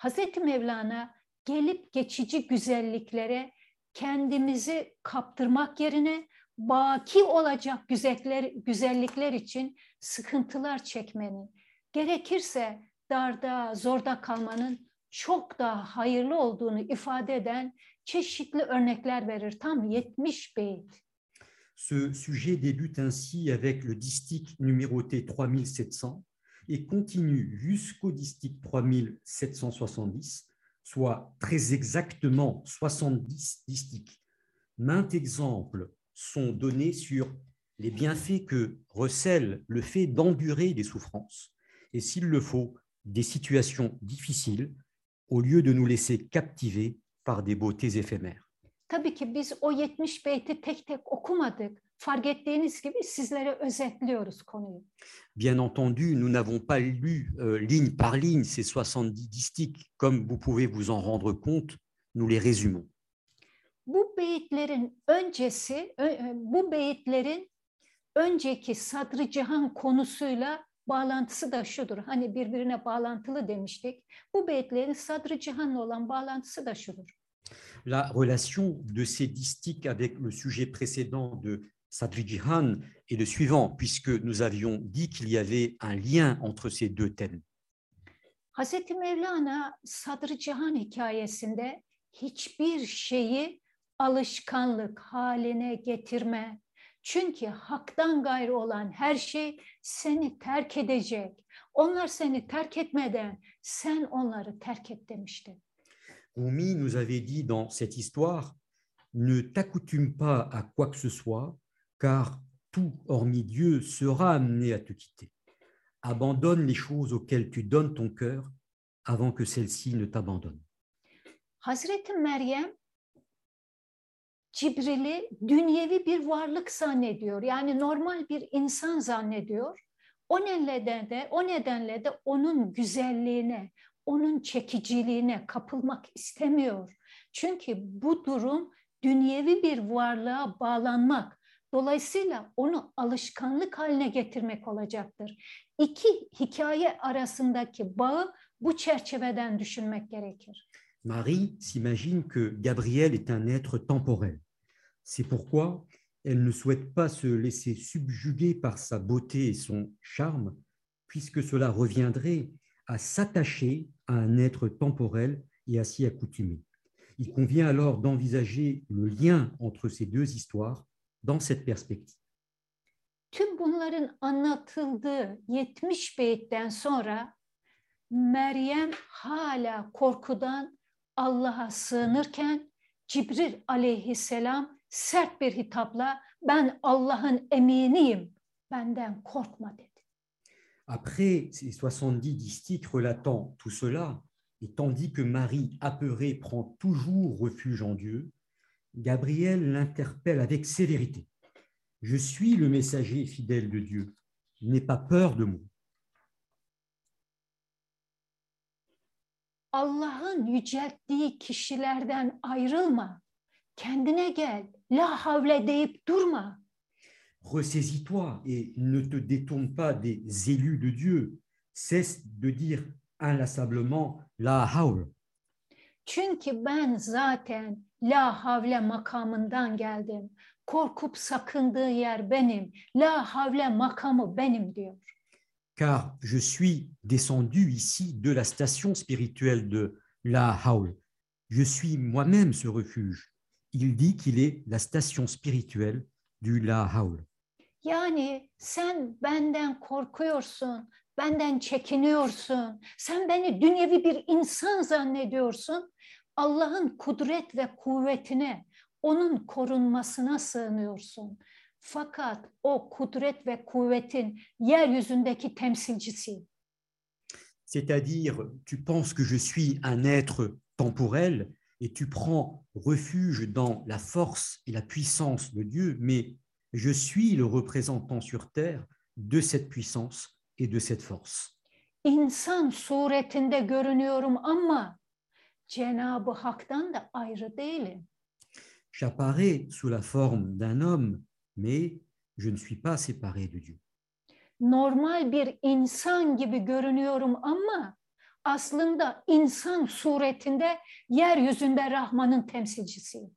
Hazreti 0.00 0.40
Mevlana 0.40 1.14
gelip 1.44 1.92
geçici 1.92 2.46
güzelliklere 2.46 3.52
kendimizi 3.94 4.94
kaptırmak 5.02 5.80
yerine 5.80 6.28
baki 6.58 7.22
olacak 7.22 7.88
güzeller, 7.88 8.44
güzellikler 8.44 9.32
için 9.32 9.76
sıkıntılar 10.00 10.84
çekmenin, 10.84 11.54
gerekirse 11.92 12.82
darda, 13.10 13.74
zorda 13.74 14.20
kalmanın 14.20 14.90
çok 15.10 15.58
daha 15.58 15.96
hayırlı 15.96 16.38
olduğunu 16.38 16.80
ifade 16.80 17.36
eden 17.36 17.76
çeşitli 18.04 18.62
örnekler 18.62 19.28
verir. 19.28 19.58
Tam 19.58 19.90
70 19.90 20.56
beyit. 20.56 21.02
Ce 21.76 22.14
sujet 22.14 22.62
débute 22.62 23.02
ainsi 23.02 23.52
avec 23.52 23.84
le 23.84 24.00
distique 24.00 24.56
numéroté 24.60 25.26
3700 25.26 26.29
et 26.70 26.86
continue 26.86 27.58
jusqu'au 27.58 28.12
distique 28.12 28.62
3770, 28.62 30.46
soit 30.84 31.34
très 31.40 31.74
exactement 31.74 32.62
70 32.64 33.64
distiques. 33.66 34.22
Maintes 34.78 35.14
exemples 35.14 35.90
sont 36.14 36.52
donnés 36.52 36.92
sur 36.92 37.34
les 37.80 37.90
bienfaits 37.90 38.46
que 38.46 38.78
recèle 38.88 39.64
le 39.66 39.82
fait 39.82 40.06
d'endurer 40.06 40.72
des 40.72 40.84
souffrances 40.84 41.52
et, 41.92 42.00
s'il 42.00 42.26
le 42.26 42.40
faut, 42.40 42.76
des 43.04 43.24
situations 43.24 43.98
difficiles, 44.00 44.72
au 45.28 45.40
lieu 45.40 45.62
de 45.62 45.72
nous 45.72 45.86
laisser 45.86 46.28
captiver 46.28 46.98
par 47.24 47.42
des 47.42 47.56
beautés 47.56 47.96
éphémères. 47.98 48.46
Tabii 48.90 49.14
ki 49.14 49.26
biz 49.30 49.52
o 49.62 49.70
70 49.70 50.16
beyti 50.24 50.56
tek 50.60 50.80
tek 50.86 51.12
okumadık. 51.14 51.76
Fark 52.02 52.26
ettiğiniz 52.26 52.82
gibi 52.82 53.04
sizlere 53.04 53.54
özetliyoruz 53.54 54.42
konuyu. 54.42 54.84
Bien 55.36 55.58
entendu, 55.58 56.20
nous 56.20 56.32
n'avons 56.32 56.66
pas 56.66 56.80
lu 56.80 57.26
euh, 57.38 57.60
ligne 57.60 57.96
par 57.96 58.16
ligne 58.16 58.44
ces 58.44 58.62
70 58.62 59.30
distiques. 59.30 59.92
Comme 59.98 60.26
vous 60.28 60.40
pouvez 60.40 60.66
vous 60.66 60.90
en 60.90 61.00
rendre 61.02 61.32
compte, 61.32 61.76
nous 62.14 62.28
les 62.30 62.38
résumons. 62.38 62.88
Bu 63.86 64.14
beyitlerin 64.16 65.02
öncesi, 65.08 65.94
bu 66.34 66.72
beyitlerin 66.72 67.50
önceki 68.16 68.74
Sadrı 68.74 69.30
Cihan 69.30 69.74
konusuyla 69.74 70.64
bağlantısı 70.86 71.52
da 71.52 71.64
şudur. 71.64 71.98
Hani 71.98 72.34
birbirine 72.34 72.84
bağlantılı 72.84 73.48
demiştik. 73.48 74.04
Bu 74.34 74.46
beyitlerin 74.46 74.92
Sadrı 74.92 75.40
Cihan'la 75.40 75.80
olan 75.80 76.08
bağlantısı 76.08 76.66
da 76.66 76.74
şudur. 76.74 77.16
La 77.86 78.10
relation 78.14 78.96
de 78.96 79.04
ces 79.04 79.34
distiques 79.34 79.86
avec 79.86 80.18
le 80.20 80.30
sujet 80.30 80.72
précédent 80.72 81.42
de 81.42 81.60
Sadhvijihan 81.90 82.76
est 83.08 83.16
le 83.16 83.26
suivant, 83.26 83.68
puisque 83.68 84.08
nous 84.08 84.42
avions 84.42 84.78
dit 84.80 85.10
qu'il 85.10 85.28
y 85.28 85.36
avait 85.36 85.76
un 85.80 85.96
lien 85.96 86.38
entre 86.40 86.68
ces 86.70 86.88
deux 86.88 87.14
thèmes. 87.14 87.42
Hazreti 88.52 88.94
Mevlana 88.94 89.74
Sadrı 89.84 90.38
Cihan 90.38 90.76
hikayesinde 90.76 91.82
hiçbir 92.12 92.86
şeyi 92.86 93.60
alışkanlık 93.98 94.98
haline 95.00 95.74
getirme. 95.74 96.60
Çünkü 97.02 97.46
haktan 97.46 98.22
gayrı 98.22 98.56
olan 98.56 98.92
her 98.92 99.16
şey 99.16 99.60
seni 99.82 100.38
terk 100.38 100.76
edecek. 100.76 101.32
Onlar 101.74 102.06
seni 102.06 102.46
terk 102.46 102.76
etmeden 102.76 103.40
sen 103.62 104.02
onları 104.04 104.58
terk 104.58 104.90
et 104.90 105.08
demişti. 105.08 105.56
Rumi 106.36 106.74
nous 106.80 106.96
avait 106.96 107.26
dit 107.26 107.48
dans 107.48 107.78
cette 107.78 107.96
histoire, 107.96 108.54
ne 109.14 109.52
t'accoutume 109.52 110.16
pas 110.16 110.48
à 110.52 110.62
quoi 110.76 110.90
que 110.90 110.98
ce 110.98 111.08
soit, 111.08 111.58
car 112.00 112.40
tout, 112.72 112.92
hormis 113.08 113.44
Dieu, 113.44 113.80
sera 113.80 114.32
amené 114.32 114.72
à 114.72 114.78
te 114.78 114.92
quitter. 114.92 115.30
Abandonne 116.02 116.66
les 116.66 116.74
choses 116.74 117.12
auxquelles 117.12 117.50
tu 117.50 117.62
donnes 117.62 117.94
ton 117.94 118.08
cœur 118.08 118.50
avant 119.04 119.32
que 119.32 119.44
celles-ci 119.44 119.94
ne 119.94 120.06
t'abandonnent. 120.06 120.62
Hazreti 121.60 122.12
Meryem 122.12 122.72
Cibril'i 124.52 125.28
dünyevi 125.48 126.06
bir 126.06 126.26
varlık 126.26 126.70
zannediyor. 126.70 127.42
Yani 127.42 127.78
normal 127.78 128.28
bir 128.28 128.48
insan 128.52 128.98
zannediyor. 128.98 129.80
O 130.28 130.40
nedenle 130.40 131.10
de 131.10 131.28
o 131.30 131.46
nedenle 131.46 132.04
de 132.04 132.10
onun 132.24 132.72
güzelliğine, 132.72 133.70
onun 134.06 134.40
çekiciliğine 134.40 135.46
kapılmak 135.46 136.06
istemiyor. 136.14 136.96
Çünkü 137.32 137.74
bu 137.78 138.24
durum 138.24 138.70
dünyevi 139.02 139.62
bir 139.62 139.78
varlığa 139.78 140.60
bağlanmak. 140.60 141.39
Marie 151.04 151.56
s'imagine 151.60 152.24
que 152.24 152.48
Gabriel 152.58 153.14
est 153.14 153.30
un 153.30 153.46
être 153.46 153.78
temporel. 153.78 154.40
C'est 155.04 155.22
pourquoi 155.22 155.86
elle 156.24 156.42
ne 156.42 156.50
souhaite 156.50 156.92
pas 156.92 157.08
se 157.08 157.28
laisser 157.28 157.74
subjuguer 157.74 158.54
par 158.54 158.76
sa 158.76 158.98
beauté 158.98 159.48
et 159.48 159.54
son 159.54 159.92
charme, 160.00 160.56
puisque 161.06 161.42
cela 161.42 161.70
reviendrait 161.70 162.50
à 162.86 162.98
s'attacher 162.98 163.88
à 164.08 164.14
un 164.14 164.38
être 164.38 164.68
temporel 164.68 165.42
et 165.68 165.78
à 165.78 165.84
s'y 165.84 166.04
accoutumer. 166.04 166.60
Il 167.18 167.30
convient 167.30 167.68
alors 167.68 167.98
d'envisager 167.98 168.84
le 168.90 169.06
lien 169.06 169.52
entre 169.60 169.88
ces 169.88 170.04
deux 170.04 170.34
histoires 170.34 170.84
dans 171.24 171.40
cette 171.40 171.64
perspective. 171.64 172.16
Tüm 173.30 173.58
bunların 173.58 174.16
anlatıldığı 174.20 175.40
70 175.48 176.18
beyitten 176.18 176.68
sonra 176.68 177.34
Meryem 178.10 178.90
hala 179.08 179.90
korkudan 179.92 180.78
Allah'a 181.16 181.70
sığınırken 181.70 182.72
Cibril 183.06 183.54
aleyhisselam 183.68 184.78
sert 184.88 185.40
bir 185.40 185.52
hitapla 185.52 186.20
ben 186.42 186.78
Allah'ın 186.82 187.48
eminiyim, 187.50 188.34
benden 188.70 189.22
korkma 189.22 189.78
dedi. 189.78 189.88
Après 190.86 191.52
ces 191.52 191.82
70 191.82 192.38
distiques 192.38 192.94
relatant 192.94 193.56
tout 193.58 193.70
cela, 193.70 194.22
et 194.62 194.74
tandis 194.74 195.12
que 195.12 195.22
Marie, 195.22 195.78
apeurée, 195.80 196.34
prend 196.34 196.76
toujours 196.80 197.38
refuge 197.38 197.82
en 197.82 197.94
Dieu, 197.94 198.32
Gabriel 198.94 199.72
l'interpelle 199.72 200.40
avec 200.40 200.66
sévérité. 200.66 201.26
Je 202.02 202.16
suis 202.16 202.56
le 202.56 202.68
messager 202.68 203.26
fidèle 203.26 203.70
de 203.70 203.78
Dieu. 203.78 204.14
N'aie 204.62 204.80
pas 204.80 204.96
peur 204.96 205.36
de 205.36 205.44
moi. 205.44 205.60
Allah'ın 209.72 210.46
yücelttiği 210.46 211.38
kişilerden 211.38 212.40
ayrılma. 212.42 213.20
Kendine 213.76 214.30
gel. 214.30 214.66
La 214.90 215.26
havle 215.26 215.66
deyip 215.66 216.06
durma. 216.08 216.60
Ressaisis-toi 217.42 218.42
et 218.44 218.74
ne 218.76 219.00
te 219.00 219.16
détourne 219.16 219.74
pas 219.74 219.94
des 219.94 220.50
élus 220.50 220.78
de 220.78 220.90
Dieu. 220.90 221.40
Cesse 221.74 222.22
de 222.26 222.50
dire 222.50 222.84
inlassablement 223.20 224.20
la. 224.38 224.68
Çünkü 226.06 226.64
ben 226.64 226.96
zaten 226.96 227.89
la 228.02 228.44
havle 228.44 228.80
makamından 228.80 229.76
geldim. 229.76 230.30
Korkup 230.66 231.18
sakındığı 231.18 231.90
yer 231.90 232.30
benim. 232.30 232.72
La 232.96 233.34
havle 233.34 233.68
makamı 233.68 234.36
benim 234.36 234.74
diyor. 234.74 234.96
car 235.80 236.14
je 236.22 236.38
suis 236.38 236.90
descendu 237.04 237.58
ici 237.58 238.12
de 238.12 238.34
la 238.34 238.44
station 238.44 238.94
spirituelle 238.94 239.68
de 239.68 239.94
La 240.24 240.52
Haul. 240.52 240.94
Je 241.48 241.62
suis 241.62 241.96
moi-même 241.96 242.52
ce 242.52 242.68
refuge. 242.68 243.32
Il 243.72 243.96
dit 243.96 244.16
qu'il 244.16 244.38
est 244.38 244.62
la 244.66 244.78
station 244.78 245.26
spirituelle 245.26 246.04
du 246.42 246.60
La 246.60 246.84
Haul. 246.94 247.24
Yani 247.84 248.50
sen 248.58 249.16
benden 249.22 249.80
korkuyorsun, 249.80 250.90
benden 251.18 251.58
çekiniyorsun. 251.58 252.80
Sen 252.98 253.28
beni 253.28 253.60
dünyevi 253.60 254.04
bir 254.04 254.24
insan 254.26 254.82
zannediyorsun. 254.82 255.89
Allah'ın 256.40 256.96
kudret 256.98 257.56
ve 257.56 257.76
kuvvetine, 257.76 258.64
onun 259.02 259.36
korunmasına 259.46 260.38
sığınıyorsun. 260.38 261.38
Fakat 261.78 262.48
o 262.62 262.90
kudret 262.90 263.46
ve 263.46 263.64
kuvvetin 263.64 264.40
yeryüzündeki 264.60 265.54
temsilcisi. 265.54 266.46
C'est-à-dire, 267.66 268.36
tu 268.66 268.84
penses 268.84 269.14
que 269.14 269.24
je 269.24 269.36
suis 269.36 269.80
un 269.82 270.04
être 270.04 270.58
temporel 270.76 271.52
et 271.80 271.92
tu 271.92 272.10
prends 272.10 272.66
refuge 272.74 273.52
dans 273.54 273.84
la 273.86 273.98
force 273.98 274.58
et 274.66 274.72
la 274.72 274.82
puissance 274.82 275.54
de 275.54 275.62
Dieu, 275.62 275.96
mais 276.00 276.36
je 276.72 276.90
suis 276.90 277.36
le 277.36 277.44
représentant 277.44 278.20
sur 278.20 278.50
terre 278.50 278.86
de 279.16 279.40
cette 279.40 279.68
puissance 279.68 280.28
et 280.58 280.68
de 280.68 280.78
cette 280.78 281.02
force. 281.02 281.56
İnsan 282.04 282.70
suretinde 282.70 283.60
görünüyorum 283.60 284.36
ama 284.44 284.99
Cenab-ı 285.70 286.30
Hak'tan 286.30 286.94
da 286.94 287.10
ayrı 287.12 287.56
değilim. 287.56 288.06
J'apparais 288.92 289.70
sous 289.70 289.90
la 289.90 290.00
forme 290.00 290.58
d'un 290.58 290.80
homme, 290.80 291.22
mais 291.56 292.00
je 292.38 292.50
ne 292.50 292.56
suis 292.56 292.80
pas 292.82 292.96
séparé 292.96 293.52
de 293.52 293.60
Dieu. 293.60 293.78
Normal 294.60 295.32
bir 295.32 295.58
insan 295.62 296.36
gibi 296.36 296.58
görünüyorum 296.58 297.36
ama 297.44 297.96
aslında 298.44 299.24
insan 299.26 299.86
suretinde 299.86 300.78
yeryüzünde 301.08 301.90
Rahman'ın 301.90 302.42
temsilcisiyim. 302.46 303.30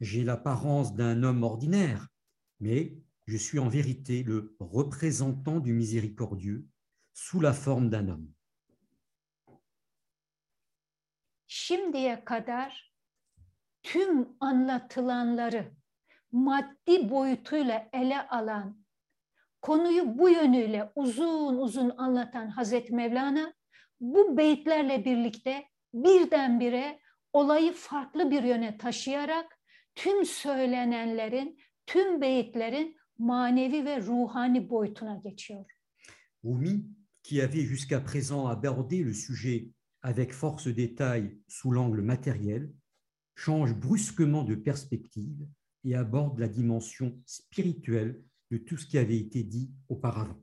J'ai 0.00 0.26
l'apparence 0.26 0.96
d'un 0.98 1.22
homme 1.22 1.42
ordinaire, 1.42 2.08
mais 2.60 2.92
je 3.26 3.38
suis 3.38 3.58
en 3.58 3.68
vérité 3.68 4.24
le 4.24 4.56
représentant 4.60 5.60
du 5.64 5.72
miséricordieux 5.72 6.64
sous 7.14 7.40
la 7.40 7.52
forme 7.52 7.90
d'un 7.90 8.08
homme. 8.08 8.28
Şimdiye 11.54 12.24
kadar 12.24 12.92
tüm 13.82 14.28
anlatılanları 14.40 15.72
maddi 16.32 17.10
boyutuyla 17.10 17.88
ele 17.92 18.28
alan, 18.28 18.84
konuyu 19.62 20.18
bu 20.18 20.28
yönüyle 20.28 20.92
uzun 20.94 21.56
uzun 21.56 21.92
anlatan 21.96 22.48
Hazreti 22.48 22.94
Mevlana 22.94 23.54
bu 24.00 24.36
beyitlerle 24.36 25.04
birlikte 25.04 25.64
birdenbire 25.94 27.00
olayı 27.32 27.72
farklı 27.72 28.30
bir 28.30 28.42
yöne 28.42 28.78
taşıyarak 28.78 29.58
tüm 29.94 30.24
söylenenlerin, 30.24 31.58
tüm 31.86 32.20
beyitlerin 32.20 32.96
manevi 33.18 33.84
ve 33.84 34.00
ruhani 34.00 34.70
boyutuna 34.70 35.20
geçiyor. 35.24 35.64
Rumi, 36.44 36.84
qui 37.22 37.42
avait 37.42 37.66
jusqu'à 37.66 38.00
présent 38.00 38.46
abordé 38.46 39.04
le 39.04 39.12
sujet 39.12 39.66
avec 40.02 40.32
force 40.32 40.68
détail 40.68 41.38
sous 41.48 41.70
l'angle 41.70 42.02
matériel, 42.02 42.72
change 43.34 43.74
brusquement 43.74 44.44
de 44.44 44.54
perspective 44.54 45.46
et 45.84 45.94
aborde 45.94 46.38
la 46.38 46.48
dimension 46.48 47.20
spirituelle 47.26 48.22
de 48.50 48.58
tout 48.58 48.76
ce 48.76 48.86
qui 48.86 48.98
avait 48.98 49.18
été 49.18 49.42
dit 49.42 49.70
auparavant. 49.88 50.40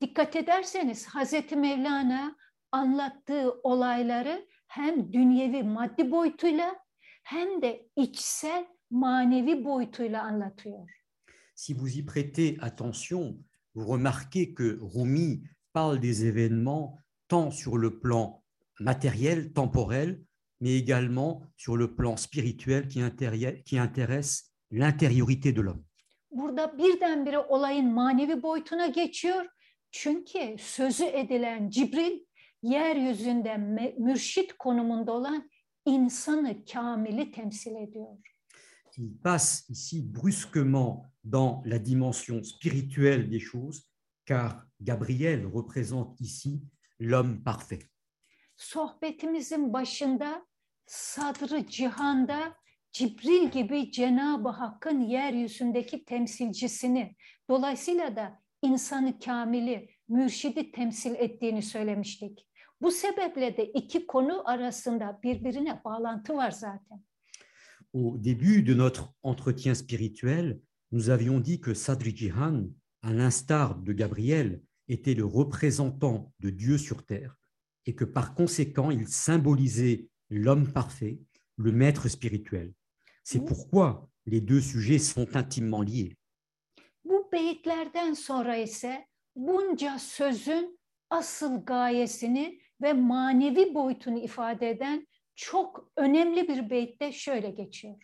Dikkat 0.00 0.34
ederseniz 0.34 1.06
Hazreti 1.06 1.56
Mevlana 1.56 2.36
anlattığı 2.72 3.52
olayları 3.62 4.46
hem 4.66 5.12
dünyevi 5.12 5.62
maddi 5.62 6.10
boyutuyla 6.10 6.74
hem 7.22 7.62
de 7.62 7.88
içsel 7.96 8.66
manevi 8.90 9.64
boyutuyla 9.64 10.22
anlatıyor. 10.22 10.88
Si 11.54 11.72
vous 11.74 11.96
y 11.96 12.02
prêtez 12.02 12.58
attention, 12.60 13.38
vous 13.74 13.86
remarquez 13.86 14.54
que 14.54 14.78
Rumi 14.80 15.44
parle 15.72 16.00
des 16.00 16.24
événements 16.24 16.98
tant 17.28 17.50
sur 17.50 17.78
le 17.78 18.00
plan 18.00 18.43
matériel, 18.80 19.52
temporel, 19.52 20.20
mais 20.60 20.78
également 20.78 21.42
sur 21.56 21.76
le 21.76 21.94
plan 21.94 22.16
spirituel 22.16 22.88
qui, 22.88 23.00
intéresse- 23.00 23.62
qui 23.64 23.78
intéresse 23.78 24.52
l'intériorité 24.70 25.52
de 25.52 25.60
l'homme. 25.60 25.84
Burada 26.30 26.78
birdenbire 26.78 27.38
olayın 27.48 27.92
manevi 27.92 28.42
boyutuna 28.42 28.86
geçiyor. 28.86 29.46
Çünkü 29.90 30.56
sözü 30.58 31.04
edilen 31.04 31.70
Cibril 31.70 32.20
yeryüzünde 32.62 33.56
mürşit 33.98 34.52
konumunda 34.52 35.12
olan 35.12 35.50
insanı 35.86 36.64
kamili 36.64 37.30
temsil 37.30 37.74
ediyor. 37.74 38.16
Il 38.98 39.18
passe 39.24 39.72
ici 39.72 40.14
brusquement 40.14 41.06
dans 41.32 41.66
la 41.66 41.84
dimension 41.84 42.42
spirituelle 42.42 43.30
des 43.30 43.40
choses, 43.40 43.82
car 44.26 44.66
Gabriel 44.80 45.46
représente 45.46 46.20
ici 46.20 46.60
l'homme 47.00 47.42
parfait. 47.44 47.82
Sohbetimizin 48.56 49.72
başında 49.72 50.46
sadrı 50.86 51.66
cihanda 51.66 52.54
Cibril 52.92 53.50
gibi 53.50 53.92
Cenab-ı 53.92 54.48
Hakk'ın 54.48 55.00
yeryüzündeki 55.00 56.04
temsilcisini, 56.04 57.16
dolayısıyla 57.50 58.16
da 58.16 58.42
insanı 58.62 59.18
kamili, 59.18 59.90
mürşidi 60.08 60.72
temsil 60.72 61.14
ettiğini 61.14 61.62
söylemiştik. 61.62 62.46
Bu 62.82 62.90
sebeple 62.90 63.56
de 63.56 63.64
iki 63.64 64.06
konu 64.06 64.48
arasında 64.48 65.20
birbirine 65.22 65.84
bağlantı 65.84 66.36
var 66.36 66.50
zaten. 66.50 67.04
Au 67.94 68.18
début 68.18 68.66
de 68.66 68.78
notre 68.78 69.02
entretien 69.22 69.74
spirituel, 69.74 70.60
nous 70.92 71.10
avions 71.10 71.44
dit 71.44 71.60
que 71.60 71.74
Sadri 71.74 72.16
Jihan, 72.16 72.74
à 73.02 73.12
l'instar 73.12 73.86
de 73.86 73.92
Gabriel, 73.92 74.60
était 74.88 75.16
le 75.16 75.24
représentant 75.24 76.32
de 76.40 76.50
Dieu 76.50 76.78
sur 76.78 77.06
terre 77.06 77.36
et 77.86 77.94
que 77.94 78.04
par 78.04 78.34
conséquent, 78.34 78.90
il 78.90 79.08
symbolisait 79.08 80.08
l'homme 80.30 80.72
parfait, 80.72 81.18
le 81.56 81.72
maître 81.72 82.08
spirituel. 82.08 82.72
C'est 83.22 83.44
pourquoi 83.44 84.08
les 84.26 84.40
deux 84.40 84.60
sujets 84.60 84.98
sont 84.98 85.36
intimement 85.36 85.82
liés. 85.82 86.16
Bu 87.04 87.28
beyitlerden 87.32 88.14
sonra 88.14 88.56
ise 88.56 89.06
bunca 89.36 89.98
sözün 89.98 90.78
asıl 91.10 91.64
gayesini 91.64 92.60
ve 92.82 92.92
manevi 92.92 93.74
boyutunu 93.74 94.18
ifade 94.18 94.70
eden 94.70 95.06
çok 95.34 95.92
önemli 95.96 96.48
bir 96.48 96.70
beyitte 96.70 97.12
şöyle 97.12 97.50
geçiyor. 97.50 97.94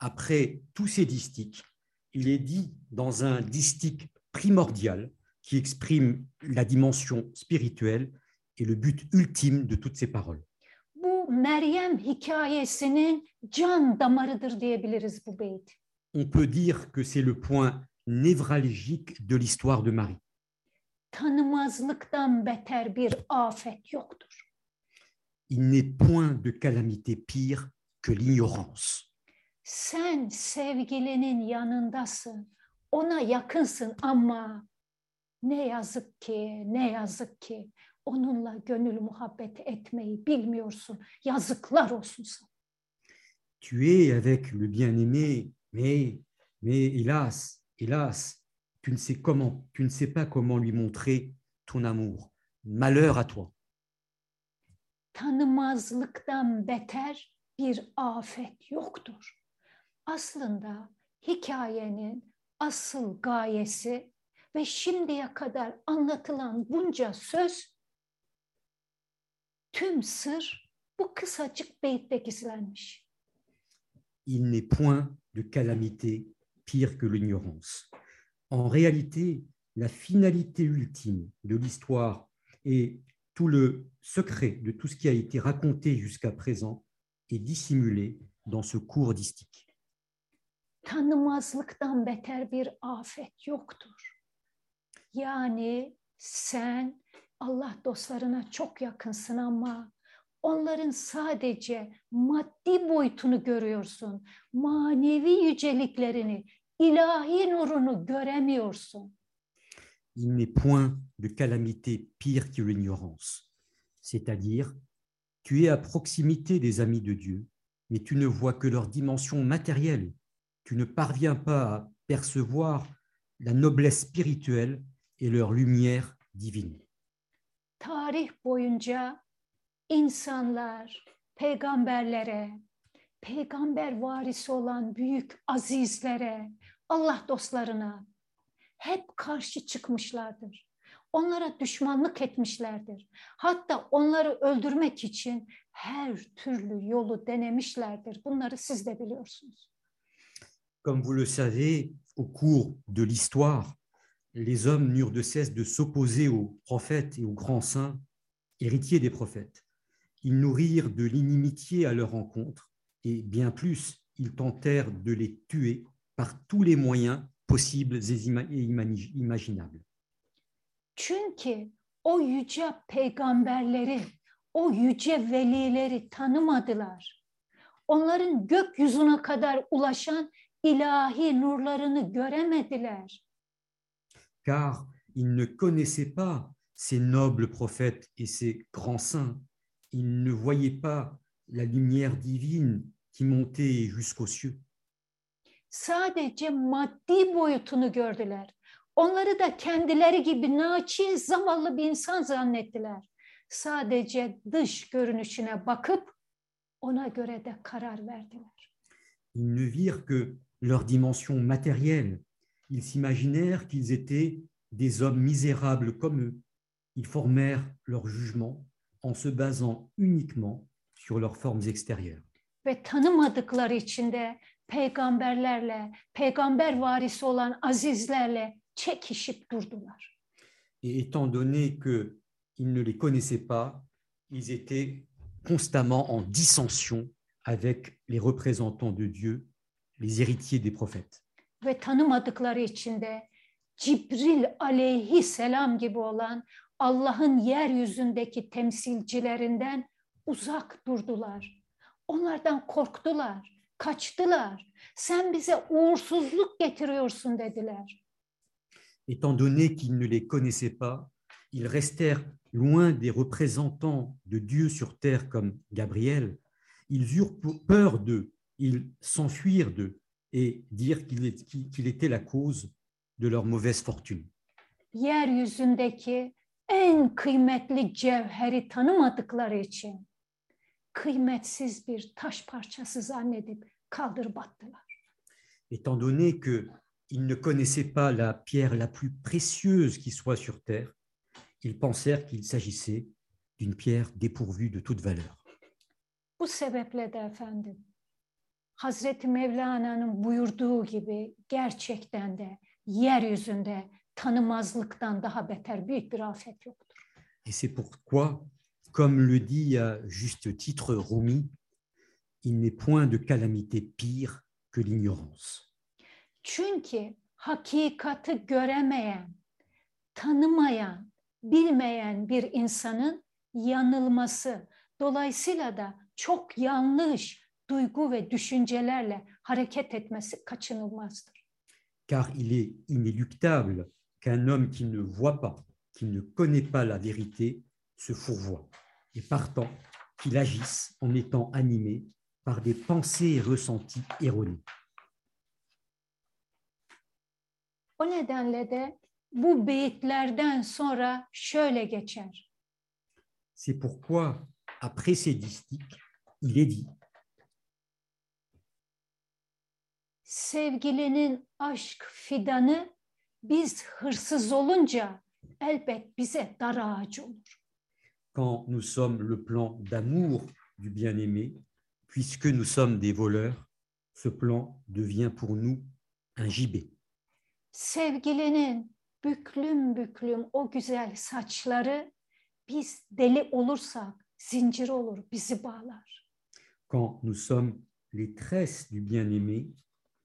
Après 0.00 0.60
tous 0.74 0.88
ces 0.88 1.06
distiques, 1.06 1.62
il 2.12 2.28
est 2.28 2.46
dit 2.46 2.74
dans 2.90 3.22
un 3.22 3.40
distique 3.52 4.08
primordial 4.32 5.10
qui 5.42 5.56
exprime 5.56 6.26
la 6.42 6.64
dimension 6.64 7.30
spirituelle 7.34 8.10
et 8.58 8.64
le 8.64 8.74
but 8.74 9.06
ultime 9.12 9.66
de 9.66 9.76
toutes 9.76 9.96
ces 9.96 10.06
paroles. 10.06 10.42
Bu 10.94 11.32
Meryem 11.32 11.98
hikayesinin 11.98 13.28
can 13.50 14.00
damarıdır 14.00 14.60
diyebiliriz 14.60 15.26
bu 15.26 15.38
beyit. 15.38 15.72
On 16.14 16.30
peut 16.30 16.52
dire 16.52 16.92
que 16.92 17.02
c'est 17.02 17.22
le 17.26 17.40
point 17.40 17.88
névralgique 18.06 19.26
de 19.26 19.36
l'histoire 19.36 19.82
de 19.82 19.90
Marie. 19.90 20.20
Tanımazlıktan 21.10 22.46
beter 22.46 22.96
bir 22.96 23.14
afet 23.28 23.92
yoktur. 23.92 24.44
Il 25.50 25.60
n'est 25.60 25.96
point 25.98 26.44
de 26.44 26.50
calamité 26.50 27.16
pire 27.16 27.70
que 28.02 28.12
l'ignorance. 28.12 29.04
Sen 29.64 30.28
sevgilinin 30.28 31.40
yanındasın, 31.40 32.48
ona 32.92 33.20
yakınsın 33.20 33.94
ama 34.02 34.68
Ne 35.44 35.66
yazık 35.66 36.20
ki, 36.20 36.62
ne 36.66 36.90
yazık 36.92 37.40
ki 37.40 37.70
onunla 38.06 38.56
gönül 38.66 39.00
muhabbet 39.00 39.60
etmeyi 39.60 40.26
bilmiyorsun. 40.26 41.00
Yazıklar 41.24 41.90
olsun 41.90 42.24
sana. 42.24 42.48
Tu 43.60 43.82
es 43.84 44.12
avec 44.12 44.52
le 44.52 44.66
bien-aimé, 44.72 45.52
mais, 45.72 46.20
mais 46.62 46.92
hélas, 46.94 47.62
hélas, 47.78 48.44
tu 48.82 48.92
ne 48.92 48.96
sais 48.96 49.22
comment, 49.22 49.66
tu 49.72 49.82
ne 49.82 49.88
sais 49.88 50.12
pas 50.12 50.26
comment 50.26 50.58
lui 50.58 50.72
montrer 50.72 51.32
ton 51.66 51.84
amour. 51.84 52.30
Malheur 52.64 53.16
à 53.18 53.24
toi. 53.24 53.50
Tanımazlıktan 55.12 56.68
beter 56.68 57.34
bir 57.58 57.92
afet 57.96 58.70
yoktur. 58.70 59.38
Aslında 60.06 60.90
hikayenin 61.26 62.34
asıl 62.58 63.20
gayesi 63.20 64.12
ve 64.56 64.64
şimdiye 64.64 65.34
kadar 65.34 65.74
anlatılan 65.86 66.68
bunca 66.68 67.12
söz 67.12 67.73
tüm 69.74 70.02
sır 70.02 70.70
bu 70.98 71.14
kısacık 71.14 71.82
beytte 71.82 72.16
gizlenmiş. 72.16 73.04
Il 74.26 74.42
n'est 74.50 74.68
point 74.68 75.16
de 75.34 75.42
calamité 75.50 76.26
pire 76.66 76.98
que 76.98 77.06
l'ignorance. 77.06 77.90
En 78.50 78.68
réalité, 78.68 79.44
la 79.76 79.88
finalité 79.88 80.62
ultime 80.62 81.30
de 81.44 81.56
l'histoire 81.56 82.28
et 82.64 83.00
tout 83.34 83.48
le 83.48 83.90
secret 84.00 84.52
de 84.62 84.70
tout 84.70 84.88
ce 84.88 84.96
qui 84.96 85.08
a 85.08 85.12
été 85.12 85.40
raconté 85.40 85.96
jusqu'à 85.98 86.30
présent 86.30 86.84
est 87.30 87.40
dissimulé 87.40 88.20
dans 88.46 88.62
ce 88.62 88.78
cours 88.78 89.14
distique. 89.14 89.66
Tanımazlıktan 90.84 92.06
beter 92.06 92.50
bir 92.52 92.68
afet 92.80 93.46
yoktur. 93.46 94.22
Yani 95.14 95.96
sen 96.18 97.03
Il 110.16 110.34
n'est 110.34 110.46
point 110.46 110.98
de 111.18 111.28
calamité 111.28 112.10
pire 112.18 112.50
que 112.50 112.62
l'ignorance. 112.62 113.52
C'est-à-dire, 114.00 114.74
tu 115.42 115.64
es 115.64 115.68
à 115.68 115.76
proximité 115.76 116.60
des 116.60 116.80
amis 116.80 117.00
de 117.00 117.14
Dieu, 117.14 117.46
mais 117.90 118.00
tu 118.00 118.16
ne 118.16 118.26
vois 118.26 118.52
que 118.52 118.68
leur 118.68 118.88
dimension 118.88 119.42
matérielle. 119.42 120.12
Tu 120.64 120.76
ne 120.76 120.84
parviens 120.84 121.34
pas 121.34 121.74
à 121.74 121.90
percevoir 122.06 122.86
la 123.40 123.54
noblesse 123.54 124.00
spirituelle 124.00 124.82
et 125.18 125.30
leur 125.30 125.52
lumière 125.52 126.16
divine. 126.34 126.83
Tarih 127.84 128.30
boyunca 128.44 129.24
insanlar 129.88 131.04
peygamberlere, 131.36 132.50
peygamber 133.20 133.98
varisi 134.00 134.52
olan 134.52 134.96
büyük 134.96 135.42
azizlere, 135.46 136.50
Allah 136.88 137.24
dostlarına 137.28 138.06
hep 138.78 139.16
karşı 139.16 139.66
çıkmışlardır. 139.66 140.68
Onlara 141.12 141.60
düşmanlık 141.60 142.22
etmişlerdir. 142.22 143.08
Hatta 143.36 143.88
onları 143.90 144.38
öldürmek 144.40 145.04
için 145.04 145.48
her 145.72 146.16
türlü 146.36 146.88
yolu 146.88 147.26
denemişlerdir. 147.26 148.24
Bunları 148.24 148.56
siz 148.56 148.86
de 148.86 148.98
biliyorsunuz. 149.00 149.70
Comme 150.84 151.02
vous 151.02 151.20
le 151.20 151.26
savez, 151.26 151.90
au 152.16 152.32
cours 152.40 152.76
de 152.88 153.08
l'histoire, 153.08 153.66
les 154.34 154.66
hommes 154.66 154.92
n'eurent 154.92 155.12
de 155.12 155.22
cesse 155.22 155.54
de 155.54 155.64
s'opposer 155.64 156.28
aux 156.28 156.58
prophètes 156.64 157.18
et 157.18 157.24
aux 157.24 157.32
grands 157.32 157.60
saints, 157.60 157.98
héritiers 158.60 159.00
des 159.00 159.10
prophètes. 159.10 159.64
Ils 160.22 160.38
nourrirent 160.38 160.90
de 160.90 161.04
l'inimitié 161.04 161.86
à 161.86 161.92
leur 161.92 162.14
encontre 162.14 162.70
et 163.04 163.22
bien 163.22 163.50
plus, 163.50 164.02
ils 164.16 164.34
tentèrent 164.34 164.90
de 164.90 165.12
les 165.12 165.38
tuer 165.48 165.84
par 166.16 166.46
tous 166.46 166.62
les 166.62 166.76
moyens 166.76 167.22
possibles 167.46 167.96
et 167.96 168.26
imaginables. 169.14 169.80
Çünkü 170.96 171.72
o 172.04 172.20
yüce 172.20 172.74
peygamberleri, 172.88 174.00
o 174.54 174.70
yüce 174.70 175.30
velileri 175.30 176.08
tanımadılar. 176.08 177.24
Onların 177.88 178.46
gökyüzüne 178.46 179.22
kadar 179.22 179.64
ulaşan 179.70 180.30
ilahi 180.62 181.40
nurlarını 181.40 182.12
göremediler. 182.12 183.24
Car 184.44 184.86
ils 185.14 185.34
ne 185.34 185.44
connaissaient 185.44 186.14
pas 186.14 186.52
ces 186.74 186.98
nobles 186.98 187.50
prophètes 187.50 188.08
et 188.18 188.26
ces 188.26 188.66
grands 188.72 188.98
saints. 188.98 189.40
Ils 189.92 190.22
ne 190.22 190.32
voyaient 190.32 190.80
pas 190.80 191.18
la 191.48 191.64
lumière 191.64 192.16
divine 192.16 192.84
qui 193.12 193.24
montait 193.24 193.86
jusqu'aux 193.86 194.26
cieux. 194.26 194.58
Sadece 195.70 196.50
maddi 196.50 197.34
boyutunu 197.34 197.92
gördüler. 197.92 198.54
Onları 198.96 199.38
da 199.38 199.56
kendileri 199.56 200.22
gibi 200.22 200.58
naçiz, 200.58 201.26
zavallı 201.26 201.76
bir 201.76 201.84
insan 201.84 202.22
zannettiler. 202.22 203.02
Sadece 203.48 204.40
dış 204.52 204.90
görünüşüne 204.90 205.66
bakıp 205.66 206.14
ona 206.80 207.08
göre 207.08 207.44
de 207.44 207.56
karar 207.62 208.06
verdiler. 208.06 208.72
Ils 209.34 209.54
ne 209.54 209.72
virent 209.72 210.04
que 210.06 210.36
leur 210.62 210.88
dimension 210.88 211.36
matérielle. 211.40 212.23
Ils 212.74 212.82
s'imaginèrent 212.82 213.68
qu'ils 213.68 213.92
étaient 213.92 214.42
des 214.72 215.00
hommes 215.00 215.20
misérables 215.20 215.96
comme 215.96 216.20
eux. 216.20 216.40
Ils 216.96 217.06
formèrent 217.06 217.64
leur 217.86 218.08
jugement 218.08 218.66
en 219.02 219.14
se 219.14 219.28
basant 219.28 219.92
uniquement 219.96 220.66
sur 220.94 221.20
leurs 221.20 221.36
formes 221.36 221.62
extérieures. 221.68 222.22
ve 222.66 222.82
tanımadıkları 222.82 223.74
için 223.74 224.12
de 224.12 224.38
peygamberlerle, 224.66 225.92
peygamber 226.14 226.78
varisi 226.78 227.24
olan 227.24 227.58
azizlerle 227.62 228.60
çekişip 228.74 229.50
durdular. 229.50 230.18
Et 230.82 230.98
étant 230.98 231.26
donné 231.26 231.78
qu'ils 231.78 232.72
ne 232.72 232.80
les 232.80 232.96
connaissaient 232.96 233.46
pas, 233.46 233.86
ils 234.30 234.50
étaient 234.50 235.06
constamment 235.46 236.10
en 236.10 236.22
dissension 236.22 237.08
avec 237.44 238.00
les 238.08 238.18
représentants 238.18 238.92
de 238.92 239.06
Dieu, 239.06 239.46
les 240.00 240.22
héritiers 240.22 240.58
des 240.58 240.72
prophètes. 240.72 241.23
Ve 241.64 241.78
tanımadıkları 241.78 242.60
için 242.60 243.00
de 243.00 243.28
Cibril 243.76 244.44
aleyhisselam 244.60 245.78
gibi 245.78 245.98
olan 245.98 246.44
Allah'ın 246.78 247.38
yeryüzündeki 247.38 248.50
temsilcilerinden 248.50 249.88
uzak 250.26 250.86
durdular. 250.86 251.62
Onlardan 252.08 252.66
korktular, 252.66 253.60
kaçtılar. 253.78 254.66
Sen 254.94 255.32
bize 255.32 255.64
uğursuzluk 255.70 256.60
getiriyorsun 256.60 257.38
dediler. 257.38 258.04
Étant 259.08 259.38
donné 259.38 259.76
qu'ils 259.76 259.98
ne 259.98 260.06
les 260.06 260.26
connaissaient 260.26 260.78
pas, 260.78 261.10
ils 261.52 261.66
restèrent 261.66 262.24
loin 262.52 262.90
des 262.90 263.10
représentants 263.10 264.16
de 264.26 264.38
Dieu 264.38 264.68
sur 264.70 264.98
terre 264.98 265.28
comme 265.28 265.58
Gabriel. 265.72 266.38
Ils 266.88 267.18
eurent 267.18 267.36
peur 267.66 267.98
d'eux, 267.98 268.32
ils 268.58 268.90
s'enfuirent 269.00 269.74
d'eux 269.74 270.00
et 270.34 270.64
dirent 270.70 271.06
qu'il 271.06 271.70
qu'il 271.72 271.86
était 271.86 272.08
la 272.08 272.18
cause 272.18 272.70
de 273.18 273.28
leur 273.28 273.44
mauvaise 273.44 273.82
fortune. 273.82 274.24
yeryüzündeki 274.94 276.34
en 276.68 277.14
kıymetli 277.14 277.94
cevheri 277.94 278.68
tanımadıkları 278.68 279.58
için 279.58 280.06
kıymetsiz 280.92 281.88
bir 281.88 282.12
taş 282.16 282.46
parçası 282.46 283.02
zannedip 283.02 283.64
kaldırıp 283.90 284.38
attılar. 284.38 284.84
étant 285.70 285.96
donné 286.00 286.40
qu'ils 286.40 287.26
ne 287.30 287.34
connaissaient 287.34 287.92
pas 287.94 288.10
la 288.12 288.32
pierre 288.48 288.76
la 288.78 288.88
plus 288.88 289.12
précieuse 289.24 289.98
qui 289.98 290.10
soit 290.10 290.36
sur 290.36 290.56
terre, 290.62 290.90
ils 291.62 291.78
pensèrent 291.78 292.26
qu'il 292.26 292.44
s'agissait 292.44 293.06
d'une 293.58 293.74
pierre 293.74 294.10
dépourvue 294.16 294.70
de 294.70 294.80
toute 294.80 295.00
valeur. 295.00 295.34
Bu 296.40 296.46
sebeple 296.46 297.10
de 297.12 297.18
efendim 297.18 297.76
Hazreti 298.74 299.28
Mevlana'nın 299.28 300.24
buyurduğu 300.24 300.84
gibi 300.84 301.34
gerçekten 301.48 302.38
de 302.38 302.58
yeryüzünde 302.86 303.90
tanımazlıktan 304.14 305.22
daha 305.22 305.48
beter 305.48 305.88
büyük 305.88 306.12
bir 306.12 306.20
afet 306.20 306.66
yoktur. 306.66 306.98
Et 307.46 307.52
c'est 307.52 307.74
pourquoi, 307.74 308.40
comme 308.92 309.20
le 309.20 309.48
dit 309.48 309.78
à 309.78 310.08
juste 310.08 310.56
titre 310.56 310.94
Rumi, 311.10 311.50
il 312.44 312.60
n'est 312.60 312.76
point 312.76 313.06
de 313.12 313.16
calamité 313.16 313.80
pire 313.80 314.44
que 314.70 314.80
l'ignorance. 314.80 315.64
Çünkü 316.42 317.16
hakikati 317.36 318.46
göremeyen, 318.46 319.34
tanımayan, 320.14 321.12
bilmeyen 321.42 322.28
bir 322.28 322.50
insanın 322.52 323.24
yanılması, 323.54 324.68
dolayısıyla 325.00 325.76
da 325.76 325.94
çok 326.16 326.58
yanlış 326.58 327.43
duygu 327.70 328.10
ve 328.10 328.30
düşüncelerle 328.30 329.26
hareket 329.42 329.94
etmesi 329.94 330.44
kaçınılmazdır. 330.44 331.44
car 332.06 332.28
il 332.34 332.52
est 332.52 332.74
inéluctable 332.88 333.90
qu'un 334.20 334.48
homme 334.48 334.70
qui 334.70 334.84
ne 334.84 335.00
voit 335.00 335.40
pas, 335.40 335.56
qui 335.92 336.06
ne 336.06 336.20
connaît 336.20 336.62
pas 336.62 336.84
la 336.84 336.98
vérité, 336.98 337.62
se 337.96 338.12
fourvoie, 338.12 338.68
et 339.14 339.22
partant, 339.22 339.70
qu'il 340.18 340.36
agisse 340.36 340.96
en 341.00 341.14
étant 341.14 341.50
animé 341.52 342.04
par 342.44 342.60
des 342.60 342.74
pensées 342.74 343.34
et 343.36 343.40
ressentis 343.40 344.02
erronés. 344.20 344.62
O 347.98 348.04
nedenle 348.04 348.68
de 348.68 348.98
bu 349.32 349.66
beyitlerden 349.66 350.62
sonra 350.62 351.28
şöyle 351.32 351.84
geçer. 351.84 352.50
C'est 353.54 353.78
pourquoi, 353.78 354.46
après 354.80 355.14
ces 355.14 355.34
distiques, 355.34 355.96
il 356.42 356.58
est 356.58 356.66
dit 356.66 356.86
Sevgilinin 360.34 361.48
aşk 361.58 362.04
fidanı 362.12 362.92
biz 363.42 363.84
hırsız 363.84 364.52
olunca 364.52 365.22
elbet 365.60 366.18
bize 366.18 366.56
dar 366.60 366.76
ağacı 366.76 367.24
olur. 367.24 367.60
quand 368.34 368.64
nous 368.68 368.82
sommes 368.94 369.22
le 369.22 369.44
plan 369.44 369.78
d'amour 369.90 370.42
du 370.78 370.90
bien-aimé, 370.90 371.54
puisque 372.08 372.46
nous 372.46 372.64
sommes 372.64 372.98
des 372.98 373.12
voleurs, 373.12 373.68
ce 374.12 374.28
plan 374.28 374.82
devient 374.88 375.30
pour 375.36 375.56
nous 375.56 375.84
un 376.36 376.48
gibet. 376.48 376.90
Sevgilinin 377.72 378.96
büklüm 379.24 379.96
büklüm 379.96 380.46
o 380.52 380.70
güzel 380.70 381.12
saçları 381.16 382.12
biz 382.68 383.06
deli 383.10 383.48
olursak 383.52 384.26
zincir 384.38 384.88
olur 384.88 385.18
bizi 385.32 385.62
bağlar. 385.62 386.28
Quand 386.88 387.22
nous 387.22 387.46
sommes 387.46 387.78
les 388.12 388.34
tresses 388.34 388.92
du 388.92 389.00
bien-aimé, 389.00 389.83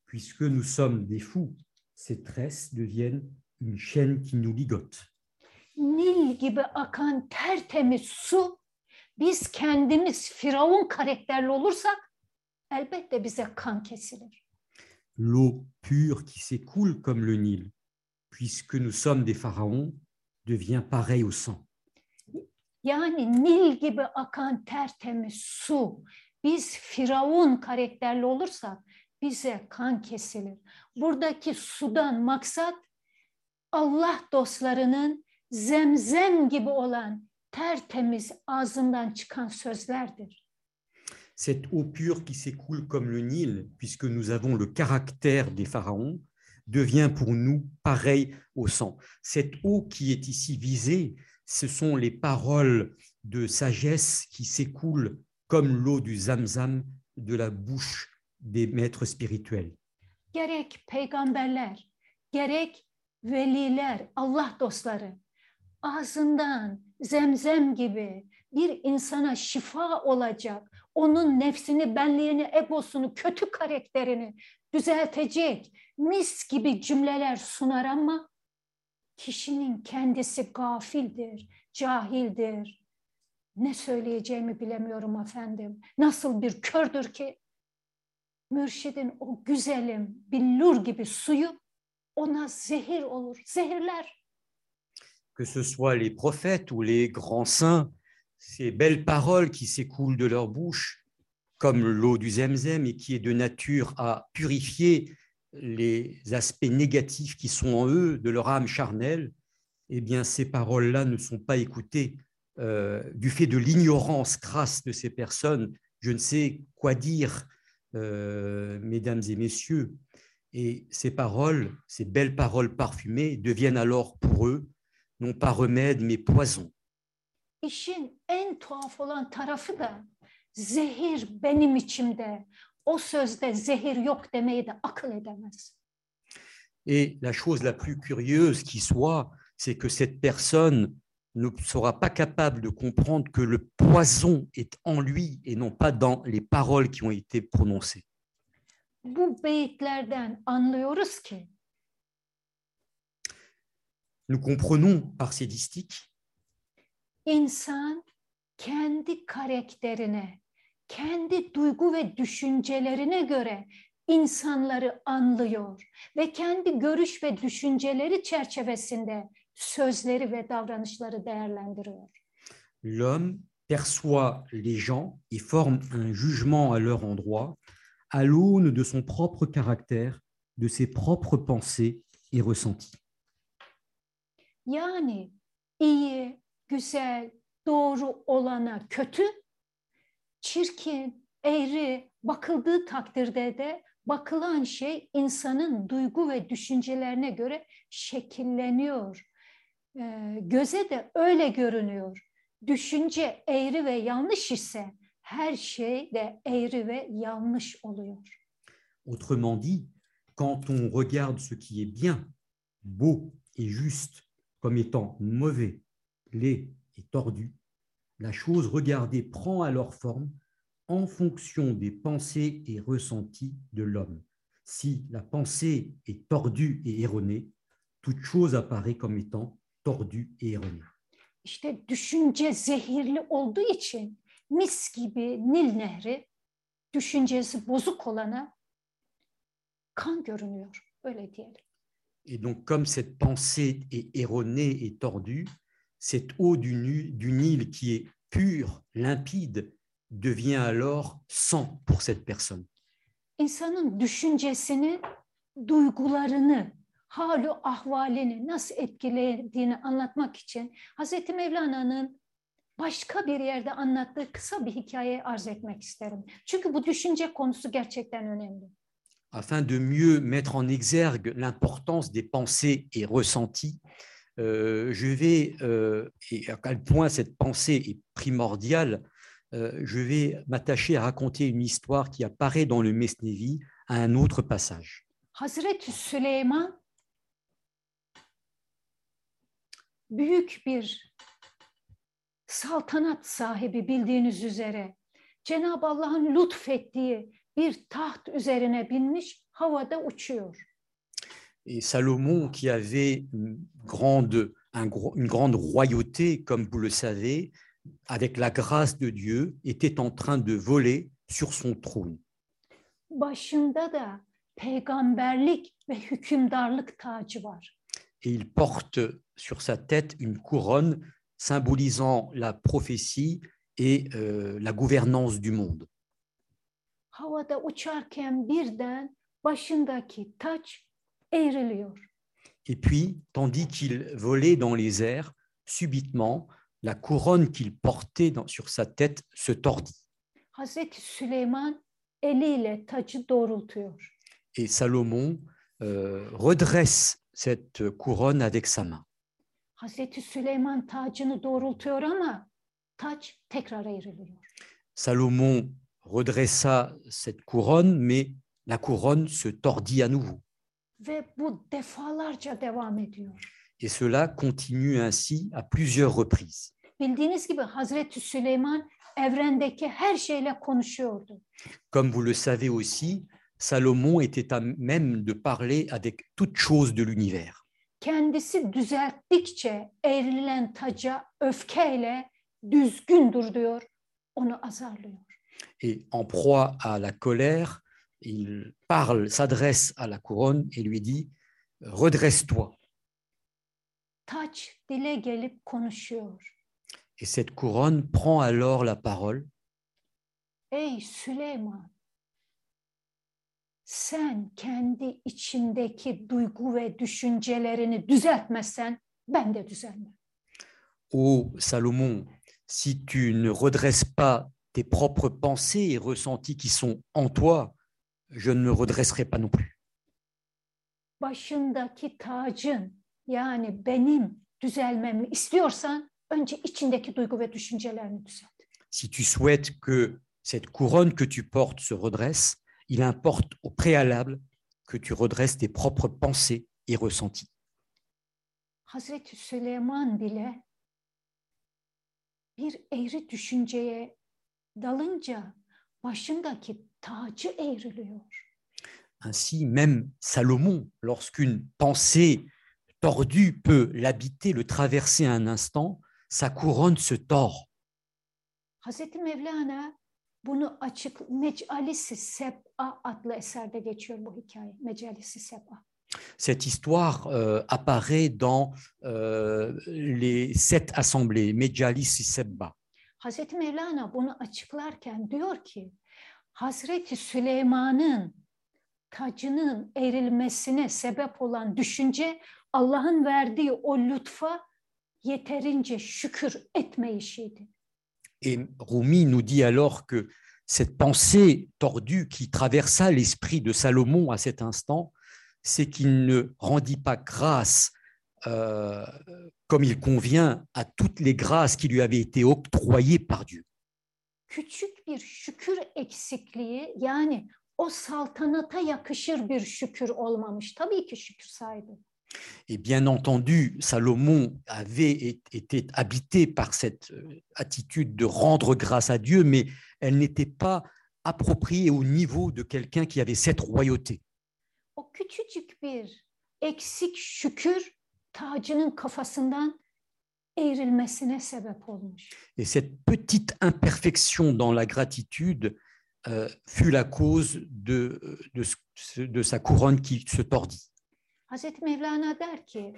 puisque 0.10 0.42
nous 0.42 0.64
sommes 0.64 1.06
des 1.06 1.20
fous, 1.20 1.56
ces 1.94 2.24
tresses 2.24 2.74
deviennent 2.74 3.32
une 3.62 3.78
chaîne 3.78 4.22
qui 4.22 4.36
nous 4.36 4.54
ligote. 4.54 5.06
Nil 5.78 6.38
gibi 6.38 6.62
akan 6.76 7.28
tertemiz 7.30 8.10
su 8.10 8.42
biz 9.18 9.48
kendimiz 9.52 10.30
firavun 10.40 10.88
karakterli 10.88 11.50
olursak 11.50 12.00
elbette 12.72 13.24
bize 13.24 13.46
kan 13.56 13.84
kesilir. 13.84 14.34
L'eau 15.18 15.66
pure 15.82 16.26
qui 16.26 16.40
s'écoule 16.40 17.02
comme 17.02 17.24
le 17.24 17.36
Nil, 17.36 17.72
puisque 18.30 18.76
nous 18.76 18.92
sommes 18.92 19.24
des 19.24 19.34
pharaons, 19.34 19.94
devient 20.46 20.84
pareille 20.90 21.24
au 21.24 21.32
sang. 21.32 21.68
Yani 22.84 23.26
Nil 23.26 23.80
gibi 23.80 24.04
akan 24.16 24.66
tertemiz 24.66 25.42
su 25.42 26.04
biz 26.44 26.78
firavun 26.78 27.60
karakterli 27.62 28.26
olursak 28.26 28.80
Cette 41.36 41.66
eau 41.72 41.84
pure 41.84 42.24
qui 42.24 42.34
s'écoule 42.34 42.88
comme 42.88 43.10
le 43.10 43.20
Nil, 43.20 43.70
puisque 43.78 44.06
nous 44.06 44.30
avons 44.30 44.56
le 44.56 44.66
caractère 44.66 45.52
des 45.52 45.66
pharaons, 45.66 46.22
devient 46.68 47.10
pour 47.14 47.34
nous 47.34 47.68
pareil 47.84 48.36
au 48.56 48.68
sang. 48.68 48.98
Cette 49.22 49.54
eau 49.64 49.82
qui 49.84 50.12
est 50.12 50.28
ici 50.28 50.58
visée, 50.58 51.16
ce 51.46 51.68
sont 51.68 51.96
les 51.96 52.12
paroles 52.12 52.96
de 53.24 53.48
sagesse 53.48 54.28
qui 54.30 54.46
s'écoulent 54.46 55.20
comme 55.48 55.76
l'eau 55.78 56.00
du 56.00 56.16
zamzam 56.16 56.86
de 57.18 57.36
la 57.36 57.50
bouche 57.50 58.19
des 58.40 58.68
maîtres 58.68 59.06
spirituels. 59.06 59.72
Gerek 60.34 60.84
peygamberler, 60.88 61.90
gerek 62.32 62.88
veliler, 63.24 64.08
Allah 64.16 64.58
dostları 64.60 65.20
ağzından 65.82 66.82
zemzem 67.02 67.76
gibi 67.76 68.28
bir 68.52 68.80
insana 68.84 69.36
şifa 69.36 70.04
olacak, 70.04 70.72
onun 70.96 71.40
nefsini, 71.40 71.96
benliğini, 71.96 72.50
egosunu, 72.52 73.14
kötü 73.14 73.52
karakterini 73.52 74.36
düzeltecek 74.74 75.74
mis 75.98 76.48
gibi 76.48 76.82
cümleler 76.82 77.36
sunar 77.36 77.86
ama 77.86 78.30
kişinin 79.18 79.82
kendisi 79.82 80.44
gafildir, 80.54 81.48
cahildir. 81.74 82.86
Ne 83.56 83.74
söyleyeceğimi 83.74 84.60
bilemiyorum 84.60 85.22
efendim. 85.22 85.82
Nasıl 85.98 86.42
bir 86.42 86.62
kördür 86.62 87.14
ki 87.14 87.40
que 95.40 95.46
ce 95.46 95.64
soit 95.64 95.96
les 95.96 96.10
prophètes 96.10 96.70
ou 96.70 96.82
les 96.82 97.08
grands 97.08 97.46
saints, 97.46 97.94
ces 98.40 98.72
belles 98.72 99.06
paroles 99.06 99.52
qui 99.52 99.68
s'écoulent 99.68 100.18
de 100.18 100.26
leur 100.26 100.50
bouche, 100.50 101.06
comme 101.58 101.82
l'eau 101.82 102.18
du 102.18 102.30
Zemzem 102.30 102.86
et 102.86 102.98
qui 102.98 103.16
est 103.16 103.20
de 103.20 103.32
nature 103.32 103.94
à 103.96 104.28
purifier 104.34 105.16
les 105.54 106.20
aspects 106.34 106.66
négatifs 106.70 107.38
qui 107.38 107.48
sont 107.48 107.70
en 107.70 107.88
eux, 107.88 108.18
de 108.18 108.30
leur 108.30 108.50
âme 108.50 108.68
charnelle, 108.68 109.32
eh 109.88 110.02
bien, 110.02 110.26
ces 110.26 110.44
paroles-là 110.44 111.06
ne 111.06 111.16
sont 111.16 111.40
pas 111.40 111.56
écoutées 111.56 112.18
euh, 112.58 113.02
du 113.16 113.30
fait 113.30 113.48
de 113.48 113.58
l'ignorance 113.58 114.36
crasse 114.36 114.84
de 114.84 114.92
ces 114.92 115.10
personnes. 115.10 115.74
Je 116.02 116.12
ne 116.12 116.18
sais 116.18 116.60
quoi 116.76 116.96
dire, 116.96 117.48
euh, 117.96 118.80
mesdames 118.82 119.22
et 119.30 119.36
messieurs. 119.36 119.94
Et 120.54 120.88
ces 120.90 121.12
paroles, 121.12 121.78
ces 121.88 122.06
belles 122.06 122.36
paroles 122.36 122.76
parfumées, 122.76 123.38
deviennent 123.38 123.78
alors 123.78 124.18
pour 124.18 124.48
eux 124.48 124.68
non 125.20 125.34
pas 125.34 125.52
remède, 125.52 126.02
mais 126.02 126.18
poison. 126.18 126.72
İşin 127.62 128.22
en 128.28 128.60
tuhaf 128.60 129.00
olan 129.00 129.30
tarafı 129.30 129.80
da 129.80 130.06
zehir 130.54 131.28
benim 131.44 131.76
içimde. 131.76 132.46
O 132.86 132.98
sözde 132.98 133.54
zehir 133.54 133.96
yok 133.96 134.34
demeyi 134.34 134.68
de 134.68 134.72
akıl 134.84 135.12
edemez. 135.12 135.76
Et 136.86 137.22
la 137.22 137.34
chose 137.34 137.64
la 137.64 137.74
plus 137.74 138.00
curieuse 138.00 138.64
qui 138.64 138.80
soit, 138.80 139.32
c'est 139.58 139.78
que 139.78 139.90
cette 139.90 140.22
personne 140.22 140.96
ne 141.36 141.50
sera 141.64 142.00
pas 142.00 142.10
capable 142.10 142.62
de 142.62 142.70
comprendre 142.70 143.32
que 143.32 143.42
le 143.42 143.70
poison 143.78 144.48
est 144.56 144.78
en 144.84 145.00
lui 145.02 145.40
et 145.46 145.56
non 145.56 145.72
pas 145.72 145.92
dans 145.92 146.24
les 146.26 146.42
paroles 146.42 146.90
qui 146.90 147.04
ont 147.04 147.12
été 147.12 147.42
prononcées. 147.42 148.06
Bu 149.04 149.36
beyitlerden 149.44 150.42
anlıyoruz 150.46 151.20
ki 151.20 151.48
Nous 154.30 154.40
comprenons 154.40 155.02
par 155.18 155.34
ces 155.34 155.48
distiques 155.48 156.12
insan 157.26 158.04
kendi 158.58 159.26
karakterine, 159.26 160.42
kendi 160.88 161.54
duygu 161.54 161.94
ve 161.94 162.18
düşüncelerine 162.18 163.22
göre 163.22 163.68
insanları 164.08 165.02
anlıyor 165.06 165.90
ve 166.18 166.32
kendi 166.32 166.80
görüş 166.80 167.24
ve 167.24 167.38
düşünceleri 167.38 168.24
çerçevesinde 168.24 169.30
sözleri 169.60 170.32
ve 170.32 170.50
davranışları 170.50 171.26
değerlendiriyor. 171.26 172.10
l'homme 172.84 173.40
perçoit 173.68 174.44
les 174.52 174.78
gens 174.78 175.20
et 175.32 175.40
forme 175.40 175.80
un 175.94 176.14
jugement 176.14 176.74
à 176.74 176.80
leur 176.80 177.04
endroit 177.04 177.56
à 178.10 178.24
l'aune 178.24 178.72
de 178.72 178.84
son 178.84 179.04
propre 179.04 179.46
caractère, 179.46 180.20
de 180.58 180.68
ses 180.68 180.88
propres 180.88 181.38
pensées 181.38 182.04
et 182.32 182.42
ressentis. 182.42 182.92
Yani 184.66 185.32
iyi, 185.80 186.42
güzel, 186.68 187.32
doğru 187.68 188.24
olana 188.28 188.88
kötü, 188.90 189.24
çirkin, 190.42 191.28
eğri 191.44 192.12
bakıldığı 192.24 192.86
takdirde 192.86 193.58
de 193.58 193.84
bakılan 194.06 194.64
şey 194.64 195.10
insanın 195.14 195.90
duygu 195.90 196.30
ve 196.30 196.50
düşüncelerine 196.50 197.30
göre 197.30 197.68
şekilleniyor. 197.90 199.29
Autrement 209.06 209.58
dit, 209.58 209.88
quand 210.36 210.70
on 210.70 210.90
regarde 210.90 211.40
ce 211.40 211.56
qui 211.56 211.82
est 211.82 211.86
bien, 211.86 212.28
beau 212.84 213.34
et 213.56 213.68
juste 213.68 214.24
comme 214.60 214.78
étant 214.78 215.18
mauvais, 215.20 215.82
laid 216.32 216.74
et 216.98 217.04
tordu, 217.04 217.54
la 218.20 218.32
chose 218.32 218.68
regardée 218.68 219.24
prend 219.24 219.64
alors 219.64 219.94
forme 219.94 220.30
en 220.88 221.08
fonction 221.08 221.74
des 221.74 221.92
pensées 221.92 222.64
et 222.68 222.80
ressentis 222.80 223.56
de 223.74 223.84
l'homme. 223.84 224.22
Si 224.66 225.06
la 225.10 225.22
pensée 225.22 225.96
est 226.06 226.28
tordue 226.28 226.82
et 226.86 227.02
erronée, 227.02 227.50
toute 228.02 228.22
chose 228.22 228.56
apparaît 228.56 228.96
comme 228.96 229.18
étant 229.18 229.59
et 229.90 230.44
erronée. 230.44 230.84
İşte 231.44 231.88
düşünce 231.88 232.54
zehirli 232.54 233.22
olduğu 233.30 233.74
için 233.74 234.20
mis 234.50 234.92
gibi 234.92 235.54
Nil 235.54 235.74
Nehri 235.74 236.28
düşüncesi 236.94 237.68
bozuk 237.68 238.08
olana 238.08 238.58
kan 239.96 240.24
görünüyor. 240.24 240.86
Öyle 241.04 241.34
diyelim. 241.34 241.56
Et 242.26 242.44
donc, 242.44 242.68
comme 242.68 242.86
cette 242.86 243.18
pensée 243.18 243.88
est 243.92 244.16
erronée 244.16 244.86
et 244.86 245.00
tordue, 245.00 245.48
cette 246.00 246.32
eau 246.38 246.58
du, 246.58 246.74
Nil 246.76 247.72
qui 247.72 247.96
est 247.96 248.08
pure, 248.30 248.84
limpide, 248.96 249.74
devient 250.12 250.56
alors 250.56 251.20
sang 251.28 251.82
pour 251.86 252.02
cette 252.02 252.26
personne. 252.26 252.66
İnsanın 253.40 254.00
düşüncesini, 254.00 255.00
duygularını, 255.68 256.79
halu 257.10 257.60
ahvalini 257.64 258.48
nasıl 258.48 258.76
etkilediğini 258.78 259.78
anlatmak 259.78 260.38
için 260.38 260.76
Hazreti 260.96 261.34
Mevlana'nın 261.34 262.20
başka 262.80 263.28
bir 263.28 263.40
yerde 263.40 263.72
anlattığı 263.72 264.32
kısa 264.32 264.66
bir 264.66 264.72
hikaye 264.72 265.24
arz 265.24 265.48
etmek 265.48 265.84
isterim. 265.84 266.26
Çünkü 266.46 266.74
bu 266.74 266.86
düşünce 266.86 267.34
konusu 267.34 267.72
gerçekten 267.72 268.28
önemli. 268.28 268.66
Afin 269.32 269.70
de 269.70 269.80
mieux 269.80 270.20
mettre 270.22 270.56
en 270.56 270.68
exergue 270.70 271.34
l'importance 271.36 272.12
des 272.14 272.24
pensées 272.24 272.88
et 272.94 273.06
ressentis, 273.06 273.80
euh, 274.40 274.92
je 274.92 275.08
vais, 275.08 275.56
euh, 275.62 276.10
et 276.32 276.50
à 276.50 276.56
quel 276.56 276.82
point 276.82 277.10
cette 277.10 277.38
pensée 277.38 277.76
est 277.76 278.00
primordiale, 278.16 279.04
euh, 279.54 279.72
je 279.84 280.00
vais 280.00 280.44
m'attacher 280.48 280.98
à 280.98 281.04
raconter 281.04 281.48
une 281.48 281.62
histoire 281.62 282.10
qui 282.10 282.24
apparaît 282.24 282.66
dans 282.66 282.82
le 282.82 282.92
Mesnevi 282.92 283.60
à 283.88 284.02
un 284.02 284.16
autre 284.16 284.42
passage. 284.42 285.06
Hazreti 285.40 285.92
Süleyman 285.92 286.79
büyük 290.10 290.64
bir 290.66 291.14
saltanat 292.48 293.28
sahibi 293.28 293.88
bildiğiniz 293.88 294.44
üzere 294.44 294.96
Cenab-ı 295.44 295.88
Allah'ın 295.88 296.36
lütfettiği 296.36 297.34
bir 297.58 297.86
taht 297.90 298.30
üzerine 298.30 298.90
binmiş 298.90 299.44
havada 299.52 300.04
uçuyor. 300.04 300.66
Et 301.66 301.84
Salomon, 301.84 302.52
qui 302.52 302.72
avait 302.72 303.26
une 303.34 303.68
grande, 303.86 304.54
une 304.74 305.28
grande 305.28 305.56
royauté, 305.56 306.44
comme 306.44 306.68
vous 306.72 306.80
le 306.80 306.90
savez, 306.90 307.52
avec 308.08 308.38
la 308.38 308.50
grâce 308.50 308.98
de 308.98 309.10
Dieu, 309.10 309.56
était 309.64 310.00
en 310.00 310.10
train 310.10 310.38
de 310.38 310.56
voler 310.56 311.12
sur 311.28 311.54
son 311.54 311.74
trône. 311.74 312.18
Başında 313.10 313.94
da 313.94 314.22
peygamberlik 314.56 315.76
ve 315.90 315.96
hükümdarlık 315.96 317.00
tacı 317.00 317.44
var. 317.44 317.79
Et 318.24 318.32
il 318.32 318.50
porte 318.50 319.00
sur 319.38 319.62
sa 319.62 319.78
tête 319.78 320.16
une 320.20 320.38
couronne 320.38 321.00
symbolisant 321.38 322.30
la 322.34 322.54
prophétie 322.54 323.42
et 323.78 324.10
euh, 324.14 324.60
la 324.60 324.74
gouvernance 324.74 325.40
du 325.40 325.52
monde. 325.52 325.88
Havada 327.12 327.60
uçarken 327.64 328.48
birden 328.50 329.16
başındaki 329.44 330.34
taç 330.40 330.86
eğriliyor. 331.34 331.98
Et 332.66 332.76
puis, 332.76 333.18
tandis 333.34 333.68
qu'il 333.68 334.04
volait 334.16 334.56
dans 334.58 334.76
les 334.76 335.02
airs, 335.02 335.34
subitement, 335.66 336.48
la 336.84 336.96
couronne 336.96 337.52
qu'il 337.52 337.76
portait 337.76 338.32
dans- 338.32 338.48
sur 338.48 338.70
sa 338.70 338.86
tête 338.86 339.24
se 339.34 339.52
tordit. 339.54 340.06
Hazreti 340.52 341.02
Süleyman 341.02 341.84
eliyle 342.22 342.86
tacı 342.86 343.28
doğrultuyor. 343.30 343.94
Et 344.56 344.68
Salomon 344.68 345.40
euh, 345.82 346.30
redresse 346.34 347.18
cette 347.40 347.90
couronne 347.92 348.42
avec 348.42 348.68
sa 348.68 348.84
main. 348.84 349.06
Hazreti 349.76 350.22
Süleyman 350.22 350.88
tacını 350.88 351.44
doğrultuyor 351.44 352.02
ama 352.02 352.50
taç 352.98 353.40
tekrar 353.50 353.86
eğriliyor. 353.86 354.40
Salomon 354.96 355.76
redressa 356.06 356.98
cette 357.10 357.40
couronne, 357.48 357.98
mais 357.98 358.28
la 358.68 358.78
couronne 358.78 359.28
se 359.28 359.62
tordit 359.62 360.04
à 360.04 360.10
nouveau. 360.10 360.42
Ve 361.00 361.34
bu 361.38 361.68
defalarca 361.72 362.62
devam 362.62 363.00
ediyor. 363.00 363.40
Et 363.80 363.90
cela 364.00 364.36
continue 364.36 365.02
ainsi 365.02 365.50
à 365.54 365.70
plusieurs 365.70 366.18
reprises. 366.18 366.74
Bildiğiniz 367.00 367.48
gibi 367.48 367.62
Hazreti 367.62 368.20
Süleyman 368.20 368.90
evrendeki 369.18 369.88
her 369.88 370.18
şeyle 370.18 370.60
konuşuyordu. 370.60 371.42
Comme 371.92 372.12
vous 372.12 372.26
le 372.26 372.34
savez 372.34 372.70
aussi, 372.70 373.24
Salomon 373.60 374.22
était 374.22 374.54
à 374.54 374.60
même 374.62 375.24
de 375.24 375.34
parler 375.34 375.88
avec 375.92 376.34
toute 376.36 376.58
chose 376.58 376.94
de 376.94 377.04
l'univers. 377.04 377.66
Kendisi 378.00 378.74
düzelttikçe 378.74 379.92
eğrilen 380.04 380.74
taca 380.74 381.26
öfkeyle 381.42 382.30
düzgün 382.72 383.34
dur 383.34 383.54
diyor, 383.54 383.82
onu 384.36 384.66
azarlıyor. 384.66 385.20
Et 385.82 386.06
en 386.12 386.26
proie 386.26 386.78
à 386.84 387.00
la 387.00 387.12
colère, 387.12 387.82
il 388.22 388.74
parle, 388.88 389.30
s'adresse 389.30 389.94
à 389.98 390.08
la 390.08 390.20
couronne 390.20 390.70
et 390.76 390.84
lui 390.84 391.02
dit 391.02 391.30
Redresse-toi. 391.82 392.72
Taç 394.26 394.76
dile 394.90 395.16
gelip 395.16 395.66
konuşuyor. 395.66 396.56
Et 397.18 397.26
cette 397.26 397.52
couronne 397.56 398.10
prend 398.12 398.42
alors 398.42 398.86
la 398.86 398.96
parole 398.96 399.48
Ey 400.72 401.02
Süleyman, 401.02 401.90
sen 403.90 404.50
kendi 404.56 405.22
içindeki 405.26 406.30
duygu 406.30 406.76
ve 406.76 407.00
düşüncelerini 407.00 408.08
düzeltmezsen 408.08 409.02
ben 409.28 409.54
de 409.54 409.68
düzelmem. 409.68 410.14
Ô 411.12 411.52
Salomon, 411.60 412.28
si 412.68 413.06
tu 413.06 413.18
ne 413.18 413.50
redresses 413.50 414.04
pas 414.04 414.52
tes 414.74 414.84
propres 414.84 415.30
pensées 415.30 415.94
et 415.94 415.98
ressentis 415.98 416.56
qui 416.56 416.70
sont 416.70 417.02
en 417.16 417.30
toi, 417.30 417.74
je 418.30 418.52
ne 418.52 418.60
me 418.60 418.72
redresserai 418.72 419.26
pas 419.26 419.40
non 419.40 419.50
plus. 419.50 419.76
Başındaki 421.22 422.18
tacın 422.18 423.04
yani 423.28 423.86
benim 423.86 424.46
düzelmemi 424.62 425.28
istiyorsan 425.28 426.10
önce 426.32 426.58
içindeki 426.58 427.16
duygu 427.16 427.40
ve 427.40 427.54
düşüncelerini 427.54 428.26
düzelt. 428.26 428.52
Si 428.92 429.10
tu 429.10 429.24
souhaites 429.24 429.80
que 429.82 430.20
cette 430.44 430.68
couronne 430.68 431.16
que 431.16 431.26
tu 431.26 431.50
portes 431.50 431.84
se 431.84 431.96
redresse, 431.96 432.56
il 432.90 433.02
importe 433.02 433.54
au 433.64 433.70
préalable 433.70 434.42
que 434.88 434.98
tu 434.98 435.14
redresses 435.14 435.58
tes 435.58 435.70
propres 435.70 436.08
pensées 436.08 436.68
et 436.88 436.96
ressentis. 436.96 437.50
Hazreti 438.86 439.36
Süleyman 439.36 440.20
bile 440.20 440.64
bir 442.58 442.76
eğri 442.92 443.30
düşünceye 443.30 444.18
dalınca 444.76 445.56
başındaki 446.04 446.86
tacı 447.02 447.50
eğriliyor. 447.50 448.50
Ainsi, 449.22 449.66
même 449.66 450.12
Salomon, 450.20 450.90
lorsqu'une 451.02 451.66
pensée 451.78 452.46
tordue 453.02 453.62
peut 453.62 453.92
l'habiter, 453.94 454.54
le 454.54 454.66
traverser 454.66 455.28
un 455.28 455.46
instant, 455.48 456.00
sa 456.30 456.50
couronne 456.50 456.98
se 456.98 457.16
tord. 457.16 457.68
Hazreti 458.82 459.20
Mevlana 459.20 459.94
bunu 460.46 460.78
açık 460.82 461.30
Mecalisi 461.30 462.16
Seb'a 462.16 463.02
adlı 463.04 463.34
eserde 463.34 463.80
geçiyor 463.80 464.20
bu 464.22 464.36
hikaye. 464.36 464.76
Mecalisi 464.82 465.40
Seb'a. 465.40 465.84
Cette 466.38 466.66
histoire 466.66 467.28
euh, 467.28 467.64
apparaît 467.68 468.30
dans 468.30 468.74
euh, 469.04 469.80
les 469.88 470.54
sept 470.54 470.92
assemblées, 470.98 471.54
Mejalis 471.54 472.24
Sebba. 472.24 472.74
Hazreti 473.20 473.56
Mevlana 473.56 474.14
bunu 474.14 474.38
açıklarken 474.40 475.32
diyor 475.32 475.64
ki 475.64 475.92
Hazreti 476.54 477.16
Süleyman'ın 477.16 478.34
tacının 479.12 479.92
erilmesine 479.96 480.90
sebep 480.90 481.42
olan 481.42 481.78
düşünce 481.78 482.42
Allah'ın 482.74 483.26
verdiği 483.26 483.72
o 483.72 483.98
lütfa 483.98 484.62
yeterince 485.24 486.00
şükür 486.00 486.68
etmeyişiydi. 486.76 487.68
Et 488.42 488.60
Rumi 488.80 489.26
nous 489.26 489.42
dit 489.42 489.64
alors 489.64 490.06
que 490.06 490.30
cette 490.66 490.98
pensée 490.98 491.70
tordue 491.80 492.28
qui 492.28 492.50
traversa 492.50 493.12
l'esprit 493.12 493.62
de 493.62 493.74
Salomon 493.74 494.32
à 494.32 494.38
cet 494.38 494.62
instant, 494.62 495.14
c'est 495.64 495.90
qu'il 495.90 496.26
ne 496.26 496.54
rendit 496.60 496.98
pas 496.98 497.18
grâce 497.18 497.92
euh, 498.48 499.06
comme 499.68 499.84
il 499.84 500.00
convient 500.00 500.66
à 500.74 500.86
toutes 500.86 501.20
les 501.20 501.36
grâces 501.36 501.76
qui 501.76 501.88
lui 501.88 502.02
avaient 502.02 502.22
été 502.22 502.44
octroyées 502.44 503.20
par 503.20 503.46
Dieu. 503.46 503.66
Et 512.68 512.78
bien 512.78 513.08
entendu, 513.08 513.76
Salomon 513.80 514.62
avait 514.68 515.12
été 515.52 515.88
habité 515.94 516.46
par 516.48 516.74
cette 516.74 517.12
euh, 517.12 517.42
attitude 517.56 518.16
de 518.16 518.26
rendre 518.26 518.76
grâce 518.76 519.10
à 519.10 519.18
Dieu, 519.18 519.44
mais 519.44 519.66
elle 520.00 520.18
n'était 520.18 520.46
pas 520.46 520.84
appropriée 521.24 521.90
au 521.90 522.04
niveau 522.04 522.52
de 522.52 522.64
quelqu'un 522.64 523.06
qui 523.06 523.20
avait 523.22 523.36
cette 523.36 523.60
royauté. 523.62 524.22
O 524.96 525.12
küçücük 525.12 525.82
bir 525.82 526.26
eksik 526.62 527.18
şükür 527.18 527.92
tacının 528.34 528.92
kafasından 528.92 529.80
eğrilmesine 530.58 531.40
sebep 531.40 531.90
olmuş. 531.90 532.30
Et 532.58 532.66
cette 532.66 532.92
petite 533.06 533.56
imperfection 533.62 534.54
dans 534.54 534.76
la 534.76 534.86
gratitude 534.86 535.76
euh, 536.28 536.50
fut 536.68 536.92
la 536.92 537.04
cause 537.04 537.60
de, 537.70 538.20
de, 538.54 538.64
ce- 538.64 539.22
de 539.22 539.42
sa 539.42 539.60
couronne 539.60 540.02
qui 540.02 540.26
se 540.28 540.42
tordit. 540.42 540.92
Hazreti 541.50 541.84
Mevlana 541.84 542.40
der 542.40 542.66
ki 542.66 542.94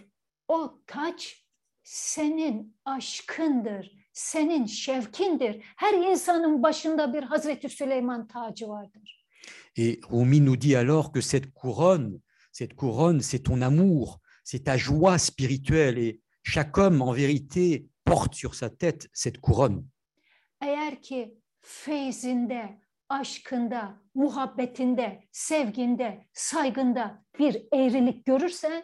o 0.48 0.82
taç 0.88 1.46
senin 1.84 2.78
aşkındır, 2.86 3.92
senin 4.14 4.66
şevkindir. 4.66 5.64
Her 5.78 5.94
insanın 5.94 6.64
başında 6.64 7.14
bir 7.14 7.24
Hazreti 7.24 7.70
Süleyman 7.70 8.28
tacı 8.28 8.68
vardır. 8.68 9.26
Et 9.76 10.00
Rumi 10.12 10.46
nous 10.46 10.62
dit 10.62 10.76
alors 10.76 11.12
que 11.14 11.22
cette 11.22 11.54
couronne, 11.54 12.20
cette 12.52 12.76
couronne, 12.76 13.22
c'est 13.22 13.44
ton 13.44 13.62
amour, 13.62 14.20
c'est 14.44 14.66
ta 14.66 14.78
joie 14.78 15.18
spirituelle. 15.18 15.98
Et 15.98 16.22
chaque 16.44 16.78
homme, 16.78 17.02
en 17.02 17.14
vérité, 17.14 17.88
porte 18.06 18.36
sur 18.36 18.54
sa 18.56 18.70
tête 18.70 19.08
cette 19.14 19.40
couronne. 19.40 19.86
Eğer 20.62 21.02
ki 21.02 21.38
feyzinde, 21.62 22.82
aşkında, 23.12 24.02
muhabbetinde, 24.16 25.24
sevginde, 25.32 26.28
saygında 26.34 27.26
bir 27.40 27.68
eğrilik 27.74 28.26
görürsen 28.26 28.84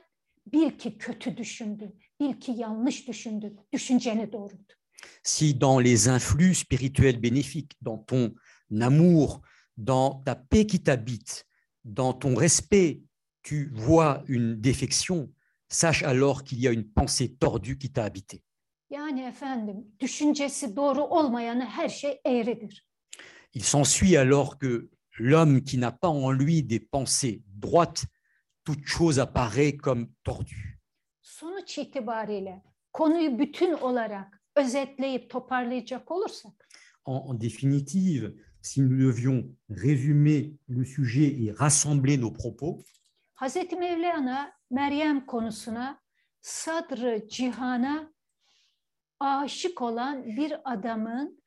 bil 0.54 0.72
ki 0.72 0.98
kötü 0.98 1.38
düşündün, 1.38 2.00
bil 2.20 2.34
ki 2.34 2.52
yanlış 2.52 3.08
düşündün, 3.08 3.60
düşünceni 3.74 4.32
doğrultu. 4.32 4.76
Si 5.24 5.62
dans 5.62 5.84
les 5.84 6.08
influx 6.08 6.58
spirituels 6.58 7.22
bénéfiques, 7.22 7.76
dans 7.86 8.06
ton 8.08 8.36
amour, 8.82 9.42
dans 9.78 10.24
ta 10.26 10.36
paix 10.36 10.68
qui 10.68 10.84
t'habite, 10.84 11.46
dans 11.86 12.20
ton 12.20 12.36
respect, 12.36 13.02
tu 13.44 13.72
vois 13.74 14.24
une 14.28 14.62
défection, 14.62 15.30
sache 15.70 16.04
alors 16.04 16.44
qu'il 16.44 16.60
y 16.60 16.68
a 16.68 16.72
une 16.72 16.90
pensée 16.94 17.38
tordue 17.40 17.78
qui 17.78 17.92
t'a 17.92 18.04
habité. 18.04 18.42
Yani 18.90 19.22
efendim 19.22 19.96
düşüncesi 20.00 20.76
doğru 20.76 21.04
olmayanı 21.04 21.66
her 21.66 21.90
şey 21.90 22.22
eğridir. 22.26 22.87
Il 23.58 23.64
s'ensuit 23.64 24.16
alors 24.16 24.60
que 24.60 24.88
l'homme 25.18 25.64
qui 25.64 25.80
n'a 25.80 25.92
pas 25.92 26.10
en 26.10 26.30
lui 26.30 26.62
des 26.62 26.80
pensées 26.80 27.42
droites, 27.56 28.06
toute 28.64 28.86
chose 28.86 29.18
apparaît 29.18 29.76
comme 29.76 30.12
tordue. 30.24 30.80
Sonuç 31.22 31.78
itibariyle 31.78 32.62
konuyu 32.94 33.40
bütün 33.40 33.74
olarak 33.74 34.42
özetleyip 34.56 35.30
toparlayacak 35.30 36.12
olursak 36.12 36.54
En, 37.06 37.16
en 37.30 37.34
définitive, 37.34 38.36
si 38.62 38.82
nous 38.82 38.96
devions 39.08 39.50
résumer 39.70 40.54
le 40.68 40.86
sujet 40.86 41.30
et 41.44 41.52
rassembler 41.52 42.18
nos 42.18 42.32
propos, 42.32 42.84
Hazreti 43.34 43.76
Mevlana 43.76 44.52
Meryem 44.70 45.26
konusuna 45.26 46.00
sadrı 46.42 47.28
cihana 47.28 48.14
aşık 49.20 49.82
olan 49.82 50.26
bir 50.26 50.54
adamın 50.64 51.47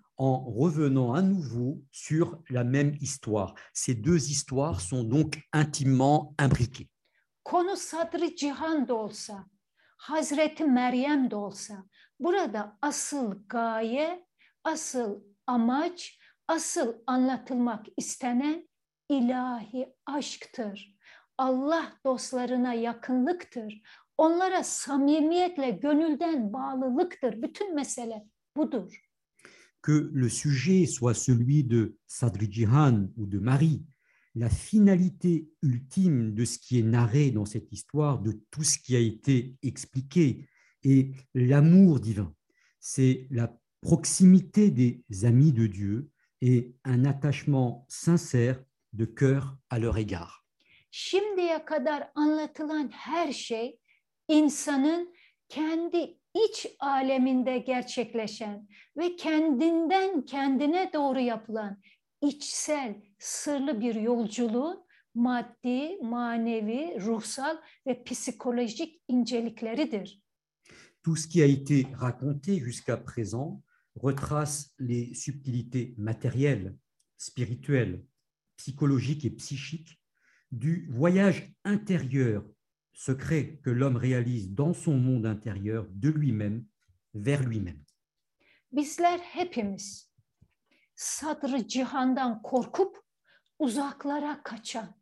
en 0.21 0.45
revenant 0.45 1.13
à 1.13 1.21
nouveau 1.23 1.81
sur 1.91 2.37
la 2.51 2.63
même 2.63 2.95
histoire. 3.01 3.55
Ces 3.73 3.95
deux 3.95 4.29
histoires 4.29 4.79
sont 4.79 5.03
donc 5.03 5.41
intimement 5.51 6.35
imbriquées. 6.37 6.89
Konu 7.43 7.75
sadrı 7.75 8.35
cihan 8.35 8.87
da 8.87 8.93
olsa, 8.93 9.45
Hazreti 9.97 10.63
Meryem 10.63 11.31
de 11.31 11.35
olsa 11.35 11.83
burada 12.19 12.77
asıl 12.81 13.33
gaye, 13.47 14.25
asıl 14.63 15.21
amaç, 15.47 16.19
asıl 16.47 16.93
anlatılmak 17.07 17.85
istenen 17.97 18.69
ilahi 19.09 19.93
aşktır. 20.05 20.95
Allah 21.37 21.93
dostlarına 22.05 22.73
yakınlıktır. 22.73 23.81
Onlara 24.17 24.63
samimiyetle 24.63 25.69
gönülden 25.69 26.53
bağlılıktır. 26.53 27.41
Bütün 27.41 27.75
mesele 27.75 28.25
budur. 28.57 29.10
Que 29.81 30.09
le 30.13 30.29
sujet 30.29 30.85
soit 30.85 31.13
celui 31.13 31.63
de 31.63 31.97
Sadri 32.07 32.51
Jihan 32.51 33.07
ou 33.17 33.25
de 33.25 33.39
Marie, 33.39 33.83
la 34.35 34.49
finalité 34.49 35.49
ultime 35.61 36.33
de 36.33 36.45
ce 36.45 36.59
qui 36.59 36.79
est 36.79 36.83
narré 36.83 37.31
dans 37.31 37.45
cette 37.45 37.71
histoire, 37.71 38.19
de 38.19 38.39
tout 38.51 38.63
ce 38.63 38.77
qui 38.77 38.95
a 38.95 38.99
été 38.99 39.55
expliqué, 39.63 40.47
est 40.83 41.11
l'amour 41.33 41.99
divin. 41.99 42.33
C'est 42.79 43.27
la 43.31 43.53
proximité 43.81 44.71
des 44.71 45.03
amis 45.23 45.51
de 45.51 45.67
Dieu 45.67 46.09
et 46.41 46.75
un 46.83 47.05
attachement 47.05 47.85
sincère 47.89 48.61
de 48.93 49.05
cœur 49.05 49.57
à 49.69 49.79
leur 49.79 49.97
égard. 49.97 50.45
İç 56.33 56.67
aleminde 56.79 57.57
gerçekleşen 57.57 58.67
ve 58.97 59.15
kendinden 59.15 60.21
kendine 60.21 60.93
doğru 60.93 61.19
yapılan 61.19 61.81
içsel, 62.21 62.95
sırlı 63.19 63.81
bir 63.81 63.95
yolculuğun 63.95 64.85
maddi, 65.15 65.97
manevi, 66.01 67.01
ruhsal 67.01 67.57
ve 67.87 68.03
psikolojik 68.03 69.01
incelikleridir. 69.07 70.21
Tout 71.03 71.17
ce 71.17 71.27
qui 71.27 71.41
a 71.41 71.47
été 71.47 71.87
raconté 71.95 72.59
jusqu'à 72.59 72.97
présent 72.97 73.63
retrace 73.95 74.69
les 74.79 75.13
subtilités 75.15 75.95
matérielles, 75.97 76.75
spirituelles, 77.17 78.03
psychologiques 78.57 79.25
et 79.25 79.35
psychiques 79.35 79.99
du 80.51 80.87
voyage 80.91 81.51
intérieur 81.63 82.43
secret 82.93 83.59
que 83.63 83.69
l'homme 83.69 83.97
réalise 83.97 84.53
dans 84.53 84.73
son 84.73 84.97
monde 84.97 85.25
intérieur 85.25 85.87
de 85.89 86.09
lui-même 86.09 86.65
vers 87.13 87.43
lui-même. 87.43 87.83
Bizler 88.71 89.19
hepimiz 89.33 90.11
sadrı 90.95 91.67
cihandan 91.67 92.41
korkup 92.41 92.97
uzaklara 93.59 94.43
kaçan 94.43 94.95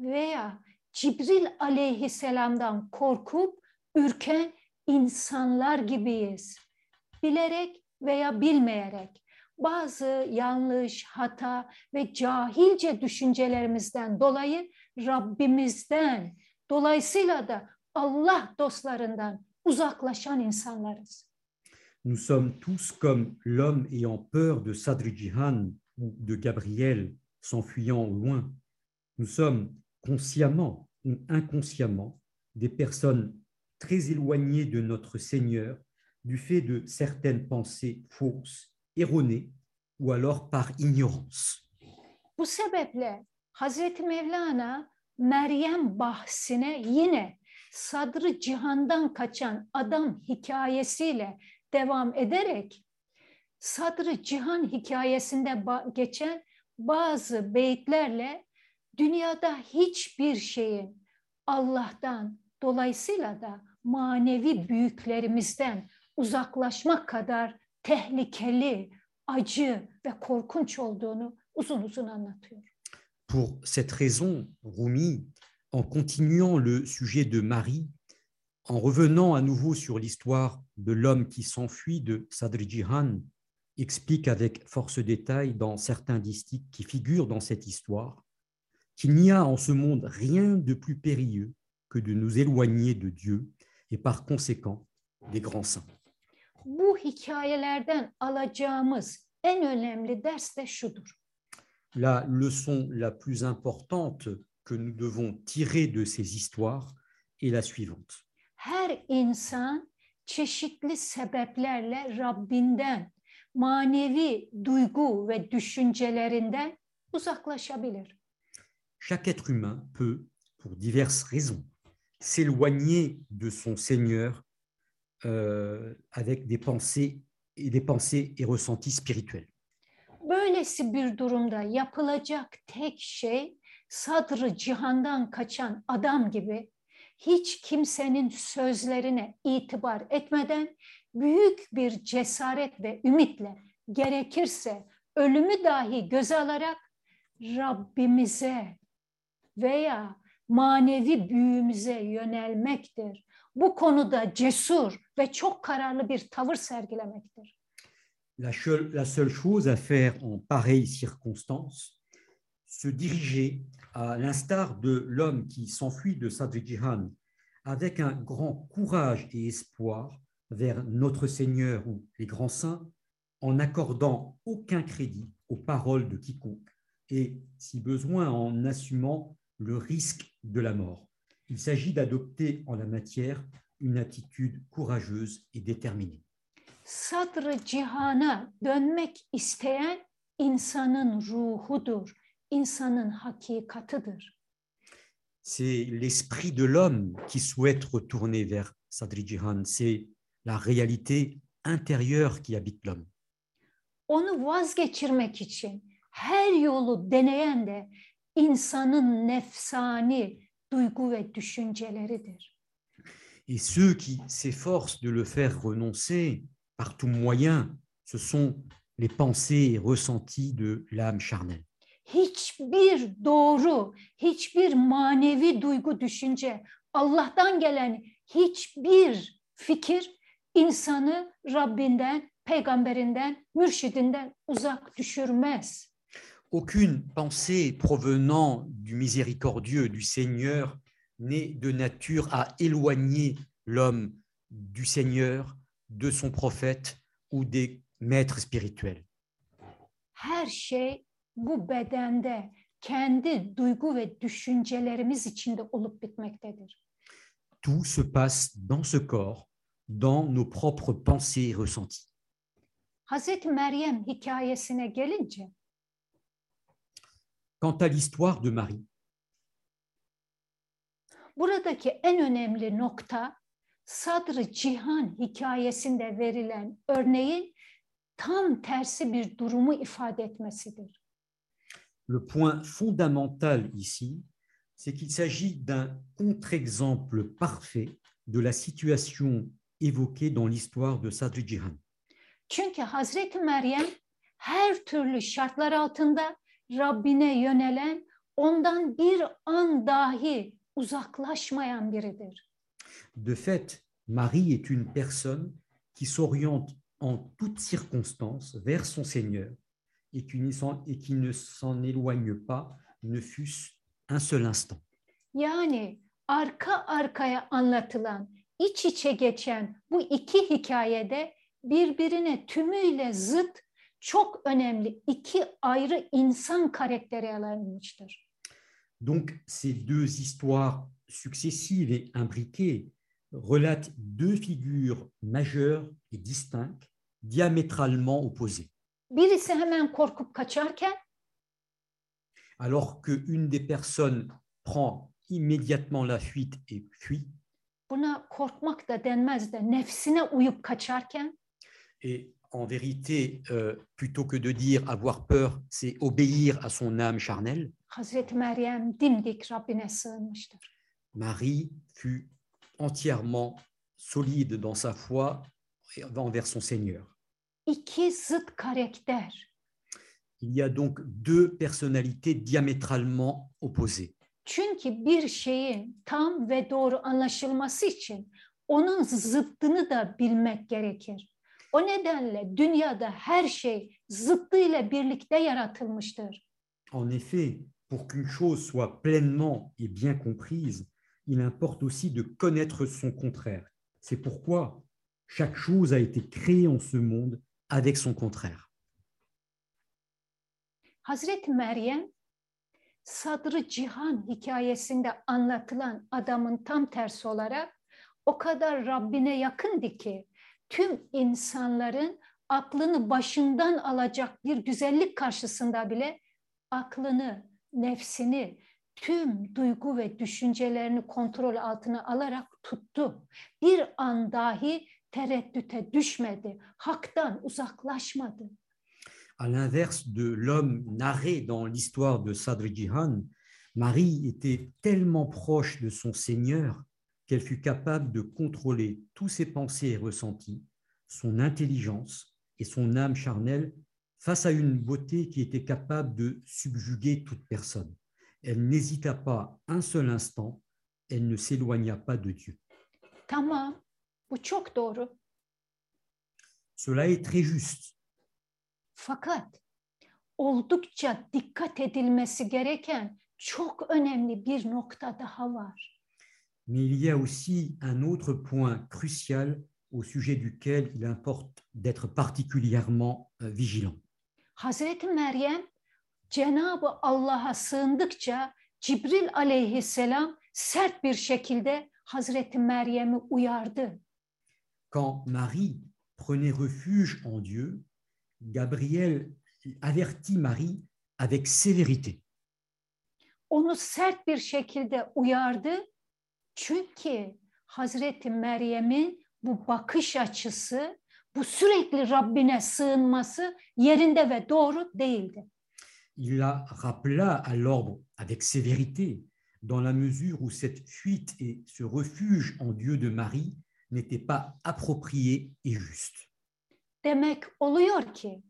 veya 0.00 0.58
Cibril 0.92 1.46
aleyhisselamdan 1.58 2.90
korkup 2.90 3.60
ürken 3.94 4.52
insanlar 4.86 5.78
gibiyiz. 5.78 6.58
Bilerek 7.22 7.84
veya 8.02 8.40
bilmeyerek 8.40 9.24
bazı 9.58 10.26
yanlış, 10.30 11.04
hata 11.04 11.70
ve 11.94 12.14
cahilce 12.14 13.00
düşüncelerimizden 13.00 14.20
dolayı 14.20 14.70
Rabbimizden, 14.98 16.36
dolayısıyla 16.70 17.48
da 17.48 17.68
Allah 17.94 18.54
dostlarından 18.58 19.44
uzaklaşan 19.64 20.40
insanlarız. 20.40 21.30
Nous 22.04 22.26
sommes 22.26 22.60
tous 22.60 22.92
comme 22.92 23.36
l'homme 23.44 23.86
ayant 23.92 24.30
peur 24.32 24.64
de 24.64 24.72
Sadri 24.72 25.16
Jihan 25.16 25.72
ou 25.98 26.16
de 26.18 26.34
Gabriel 26.34 27.14
s'enfuyant 27.40 28.04
au 28.04 28.14
loin. 28.14 28.52
Nous 29.18 29.26
sommes 29.26 29.68
consciemment 30.02 30.88
ou 31.04 31.18
inconsciemment 31.28 32.18
des 32.54 32.70
personnes 32.70 33.38
très 33.78 34.10
éloignées 34.10 34.64
de 34.64 34.80
notre 34.80 35.18
Seigneur 35.18 35.76
du 36.24 36.38
fait 36.38 36.62
de 36.62 36.86
certaines 36.86 37.48
pensées 37.48 38.02
fausses, 38.08 38.72
erronées 38.96 39.52
ou 39.98 40.12
alors 40.12 40.48
par 40.50 40.70
ignorance. 40.78 41.68
Bu 42.38 42.46
sebeple 42.46 43.24
Hazreti 43.60 44.02
Mevlana 44.02 44.88
Meryem 45.20 45.98
bahsine 45.98 46.82
yine 46.84 47.38
sadrı 47.70 48.40
cihandan 48.40 49.14
kaçan 49.14 49.68
adam 49.72 50.20
hikayesiyle 50.28 51.38
devam 51.72 52.14
ederek 52.14 52.84
sadrı 53.58 54.22
cihan 54.22 54.72
hikayesinde 54.72 55.64
geçen 55.94 56.42
bazı 56.78 57.54
beyitlerle 57.54 58.44
dünyada 58.96 59.58
hiçbir 59.58 60.36
şeyin 60.36 61.06
Allah'tan 61.46 62.38
dolayısıyla 62.62 63.40
da 63.40 63.62
manevi 63.84 64.68
büyüklerimizden 64.68 65.90
uzaklaşmak 66.16 67.08
kadar 67.08 67.58
tehlikeli, 67.82 68.90
acı 69.26 69.88
ve 70.06 70.20
korkunç 70.20 70.78
olduğunu 70.78 71.36
uzun 71.54 71.82
uzun 71.82 72.08
anlatıyor. 72.08 72.69
Pour 73.30 73.60
cette 73.62 73.92
raison, 73.92 74.48
Rumi, 74.64 75.24
en 75.70 75.84
continuant 75.84 76.58
le 76.58 76.84
sujet 76.84 77.24
de 77.24 77.40
Marie, 77.40 77.86
en 78.64 78.80
revenant 78.80 79.36
à 79.36 79.40
nouveau 79.40 79.72
sur 79.72 80.00
l'histoire 80.00 80.60
de 80.78 80.90
l'homme 80.90 81.28
qui 81.28 81.44
s'enfuit 81.44 82.00
de 82.00 82.26
Sadri 82.30 82.68
Jihan, 82.68 83.20
explique 83.78 84.26
avec 84.26 84.68
force 84.68 84.98
détail 84.98 85.54
dans 85.54 85.76
certains 85.76 86.18
distiques 86.18 86.68
qui 86.72 86.82
figurent 86.82 87.28
dans 87.28 87.38
cette 87.38 87.68
histoire 87.68 88.24
qu'il 88.96 89.14
n'y 89.14 89.30
a 89.30 89.44
en 89.44 89.56
ce 89.56 89.70
monde 89.70 90.06
rien 90.06 90.56
de 90.56 90.74
plus 90.74 90.96
périlleux 90.96 91.52
que 91.88 92.00
de 92.00 92.12
nous 92.12 92.36
éloigner 92.36 92.96
de 92.96 93.10
Dieu 93.10 93.48
et 93.92 93.98
par 93.98 94.24
conséquent 94.24 94.84
des 95.30 95.40
grands 95.40 95.62
saints. 95.62 95.86
La 101.94 102.24
leçon 102.28 102.88
la 102.90 103.10
plus 103.10 103.42
importante 103.42 104.28
que 104.64 104.74
nous 104.74 104.92
devons 104.92 105.32
tirer 105.44 105.88
de 105.88 106.04
ces 106.04 106.36
histoires 106.36 106.94
est 107.40 107.50
la 107.50 107.62
suivante. 107.62 108.26
Her 108.56 109.04
insan 109.08 109.90
çeşitli 110.26 110.96
sebeplerle 110.96 112.16
Rabbinden, 112.18 113.12
manevi 113.54 114.50
duygu 114.64 115.28
ve 115.28 115.50
düşüncelerinden 115.50 116.78
uzaklaşabilir. 117.12 118.16
Chaque 118.98 119.28
être 119.28 119.50
humain 119.50 119.88
peut, 119.94 120.26
pour 120.58 120.76
diverses 120.76 121.22
raisons, 121.22 121.64
s'éloigner 122.20 123.20
de 123.30 123.50
son 123.50 123.76
Seigneur 123.76 124.44
euh, 125.24 125.94
avec 126.12 126.46
des 126.46 126.58
pensées 126.58 127.22
et 127.56 127.70
des 127.70 127.80
pensées 127.80 128.34
et 128.36 128.44
ressentis 128.44 128.92
spirituels. 128.92 129.49
Böylesi 130.30 130.92
bir 130.92 131.18
durumda 131.18 131.62
yapılacak 131.62 132.58
tek 132.66 133.00
şey 133.00 133.58
sadrı 133.88 134.56
cihandan 134.56 135.30
kaçan 135.30 135.84
adam 135.88 136.30
gibi 136.30 136.70
hiç 137.18 137.60
kimsenin 137.60 138.28
sözlerine 138.28 139.34
itibar 139.44 140.02
etmeden 140.10 140.76
büyük 141.14 141.68
bir 141.72 141.90
cesaret 142.04 142.80
ve 142.80 143.00
ümitle 143.04 143.56
gerekirse 143.92 144.86
ölümü 145.16 145.64
dahi 145.64 146.08
göze 146.08 146.38
alarak 146.38 146.78
Rabbimize 147.40 148.78
veya 149.58 150.16
manevi 150.48 151.28
büyüğümüze 151.28 152.00
yönelmektir. 152.00 153.24
Bu 153.56 153.74
konuda 153.74 154.34
cesur 154.34 155.00
ve 155.18 155.32
çok 155.32 155.64
kararlı 155.64 156.08
bir 156.08 156.28
tavır 156.30 156.54
sergilemektir. 156.54 157.59
La, 158.40 158.52
seule- 158.52 159.28
chose 159.28 159.68
à 159.68 159.76
faire 159.76 160.24
en 160.24 160.38
pareille 160.38 160.86
circonstance, 160.86 162.00
se 162.66 162.88
diriger 162.88 163.66
à 163.92 164.16
l'instar 164.16 164.80
de 164.80 165.04
l'homme 165.08 165.46
qui 165.46 165.66
s'enfuit 165.66 166.16
de 166.16 166.30
Sadrijihan 166.30 167.12
avec 167.64 168.00
un 168.00 168.12
grand 168.12 168.66
courage 168.70 169.28
et 169.32 169.48
espoir 169.48 170.18
vers 170.50 170.82
notre 170.84 171.26
Seigneur 171.26 171.86
ou 171.86 172.06
les 172.18 172.24
grands 172.24 172.48
saints, 172.48 172.90
en 173.42 173.52
n'accordant 173.52 174.38
aucun 174.46 174.82
crédit 174.82 175.30
aux 175.50 175.56
paroles 175.56 176.08
de 176.08 176.16
quiconque 176.16 176.74
et, 177.10 177.42
si 177.58 177.78
besoin, 177.78 178.30
en 178.30 178.64
assumant 178.64 179.36
le 179.58 179.76
risque 179.76 180.34
de 180.44 180.60
la 180.60 180.72
mort. 180.72 181.06
Il 181.50 181.58
s'agit 181.58 181.92
d'adopter 181.92 182.64
en 182.66 182.74
la 182.74 182.86
matière 182.86 183.44
une 183.80 183.98
attitude 183.98 184.62
courageuse 184.70 185.46
et 185.52 185.60
déterminée. 185.60 186.24
Sadrı 186.90 187.64
cihana 187.64 188.54
dönmek 188.64 189.28
isteyen 189.32 189.98
insanın 190.38 191.20
ruhudur, 191.20 192.12
insanın 192.50 193.10
hakikatıdır. 193.10 194.38
C'est 195.42 196.00
l'esprit 196.00 196.56
de 196.56 196.64
l'homme 196.64 197.12
qui 197.28 197.40
souhaite 197.40 197.84
retourner 197.94 198.50
vers 198.50 198.72
Sadrijihan. 198.90 199.64
C'est 199.64 200.08
la 200.44 200.58
réalité 200.58 201.40
intérieure 201.64 202.42
qui 202.42 202.56
habite 202.56 202.84
l'homme. 202.84 203.06
Onu 204.08 204.46
vazgeçirmek 204.46 205.40
için 205.40 205.84
her 206.10 206.52
yolu 206.52 207.10
deneyen 207.10 207.66
de 207.66 207.88
insanın 208.36 209.28
nefsani 209.28 210.48
duygu 210.72 211.10
ve 211.10 211.34
düşünceleridir. 211.34 212.56
Et 213.48 213.58
ceux 213.58 213.96
qui 213.98 214.18
s'efforcent 214.28 215.02
de 215.02 215.10
le 215.10 215.24
faire 215.24 215.64
renoncer 215.64 216.42
par 216.80 216.96
tout 216.96 217.08
moyen, 217.08 217.76
ce 218.06 218.16
sont 218.16 218.56
les 218.96 219.10
pensées 219.10 219.72
et 219.74 219.78
ressentis 219.78 220.54
de 220.54 220.86
l'âme 220.90 221.20
charnelle. 221.20 221.62
Hiçbir 222.14 222.96
doğru, 223.22 223.92
hiçbir 224.16 224.74
manevi 224.76 225.60
duygu, 225.60 226.00
düşünce, 226.00 226.62
Allah'tan 226.94 227.60
gelen 227.60 228.02
hiçbir 228.34 229.42
fikir 229.56 230.10
insanı 230.54 231.32
Rabbinden, 231.52 232.30
peygamberinden, 232.44 233.36
mürşidinden 233.54 234.34
uzak 234.48 234.96
düşürmez. 234.96 235.92
Aucune 236.50 237.02
pensée 237.14 237.78
provenant 237.78 238.64
du 238.68 238.94
miséricordieux, 238.94 239.90
du 239.92 240.00
Seigneur, 240.00 240.78
n'est 241.18 241.60
de 241.62 241.72
nature 241.72 242.28
à 242.32 242.48
éloigner 242.58 243.36
l'homme 243.66 244.14
du 244.50 244.86
Seigneur, 244.86 245.59
de 245.90 246.10
son 246.10 246.30
prophète 246.30 246.96
ou 247.30 247.44
des 247.44 247.82
maîtres 248.00 248.40
spirituels. 248.40 249.04
Her 250.14 250.46
şey 250.46 251.04
bu 251.36 251.68
bedende 251.68 252.52
kendi 252.80 253.56
duygu 253.56 253.94
ve 253.94 254.20
düşüncelerimiz 254.20 255.26
içinde 255.26 255.62
olup 255.62 256.02
bitmektedir. 256.02 256.82
Tout 257.62 257.84
se 257.86 258.02
passe 258.02 258.56
dans 258.56 258.84
ce 258.84 258.96
corps, 258.96 259.48
dans 259.88 260.24
nos 260.24 260.50
propres 260.50 260.92
pensées 260.92 261.50
et 261.50 261.54
ressentis. 261.54 262.06
Hazreti 263.06 263.48
Meryem 263.48 264.04
hikayesine 264.06 264.92
gelince 264.94 265.50
Quant 267.60 267.76
à 267.80 267.88
l'histoire 267.88 268.40
de 268.40 268.50
Marie, 268.50 268.86
buradaki 271.36 271.90
en 272.02 272.18
önemli 272.18 272.70
nokta 272.70 273.39
Sadr-ı 273.90 274.52
Cihan 274.52 275.16
hikayesinde 275.18 276.18
verilen 276.18 276.78
örneğin 276.88 277.54
tam 278.16 278.62
tersi 278.62 279.12
bir 279.12 279.38
durumu 279.38 279.74
ifade 279.74 280.22
etmesidir. 280.22 281.02
le 282.08 282.26
point 282.26 282.62
fondamental 282.64 283.70
ici, 283.74 284.22
c'est 284.76 284.94
qu'il 284.94 285.10
s'agit 285.10 285.54
d'un 285.54 285.88
contre-exemple 286.16 287.24
parfait 287.24 287.88
de 288.26 288.40
la 288.40 288.52
situation 288.52 289.48
évoquée 289.80 290.30
dans 290.30 290.46
l'histoire 290.46 291.00
de 291.00 291.10
Sadri 291.10 291.46
Jihan. 291.48 291.76
Çünkü 292.48 292.82
Hazreti 292.82 293.38
Meryem 293.38 293.86
her 294.36 294.74
türlü 294.84 295.22
şartlar 295.22 295.72
altında 295.72 296.36
Rabbine 296.70 297.40
yönelen, 297.40 298.06
ondan 298.36 298.98
bir 298.98 299.22
an 299.46 299.86
dahi 299.86 300.54
uzaklaşmayan 300.76 301.92
biridir. 301.92 302.49
De 303.16 303.34
fait, 303.34 303.82
Marie 304.08 304.52
est 304.52 304.70
une 304.70 304.92
personne 304.92 305.52
qui 305.94 306.06
s'oriente 306.06 306.70
en 307.00 307.18
toutes 307.38 307.60
circonstances 307.60 308.56
vers 308.56 308.84
son 308.86 309.04
Seigneur 309.04 309.50
et 310.12 310.24
qui 310.26 310.38
ne 310.38 311.32
s'en- 311.32 311.82
éloigne 311.82 312.34
pas, 312.34 312.76
ne 313.02 313.20
fût-ce 313.20 313.70
un 314.08 314.18
seul 314.18 314.44
instant. 314.46 314.80
Yani 315.34 316.00
arka 316.28 316.84
arkaya 316.86 317.48
anlatılan, 317.50 318.28
iç 318.58 318.84
içe 318.84 319.12
geçen 319.12 319.82
bu 319.90 320.00
iki 320.00 320.50
hikayede 320.50 321.34
birbirine 321.64 322.46
tümüyle 322.46 323.12
zıt, 323.12 323.62
çok 324.00 324.40
önemli 324.44 325.02
iki 325.06 325.44
ayrı 325.62 326.08
insan 326.12 326.72
karakteri 326.72 327.34
alınmıştır. 327.34 328.28
Donc, 329.06 329.32
ces 329.46 329.74
deux 329.88 330.18
histoires 330.20 330.88
successives 331.08 331.90
et 331.90 332.10
imbriquées 332.16 332.92
relatent 333.32 333.90
deux 333.96 334.36
figures 334.36 335.08
majeures 335.22 335.88
et 336.12 336.18
distinctes, 336.18 336.90
diamétralement 337.22 338.22
opposées. 338.22 338.70
Birisi 339.10 339.52
hemen 339.52 339.90
korkup 339.92 340.32
kaçarken? 340.32 340.92
Alors 342.58 343.02
qu'une 343.02 343.48
des 343.48 343.60
personnes 343.60 344.32
prend 344.64 345.12
immédiatement 345.28 346.04
la 346.04 346.18
fuite 346.18 346.54
et 346.68 346.86
fuit, 346.98 347.26
buna 347.88 348.26
korkmak 348.30 348.86
da 348.86 348.98
denmez 348.98 349.48
de 349.52 349.58
nefsine 349.58 350.28
uyup 350.32 350.62
kaçarken? 350.62 351.32
Et 352.02 352.34
en 352.52 352.66
vérité, 352.66 353.42
euh, 353.50 353.76
plutôt 353.96 354.24
que 354.24 354.36
de 354.36 354.52
dire 354.52 354.88
avoir 354.88 355.26
peur, 355.26 355.60
c'est 355.70 355.96
obéir 356.00 356.64
à 356.64 356.68
son 356.68 356.98
âme 356.98 357.18
charnelle. 357.18 357.72
Marie 361.14 361.72
fut 361.94 362.30
entièrement 362.80 363.56
solide 363.96 364.54
dans 364.54 364.74
sa 364.74 364.92
foi 364.92 365.42
envers 366.16 366.46
son 366.46 366.60
Seigneur. 366.60 367.06
İki 367.66 368.12
zıt 368.12 368.56
karakter. 368.56 369.50
Il 370.40 370.56
y 370.56 370.62
a 370.62 370.68
donc 370.68 371.00
deux 371.04 371.56
personnalités 371.58 372.34
diamétralement 372.34 373.52
opposées. 373.60 374.14
Çünkü 374.44 375.04
bir 375.04 375.28
şeyin 375.28 376.02
tam 376.04 376.48
ve 376.48 376.70
doğru 376.70 377.00
anlaşılması 377.02 377.86
için 377.86 378.32
onun 378.68 379.02
zıttını 379.02 379.90
da 379.90 380.16
bilmek 380.18 380.68
gerekir. 380.68 381.28
O 381.72 381.86
nedenle 381.86 382.56
dünyada 382.56 383.10
her 383.10 383.48
şey 383.48 383.96
zıttıyla 384.08 384.90
birlikte 384.90 385.38
yaratılmıştır. 385.38 386.46
En 386.92 387.10
effet, 387.10 387.58
pour 387.88 388.08
qu'une 388.08 388.26
chose 388.38 388.62
soit 388.62 389.02
pleinement 389.02 389.72
et 389.78 389.88
bien 389.88 390.20
comprise, 390.24 390.86
il 391.30 391.40
importe 391.40 391.84
aussi 391.84 392.10
de 392.10 392.22
connaître 392.22 392.86
son 392.86 393.12
contraire. 393.12 393.64
C'est 394.00 394.20
pourquoi 394.20 394.82
Chaque 395.28 395.54
chose 395.54 395.92
a 395.92 395.98
été 396.00 396.28
créée 396.28 396.66
en 396.66 396.80
ce 396.80 396.96
monde 396.96 397.40
avec 397.68 397.96
son 397.96 398.14
contraire. 398.14 398.68
Hazreti 401.04 401.52
Meryem 401.52 402.08
Sadrı 403.04 403.68
Cihan 403.68 404.26
hikayesinde 404.28 405.12
anlatılan 405.26 406.08
adamın 406.10 406.64
tam 406.64 406.90
tersi 406.90 407.28
olarak 407.28 407.80
o 408.26 408.38
kadar 408.38 408.86
Rabbine 408.86 409.38
yakındı 409.38 409.96
ki 409.96 410.26
tüm 410.68 411.08
insanların 411.12 412.20
aklını 412.48 413.10
başından 413.10 413.78
alacak 413.78 414.44
bir 414.44 414.56
güzellik 414.56 415.16
karşısında 415.16 415.90
bile 415.90 416.20
aklını, 416.70 417.50
nefsini, 417.72 418.60
tüm. 418.94 419.46
À 429.38 429.48
l'inverse 429.48 430.08
de 430.08 430.24
l'homme 430.24 430.84
narré 430.90 431.40
dans 431.40 431.66
l'histoire 431.66 432.20
de 432.20 432.34
Sadr 432.34 432.66
Jihan, 432.66 433.22
Marie 433.74 434.26
était 434.26 434.72
tellement 434.82 435.26
proche 435.26 435.80
de 435.80 435.88
son 435.88 436.12
Seigneur 436.12 436.82
qu'elle 437.26 437.40
fut 437.40 437.60
capable 437.60 438.12
de 438.12 438.20
contrôler 438.20 439.00
tous 439.14 439.28
ses 439.28 439.46
pensées 439.46 439.90
et 439.90 439.96
ressentis, 439.96 440.62
son 441.08 441.38
intelligence 441.38 442.36
et 442.58 442.64
son 442.64 442.96
âme 442.96 443.14
charnelle 443.14 443.72
face 444.18 444.44
à 444.46 444.50
une 444.50 444.78
beauté 444.78 445.28
qui 445.28 445.40
était 445.40 445.64
capable 445.64 446.14
de 446.14 446.42
subjuguer 446.44 447.24
toute 447.24 447.42
personne. 447.48 447.94
Elle 448.42 448.68
n'hésita 448.68 449.14
pas 449.14 449.60
un 449.68 449.80
seul 449.82 450.08
instant, 450.10 450.62
elle 451.10 451.26
ne 451.28 451.36
s'éloigna 451.36 451.96
pas 451.96 452.16
de 452.16 452.32
Dieu. 452.32 452.58
Tamam, 453.26 453.74
bu 454.30 454.42
çok 454.42 454.76
doğru. 454.76 455.08
Cela 456.76 457.06
est 457.06 457.22
très 457.24 457.42
juste, 457.42 457.94
Fakat 458.94 459.62
oldukça 460.38 461.28
dikkat 461.32 461.80
edilmesi 461.80 462.48
gereken 462.48 463.18
çok 463.36 463.90
önemli 463.90 464.46
bir 464.46 464.70
nokta 464.70 465.18
daha 465.18 465.54
var. 465.54 466.00
mais 466.66 466.84
il 466.86 466.96
y 467.04 467.10
a 467.10 467.16
aussi 467.16 467.76
un 467.82 468.02
autre 468.02 468.32
point 468.32 468.86
crucial 468.90 469.62
au 469.90 470.02
sujet 470.04 470.36
duquel 470.36 470.92
il 470.94 471.04
importe 471.04 471.64
d'être 471.74 472.06
particulièrement 472.06 473.30
euh, 473.42 473.50
vigilant. 473.50 473.96
Hazreti 474.54 475.06
Meryem 475.06 475.62
Cenab-ı 476.30 476.88
Allah'a 477.02 477.54
sığındıkça 477.54 478.54
Cibril 478.80 479.28
aleyhisselam 479.32 480.38
sert 480.52 481.04
bir 481.04 481.14
şekilde 481.14 481.90
Hazreti 482.04 482.58
Meryem'i 482.58 483.16
uyardı. 483.16 484.00
Quand 484.92 485.26
Marie 485.26 485.74
prenait 486.18 486.54
refuge 486.60 487.28
en 487.28 487.44
Dieu, 487.44 487.84
Gabriel 488.40 489.26
avertit 489.82 490.36
Marie 490.36 490.82
avec 491.18 491.46
sévérité. 491.46 492.20
Onu 493.50 493.76
sert 493.76 494.26
bir 494.26 494.38
şekilde 494.38 495.12
uyardı. 495.14 495.86
Çünkü 496.54 497.38
Hazreti 497.66 498.30
Meryem'in 498.30 499.24
bu 499.42 499.66
bakış 499.66 500.16
açısı, 500.16 501.00
bu 501.36 501.44
sürekli 501.44 502.10
Rabbine 502.10 502.60
sığınması 502.60 503.56
yerinde 503.76 504.30
ve 504.30 504.48
doğru 504.48 504.90
değildi. 504.94 505.46
Il 506.22 506.36
la 506.36 506.66
rappela 506.68 507.36
à 507.36 507.56
l'ordre 507.56 507.98
avec 508.18 508.42
sévérité, 508.42 509.24
dans 509.62 509.80
la 509.80 509.94
mesure 509.94 510.42
où 510.42 510.50
cette 510.50 510.86
fuite 510.86 511.34
et 511.40 511.62
ce 511.66 511.82
refuge 511.82 512.58
en 512.60 512.72
Dieu 512.72 512.98
de 512.98 513.08
Marie 513.08 513.54
n'étaient 513.90 514.26
pas 514.26 514.54
appropriés 514.62 515.50
et 515.64 515.72
justes. 515.72 516.28
Demek 517.04 517.44
oluyor 517.60 518.14
ki 518.14 518.42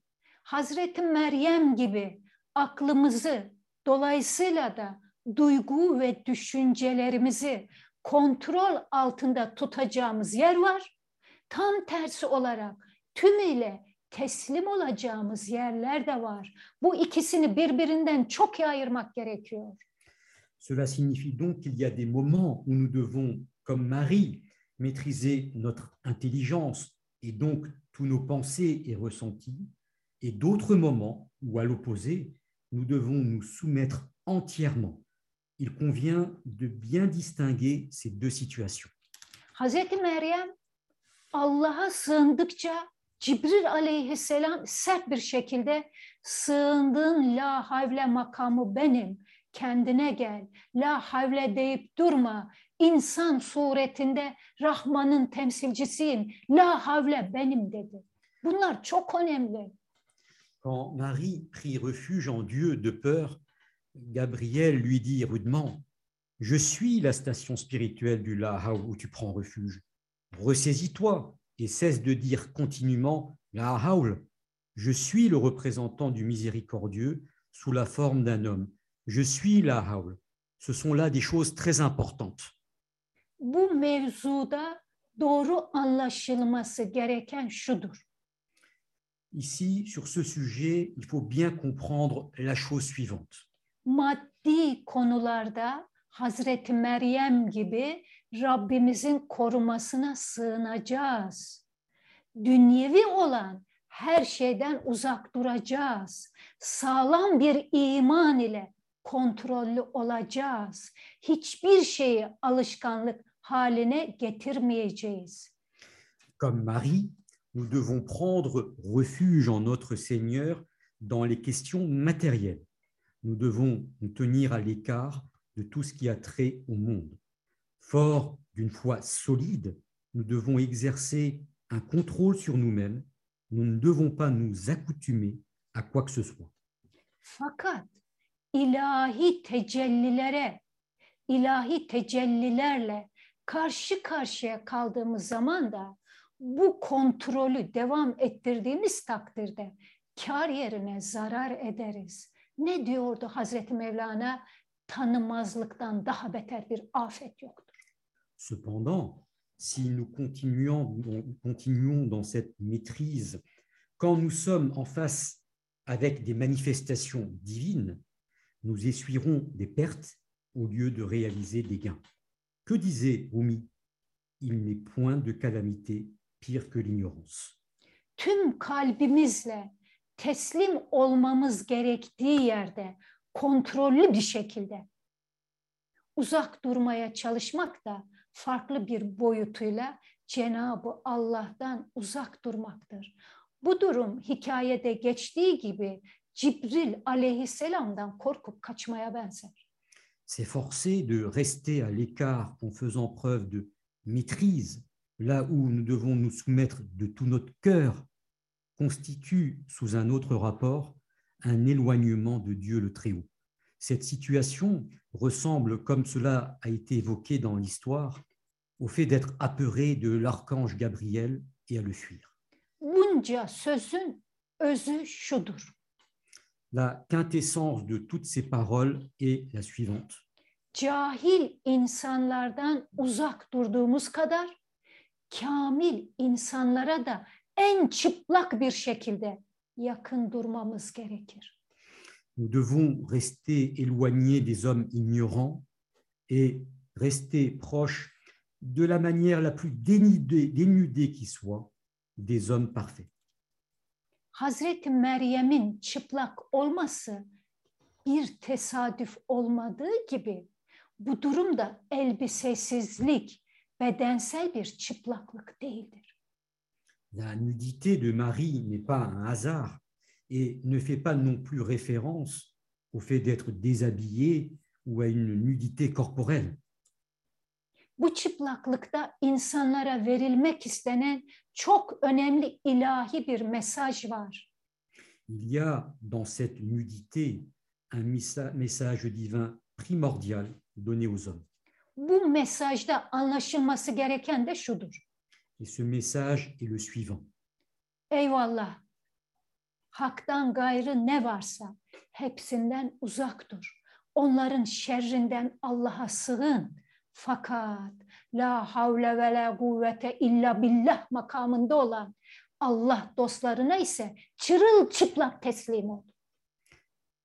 Hazreti 0.43 1.03
Meryem 1.03 1.77
gibi 1.77 2.23
aklımızı 2.55 3.53
dolayısıyla 3.87 4.77
da 4.77 5.01
duygu 5.37 6.01
ve 6.01 6.27
düşüncelerimizi 6.27 7.69
kontrol 8.03 8.77
altında 8.91 9.55
tutacağımız 9.55 10.35
yer 10.35 10.57
var. 10.57 10.97
Tam 11.49 11.85
tersi 11.87 12.27
olarak 12.27 12.77
tümüyle 13.15 13.90
teslim 14.11 14.67
olacağımız 14.67 15.49
yerler 15.49 16.07
de 16.07 16.23
var. 16.23 16.55
Bu 16.83 16.97
ikisini 16.97 17.57
birbirinden 17.57 18.25
çok 18.25 18.59
iyi 18.59 18.67
ayırmak 18.67 19.15
gerekiyor. 19.15 19.77
Cela 20.69 20.87
signifie 20.87 21.39
donc 21.39 21.63
qu'il 21.63 21.79
y 21.79 21.87
a 21.87 21.91
des 21.91 22.07
moments 22.07 22.63
où 22.67 22.75
nous 22.75 22.93
devons, 22.93 23.47
comme 23.65 23.89
Marie, 23.89 24.43
maîtriser 24.79 25.53
notre 25.55 25.99
intelligence 26.05 26.91
et 27.23 27.33
donc 27.33 27.67
tous 27.93 28.07
nos 28.07 28.27
pensées 28.27 28.83
et 28.87 28.95
ressentis, 28.95 29.69
et 30.23 30.33
d'autres 30.33 30.75
moments 30.75 31.31
où, 31.43 31.59
à 31.59 31.65
l'opposé, 31.65 32.35
nous 32.73 32.85
devons 32.85 33.25
nous 33.25 33.43
soumettre 33.43 34.09
entièrement. 34.27 35.03
Il 35.59 35.75
convient 35.75 36.31
de 36.45 36.67
bien 36.67 37.07
distinguer 37.07 37.89
ces 37.91 38.11
deux 38.11 38.31
situations. 38.31 38.91
Hazreti 39.55 39.97
Meryem 39.97 40.49
Allah'a 41.33 41.91
sığındıkça 41.91 42.89
Cibril 43.21 43.71
aleyhisselam 43.71 44.67
sert 44.67 45.11
bir 45.11 45.17
şekilde 45.17 45.91
sığındığın 46.23 47.37
la 47.37 47.71
havle 47.71 48.07
makamı 48.07 48.77
benim. 48.77 49.25
Kendine 49.53 50.11
gel. 50.11 50.47
La 50.75 51.01
havle 51.01 51.57
deyip 51.57 51.99
durma. 51.99 52.53
İnsan 52.79 53.39
suretinde 53.39 54.37
Rahman'ın 54.63 55.27
temsilcisiyim. 55.27 56.33
La 56.51 56.87
havle 56.87 57.31
benim 57.35 57.73
dedi. 57.73 58.05
Bunlar 58.45 58.83
çok 58.83 59.15
önemli. 59.15 59.73
Quand 60.63 60.95
Marie 60.95 61.49
prit 61.53 61.83
refuge 61.83 62.31
en 62.31 62.49
Dieu 62.49 62.85
de 62.85 63.01
peur, 63.01 63.41
Gabriel 63.95 64.83
lui 64.83 65.01
dit 65.01 65.25
rudement 65.25 65.83
Je 66.41 66.57
suis 66.57 67.01
la 67.03 67.13
station 67.13 67.57
spirituelle 67.57 68.23
du 68.23 68.35
Laha 68.35 68.73
où 68.75 68.97
tu 68.97 69.09
prends 69.09 69.33
refuge. 69.33 69.81
Ressaisis-toi 70.39 71.40
et 71.61 71.69
cesse 71.69 72.03
de 72.03 72.15
dire 72.15 72.53
continuellement 72.55 73.39
La 73.53 73.77
Haoul. 73.77 74.25
Je 74.77 74.91
suis 74.91 75.29
le 75.29 75.37
représentant 75.37 76.11
du 76.11 76.25
miséricordieux 76.25 77.23
sous 77.53 77.71
la 77.71 77.85
forme 77.85 78.25
d'un 78.25 78.47
homme. 78.47 78.71
Je 79.07 79.21
suis 79.21 79.61
la 79.61 79.79
Haoul. 79.79 80.19
Ce 80.59 80.73
sont 80.73 80.95
là 80.95 81.11
des 81.11 81.21
choses 81.21 81.55
très 81.55 81.81
importantes. 81.81 82.43
Bu 83.39 83.75
mevzuda 83.75 84.83
doğru 85.21 85.57
anlaşılması 85.73 86.83
gereken 86.83 87.49
şudur. 87.49 88.07
Ici, 89.33 89.87
sur 89.87 90.09
ce 90.09 90.25
sujet, 90.25 90.93
il 90.97 91.05
faut 91.05 91.23
bien 91.31 91.51
comprendre 91.57 92.31
la 92.39 92.55
chose 92.55 92.87
suivante. 92.87 93.37
maddi 93.85 94.85
konularda 94.85 95.89
Hazreti 96.11 96.73
Meryem 96.73 97.51
gibi 97.51 98.03
Rabbimizin 98.35 99.19
korumasına 99.29 100.17
sığınacağız. 100.17 101.67
Dünyevi 102.45 103.07
olan 103.07 103.65
her 103.89 104.25
şeyden 104.25 104.83
uzak 104.85 105.35
duracağız. 105.35 106.33
Sağlam 106.59 107.41
bir 107.41 107.69
iman 107.73 108.39
ile 108.39 108.75
kontrollü 109.05 109.81
olacağız. 109.81 110.93
Hiçbir 111.23 111.83
şeyi 111.83 112.29
alışkanlık 112.43 113.21
haline 113.41 114.17
getirmeyeceğiz. 114.19 115.55
Comme 116.39 116.63
Marie, 116.63 117.11
nous 117.55 117.71
devons 117.73 118.07
prendre 118.07 118.65
refuge 118.99 119.49
en 119.49 119.65
notre 119.65 119.97
Seigneur 119.97 120.57
dans 121.01 121.29
les 121.29 121.43
questions 121.43 121.87
matérielles. 121.89 122.65
Nous 123.23 123.37
devons 123.41 123.87
nous 124.01 124.15
tenir 124.15 124.53
à 124.53 124.61
l'écart 124.61 125.23
de 125.57 125.63
tout 125.63 125.83
ce 125.83 125.95
qui 125.95 126.09
a 126.09 126.17
trait 126.17 126.63
au 126.69 126.77
monde. 126.77 127.20
Fort 127.81 128.39
d'une 128.55 128.71
foi 128.71 129.03
solide, 129.03 129.77
nous 130.15 130.25
devons 130.25 130.59
exercer 130.59 131.43
un 131.71 131.81
contrôle 131.81 132.37
sur 132.37 132.57
nous-mêmes. 132.57 133.03
Nous 133.51 133.65
ne 133.65 133.79
devons 133.79 134.11
pas 134.11 134.31
nous 134.31 134.71
accoutumer 134.71 135.39
à 135.75 135.83
quoi 135.83 136.03
que 136.03 136.11
ce 136.11 136.23
soit. 136.23 136.51
Fakat 137.21 137.85
ilahi 138.53 139.43
tecellilere, 139.43 140.61
ilahi 141.29 141.87
tecellilerle 141.87 143.09
karşı 143.47 144.03
karşıya 144.03 144.65
kaldığımız 144.65 145.29
zaman 145.29 145.73
da 145.73 145.97
bu 146.41 146.81
kontrolü 146.81 147.75
devam 147.75 148.15
ettirdiğimiz 148.19 149.05
takdirde 149.05 149.75
kar 150.27 150.49
yerine 150.49 151.01
zarar 151.01 151.51
ederiz. 151.51 152.33
Ne 152.59 152.87
diyordu 152.87 153.29
Hazreti 153.33 153.75
Mevlana? 153.75 154.47
Tanımazlıktan 154.87 156.07
daha 156.07 156.33
beter 156.33 156.71
bir 156.71 156.83
afet 156.93 157.43
yoktur. 157.43 157.70
Cependant, 158.41 159.29
si 159.59 159.91
nous 159.91 160.07
continuons, 160.07 160.87
dans 162.07 162.23
cette 162.23 162.59
maîtrise, 162.59 163.43
quand 163.99 164.17
nous 164.17 164.31
sommes 164.31 164.73
en 164.79 164.87
face 164.87 165.45
avec 165.85 166.25
des 166.25 166.33
manifestations 166.33 167.31
divines, 167.43 168.01
nous 168.65 168.87
essuierons 168.87 169.47
des 169.55 169.67
pertes 169.67 170.17
au 170.55 170.67
lieu 170.67 170.91
de 170.91 171.03
réaliser 171.03 171.63
des 171.63 171.77
gains. 171.77 172.01
Que 172.65 172.73
disait 172.73 173.29
Rumi 173.31 173.69
Il 174.41 174.65
n'est 174.65 174.75
point 174.75 175.19
de 175.19 175.33
calamité 175.33 176.09
pire 176.41 176.71
que 176.71 176.79
l'ignorance. 176.79 177.61
Uzak 186.17 186.63
durmaya 186.63 187.11
S'efforcer 200.25 201.03
de 201.03 201.23
rester 201.25 201.83
à 201.83 201.91
l'écart 201.91 202.57
en 202.63 202.71
faisant 202.71 203.09
preuve 203.09 203.49
de 203.51 203.71
maîtrise, 204.07 204.87
là 205.19 205.43
où 205.43 205.69
nous 205.69 205.83
devons 205.83 206.17
nous 206.17 206.31
soumettre 206.31 206.81
de 206.95 207.07
tout 207.07 207.27
notre 207.27 207.53
cœur, 207.61 208.07
constitue, 208.79 209.63
sous 209.69 209.97
un 209.97 210.09
autre 210.09 210.35
rapport, 210.35 210.97
un 211.43 211.67
éloignement 211.67 212.39
de 212.39 212.55
Dieu 212.55 212.81
le 212.81 212.95
Très-Haut. 212.95 213.29
Cette 213.79 214.05
situation 214.05 214.87
ressemble, 215.13 215.85
comme 215.85 216.07
cela 216.07 216.59
a 216.63 216.71
été 216.71 216.97
évoqué 216.97 217.39
dans 217.39 217.57
l'histoire, 217.57 218.23
au 218.81 218.89
fait 218.89 219.07
d'être 219.07 219.35
apeuré 219.39 219.95
de 219.95 220.11
l'archange 220.11 220.77
Gabriel 220.77 221.43
et 221.69 221.79
à 221.79 221.83
le 221.83 221.93
fuir. 221.93 222.35
La 226.73 227.07
quintessence 227.09 227.87
de 227.87 227.99
toutes 227.99 228.25
ces 228.25 228.43
paroles 228.43 229.09
est 229.21 229.53
la 229.53 229.63
suivante. 229.63 230.13
Cahil 230.73 231.59
insanlardan 231.65 232.89
uzak 232.99 233.53
durduğumuz 233.53 234.09
kadar 234.09 234.47
kamil 235.31 236.09
insanlara 236.19 237.07
da 237.07 237.27
en 237.57 237.89
çıplak 237.89 238.61
bir 238.61 238.71
şekilde 238.71 239.43
yakın 239.77 240.33
durmamız 240.33 240.93
gerekir. 240.93 241.61
Nous 242.37 242.53
devons 242.53 243.11
rester 243.13 243.75
éloignés 243.77 244.47
des 244.47 244.65
hommes 244.65 244.89
ignorants 244.93 245.65
et 246.29 246.63
rester 247.01 247.59
proches 247.59 248.11
de 248.63 248.85
la 248.85 248.99
manière 248.99 249.41
la 249.41 249.51
plus 249.51 249.71
dénudée, 249.71 250.47
dénudée 250.47 251.13
qui 251.13 251.27
soit 251.27 251.71
des 252.17 252.51
hommes 252.51 252.73
parfaits. 252.73 253.09
Hazreti 254.33 254.91
Meryem'in 254.91 255.79
çıplak 255.81 256.55
olması 256.55 257.25
bir 258.07 258.39
tesadüf 258.41 259.19
olmadığı 259.29 260.07
gibi 260.11 260.49
bu 260.99 261.23
durum 261.23 261.59
da 261.59 261.85
elbisesizlik, 261.91 263.45
bedensel 263.81 264.55
bir 264.55 264.65
çıplaklık 264.65 265.63
değildir. 265.63 266.17
La 267.13 267.35
nudité 267.35 267.97
de 267.97 268.13
Marie 268.13 268.63
n'est 268.63 268.87
pas 268.87 269.07
un 269.07 269.25
hasard 269.27 269.81
et 270.31 270.61
ne 270.65 270.79
fait 270.79 271.03
pas 271.03 271.15
non 271.15 271.43
plus 271.43 271.61
référence 271.61 272.57
au 272.93 273.01
fait 273.01 273.21
d'être 273.21 273.51
déshabillée 273.51 274.53
ou 274.87 275.01
à 275.01 275.09
une 275.09 275.35
nudité 275.35 275.93
corporelle. 275.93 276.57
Bu 278.01 278.15
çıplaklıkta 278.15 279.13
insanlara 279.21 280.07
verilmek 280.07 280.67
istenen 280.67 281.23
çok 281.55 281.99
önemli 282.03 282.61
ilahi 282.65 283.27
bir 283.27 283.41
mesaj 283.41 284.11
var. 284.11 284.51
Il 285.29 285.53
y 285.53 285.61
a 285.63 285.95
dans 286.13 286.37
cette 286.37 286.61
nudité 286.61 287.45
un 287.95 288.03
messa- 288.05 288.53
message 288.55 289.17
divin 289.17 289.61
primordial 289.77 290.47
donné 290.77 291.07
aux 291.09 291.27
hommes. 291.29 291.45
Bu 291.97 292.29
mesajda 292.29 293.09
anlaşılması 293.13 293.93
gereken 293.93 294.47
de 294.47 294.55
şudur. 294.55 295.07
Et 295.61 295.69
ce 295.77 295.83
message 295.83 296.41
est 296.61 296.71
le 296.71 296.79
suivant. 296.79 297.23
Eyvallah. 298.11 298.79
Haktan 299.91 300.55
gayrı 300.55 301.07
ne 301.07 301.25
varsa 301.25 301.77
hepsinden 302.13 302.99
uzak 303.01 303.51
dur. 303.51 303.83
Onların 304.15 304.65
şerrinden 304.65 305.59
Allah'a 305.63 306.09
sığın. 306.09 306.80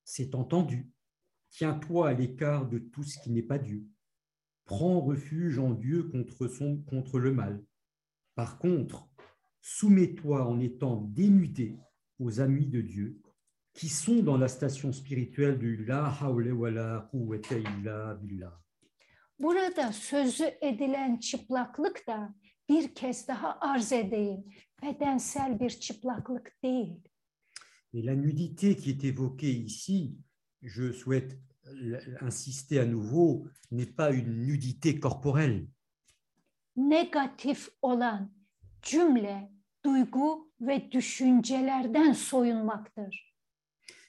C'est 0.04 0.36
entendu. 0.36 0.90
Tiens-toi 1.50 2.10
à 2.10 2.14
l'écart 2.14 2.68
de 2.68 2.80
tout 2.80 3.04
ce 3.04 3.18
qui 3.20 3.32
n'est 3.32 3.42
pas 3.42 3.58
Dieu. 3.58 3.86
Prends 4.66 5.00
refuge 5.00 5.60
en 5.60 5.72
Dieu 5.72 6.04
contre, 6.04 7.20
le 7.20 7.32
mal. 7.32 7.64
Par 8.36 8.58
contre, 8.58 9.08
soumets-toi 9.62 10.46
en 10.46 10.60
étant 10.60 10.98
dénudé 10.98 11.78
aux 12.20 12.40
amis 12.40 12.68
de 12.68 12.82
Dieu 12.82 13.22
qui 13.74 13.90
sont 13.90 14.24
dans 14.24 14.38
la 14.38 14.48
station 14.48 14.92
spirituelle 14.92 15.60
du 15.60 15.86
La 15.86 16.08
hawla 16.08 16.54
wa 16.54 16.72
la 16.72 18.16
billah. 18.22 18.65
Burada 19.40 19.94
sözü 19.94 20.58
edilen 20.62 21.18
çıplaklık 21.18 22.08
da 22.08 22.36
bir 22.70 22.96
kez 22.96 23.28
daha 23.28 23.58
arz 23.60 23.92
edeyim. 23.92 24.44
Bedensel 24.82 25.60
bir 25.60 25.70
çıplaklık 25.70 26.64
değil. 26.64 26.96
Et 27.94 28.06
la 28.06 28.16
nudité 28.16 28.76
qui 28.76 28.90
est 28.90 29.04
évoquée 29.04 29.66
ici, 29.66 30.18
je 30.62 30.94
souhaite 30.94 31.38
insister 32.22 32.80
à 32.80 32.86
nouveau, 32.86 33.48
n'est 33.72 33.96
pas 33.96 34.12
une 34.12 34.46
nudité 34.48 35.00
corporelle. 35.00 35.68
negatif 36.76 37.70
olan 37.82 38.32
cümle, 38.82 39.52
duygu 39.86 40.52
ve 40.62 40.92
düşüncelerden 40.92 42.14
soyunmaktır. 42.14 43.36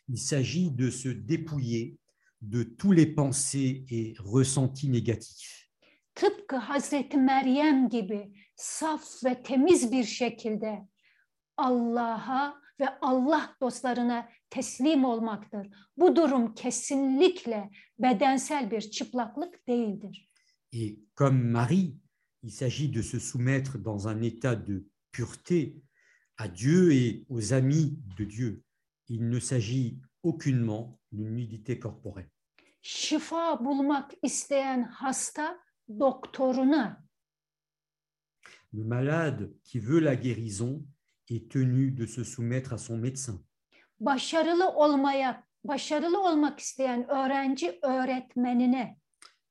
Il 0.09 0.17
s'agit 0.17 0.79
de 0.79 0.91
se 0.91 1.29
dépouiller 1.29 1.99
de 2.43 2.63
tous 2.63 2.93
les 2.93 3.07
pensées 3.07 3.85
et 3.91 4.15
ressentis 4.19 4.89
négatifs. 4.89 5.67
Tıpkı 6.15 6.57
Hazreti 6.57 7.17
Meryem 7.17 7.89
gibi 7.89 8.33
saf 8.57 9.25
ve 9.25 9.43
temiz 9.43 9.93
bir 9.93 10.05
şekilde 10.05 10.89
Allah'a 11.57 12.61
ve 12.81 12.99
Allah 13.01 13.57
dostlarına 13.61 14.29
teslim 14.51 15.05
olmaktır. 15.05 15.69
Bu 15.97 16.17
durum 16.17 16.55
kesinlikle 16.55 17.71
bedensel 17.99 18.71
bir 18.71 18.81
çıplaklık 18.81 19.69
değildir. 19.69 20.31
Et 20.73 20.99
comme 21.15 21.51
Marie, 21.51 21.95
il 22.43 22.51
s'agit 22.51 22.95
de 22.95 23.03
se 23.03 23.19
soumettre 23.19 23.79
dans 23.85 24.07
un 24.07 24.23
état 24.23 24.55
de 24.67 24.85
pureté 25.13 25.83
à 26.39 26.49
Dieu 26.49 26.93
et 26.93 27.25
aux 27.29 27.53
amis 27.53 27.99
de 28.19 28.25
Dieu. 28.25 28.63
Il 29.09 29.29
ne 29.29 29.41
s'agit 29.41 30.01
aucunement 30.23 30.99
d'une 31.13 31.31
nudité 31.35 31.79
corporelle. 31.81 32.31
Şifa 32.83 33.65
bulmak 33.65 34.13
isteyen 34.23 34.83
hasta 34.83 35.59
doktoruna, 35.99 37.03
Le 38.73 38.85
malade 38.85 39.53
qui 39.65 39.79
veut 39.81 40.01
la 40.01 40.15
guérison 40.17 40.85
est 41.31 41.51
tenu 41.51 41.91
de 41.91 42.07
se 42.07 42.25
soumettre 42.25 42.73
à 42.75 42.79
son 42.79 42.99
médecin. 42.99 43.39
başarılı 44.01 44.69
olmaya, 44.69 45.45
başarılı 45.65 46.23
olmak 46.23 46.61
isteyen 46.61 47.09
öğrenci 47.11 47.79
öğretmenine, 47.83 48.99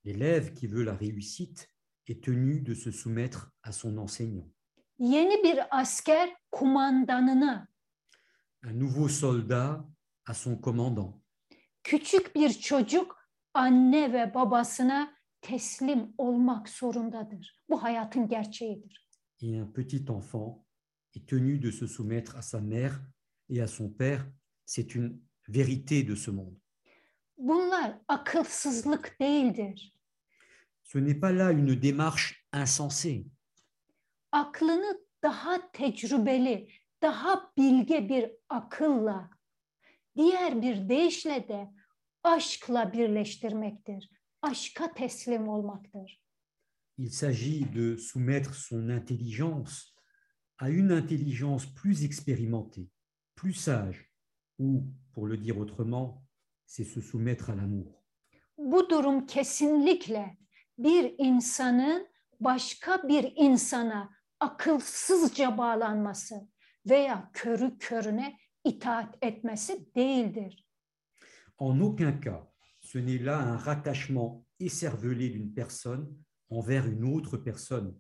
L'élève 0.06 0.54
qui 0.54 0.68
veut 0.72 0.86
la 0.86 0.94
réussite 0.98 1.68
est 2.08 2.24
tenu 2.24 2.66
de 2.66 2.74
se 2.76 2.92
soumettre 2.92 3.52
à 3.64 3.72
son 3.72 3.98
enseignant. 3.98 4.48
yeni 5.00 5.44
bir 5.44 5.60
asker 5.82 6.36
kumandanına, 6.52 7.68
Un 8.64 8.80
nouveau 8.80 9.10
soldat 9.10 9.86
à 10.26 10.34
son 10.34 10.58
commandant. 10.62 11.22
Küçük 11.86 12.36
bir 12.36 12.50
çocuk 12.50 13.30
anne 13.54 14.14
ve 14.14 14.34
babasına 14.34 15.14
teslim 15.42 16.14
olmak 16.18 16.70
zorundadır. 16.70 17.64
Bu 17.70 17.84
hayatın 17.84 18.28
gerçeğidir. 18.28 19.10
Et 19.42 19.62
un 19.62 19.74
petit 19.74 20.10
enfant 20.10 20.66
est 21.16 21.30
tenu 21.30 21.62
de 21.62 21.72
se 21.72 21.88
soumettre 21.88 22.36
à 22.38 22.42
sa 22.42 22.60
mère 22.62 23.00
et 23.50 23.62
à 23.62 23.68
son 23.68 23.90
père. 23.90 24.26
C'est 24.66 24.96
une 24.96 25.22
vérité 25.48 26.08
de 26.08 26.16
ce 26.16 26.32
monde. 26.32 26.58
Bunlar 27.38 28.00
akılsızlık 28.08 29.20
değildir. 29.20 29.94
Ce 30.84 31.00
n'est 31.00 31.20
pas 31.20 31.32
là 31.32 31.52
une 31.52 31.82
démarche 31.82 32.48
insensée. 32.54 33.26
Aklını 34.32 35.00
daha 35.24 35.72
tecrübeli, 35.72 36.70
daha 37.02 37.52
bilge 37.58 38.10
bir 38.10 38.32
akılla, 38.50 39.35
diğer 40.16 40.62
bir 40.62 40.90
deyişle 40.90 41.48
de 41.48 41.72
aşkla 42.24 42.94
birleştirmektir. 42.94 44.10
Aşka 44.42 44.94
teslim 44.94 45.48
olmaktır. 45.48 46.26
Il 46.98 47.10
s'agit 47.10 47.76
de 47.76 47.98
soumettre 47.98 48.54
son 48.54 48.90
intelligence 48.90 49.96
à 50.58 50.70
une 50.70 50.92
intelligence 50.92 51.66
plus 51.76 52.04
expérimentée, 52.04 52.90
plus 53.36 53.54
sage, 53.54 54.12
ou, 54.60 54.84
pour 55.14 55.28
le 55.28 55.38
dire 55.38 55.58
autrement, 55.58 56.24
c'est 56.66 56.86
se 56.86 57.02
soumettre 57.02 57.50
à 57.50 57.56
l'amour. 57.56 58.04
Bu 58.58 58.90
durum 58.90 59.26
kesinlikle 59.26 60.38
bir 60.78 61.16
insanın 61.18 62.08
başka 62.40 63.08
bir 63.08 63.34
insana 63.36 64.10
akılsızca 64.40 65.58
bağlanması 65.58 66.36
veya 66.90 67.30
körü 67.34 67.78
körüne 67.78 68.38
itaat 68.66 69.18
etmesi 69.22 69.96
değildir. 69.96 70.66
En 71.58 71.80
aucun 71.80 72.20
cas, 72.20 72.44
ce 72.82 73.00
n'est 73.00 73.24
là 73.26 73.38
un 73.38 73.58
rattachement 73.58 74.46
écervelé 74.60 75.30
d'une 75.30 75.54
personne 75.54 76.08
envers 76.50 76.88
une 76.88 77.04
autre 77.04 77.38
personne. 77.38 77.98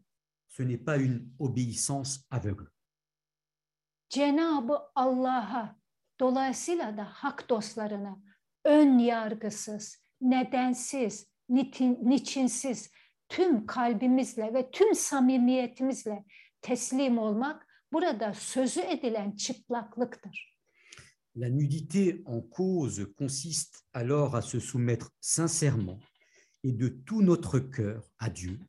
Ce 0.47 0.63
n'est 0.63 0.83
pas 0.83 0.97
une 0.97 1.31
obéissance 1.39 2.25
aveugle. 2.29 2.71
Cenabı 4.09 4.79
Allah'a 4.95 5.75
dolayısıyla 6.19 6.97
da 6.97 7.03
hak 7.03 7.49
dostlarına 7.49 8.19
ön 8.63 8.99
yargısız, 8.99 10.03
nedensiz, 10.21 11.27
nitin, 11.49 11.99
niçinsiz 12.01 12.91
tüm 13.29 13.65
kalbimizle 13.65 14.53
ve 14.53 14.71
tüm 14.71 14.95
samimiyetimizle 14.95 16.25
teslim 16.61 17.17
olmak 17.17 17.67
burada 17.93 18.33
sözü 18.33 18.81
edilen 18.81 19.31
çıplaklıktır. 19.31 20.54
La 21.35 21.49
nudité 21.49 22.21
en 22.25 22.39
cause 22.41 23.07
consiste 23.17 23.85
alors 23.93 24.35
à 24.35 24.41
se 24.41 24.59
soumettre 24.59 25.11
sincèrement 25.19 25.99
et 26.63 26.71
de 26.71 26.87
tout 26.87 27.21
notre 27.21 27.59
cœur 27.59 28.09
à 28.19 28.29
Dieu, 28.29 28.59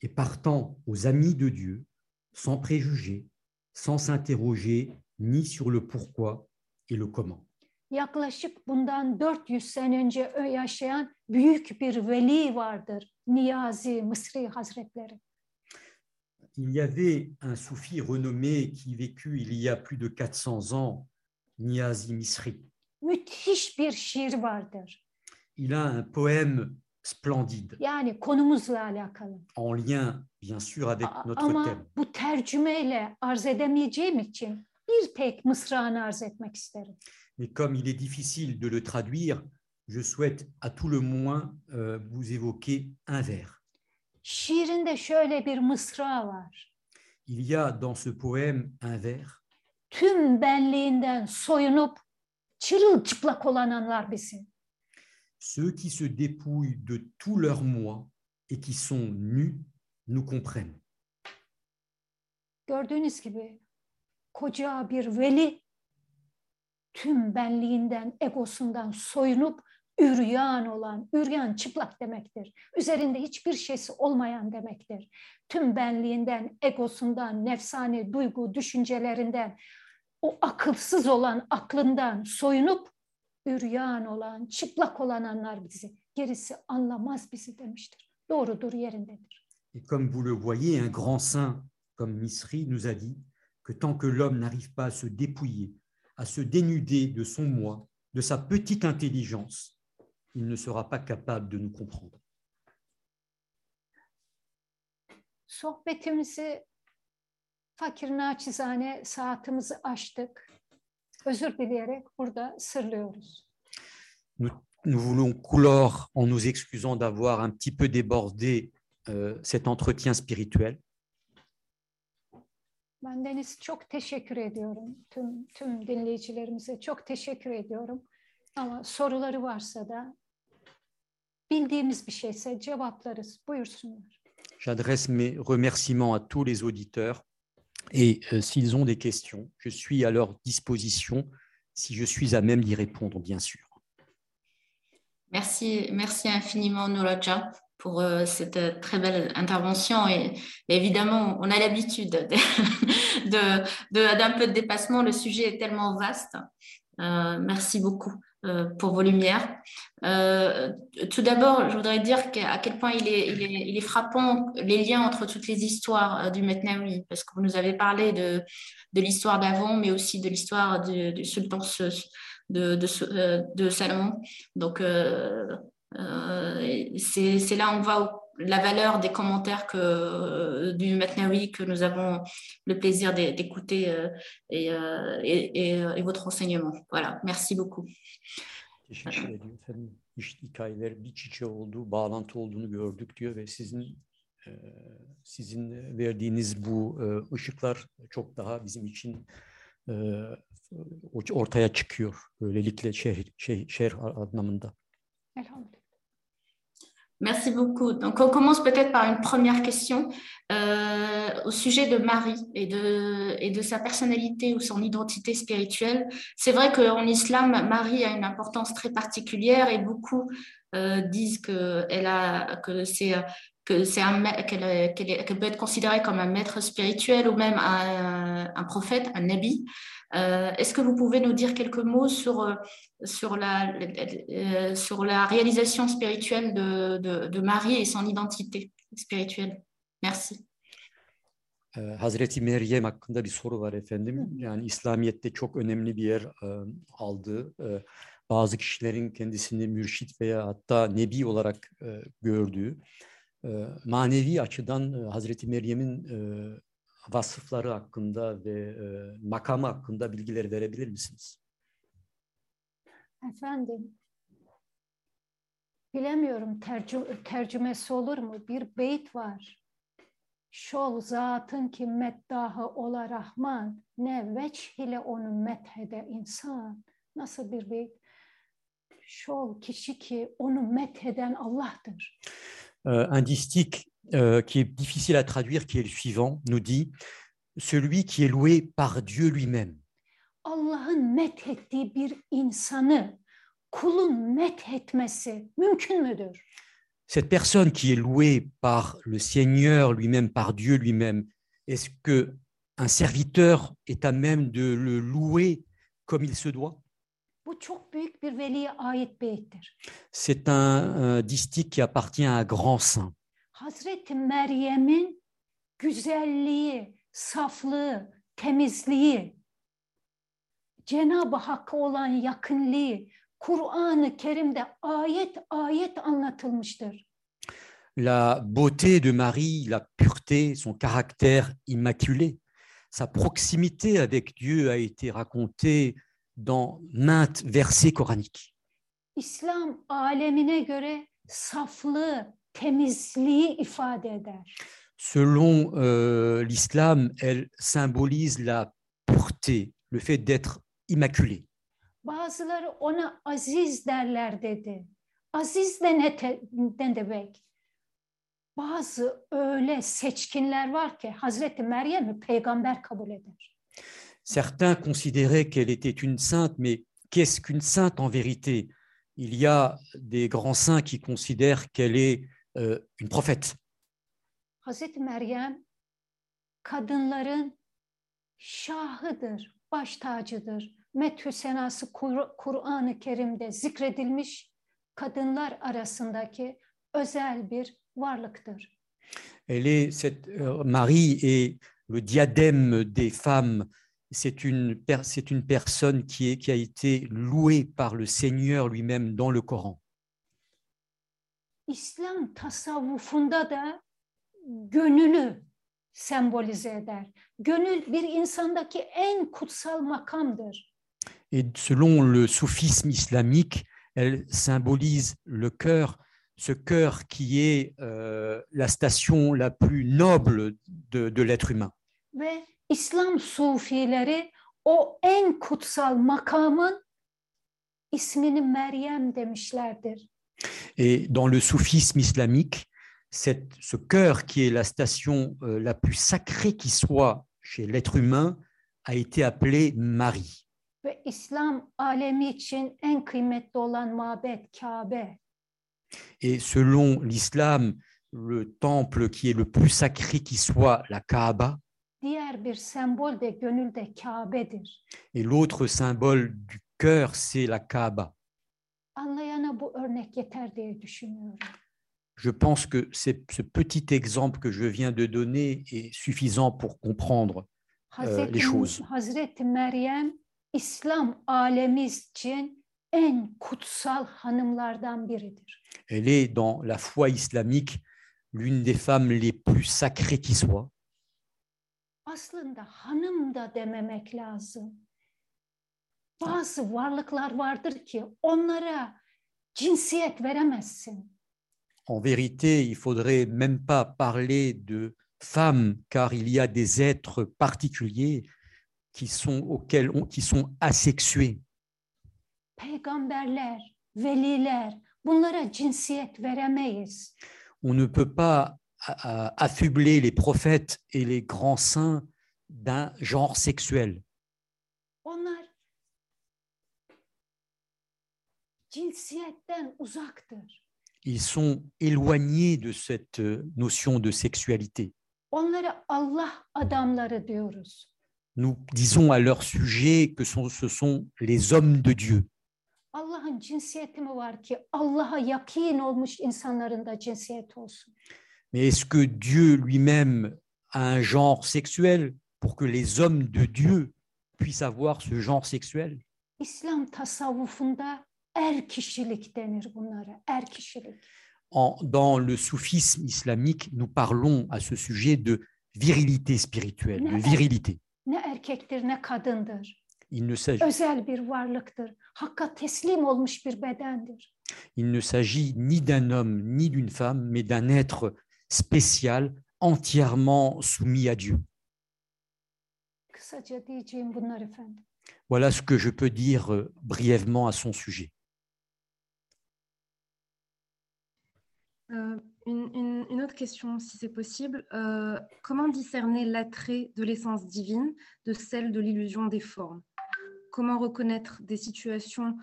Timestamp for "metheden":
280.62-281.34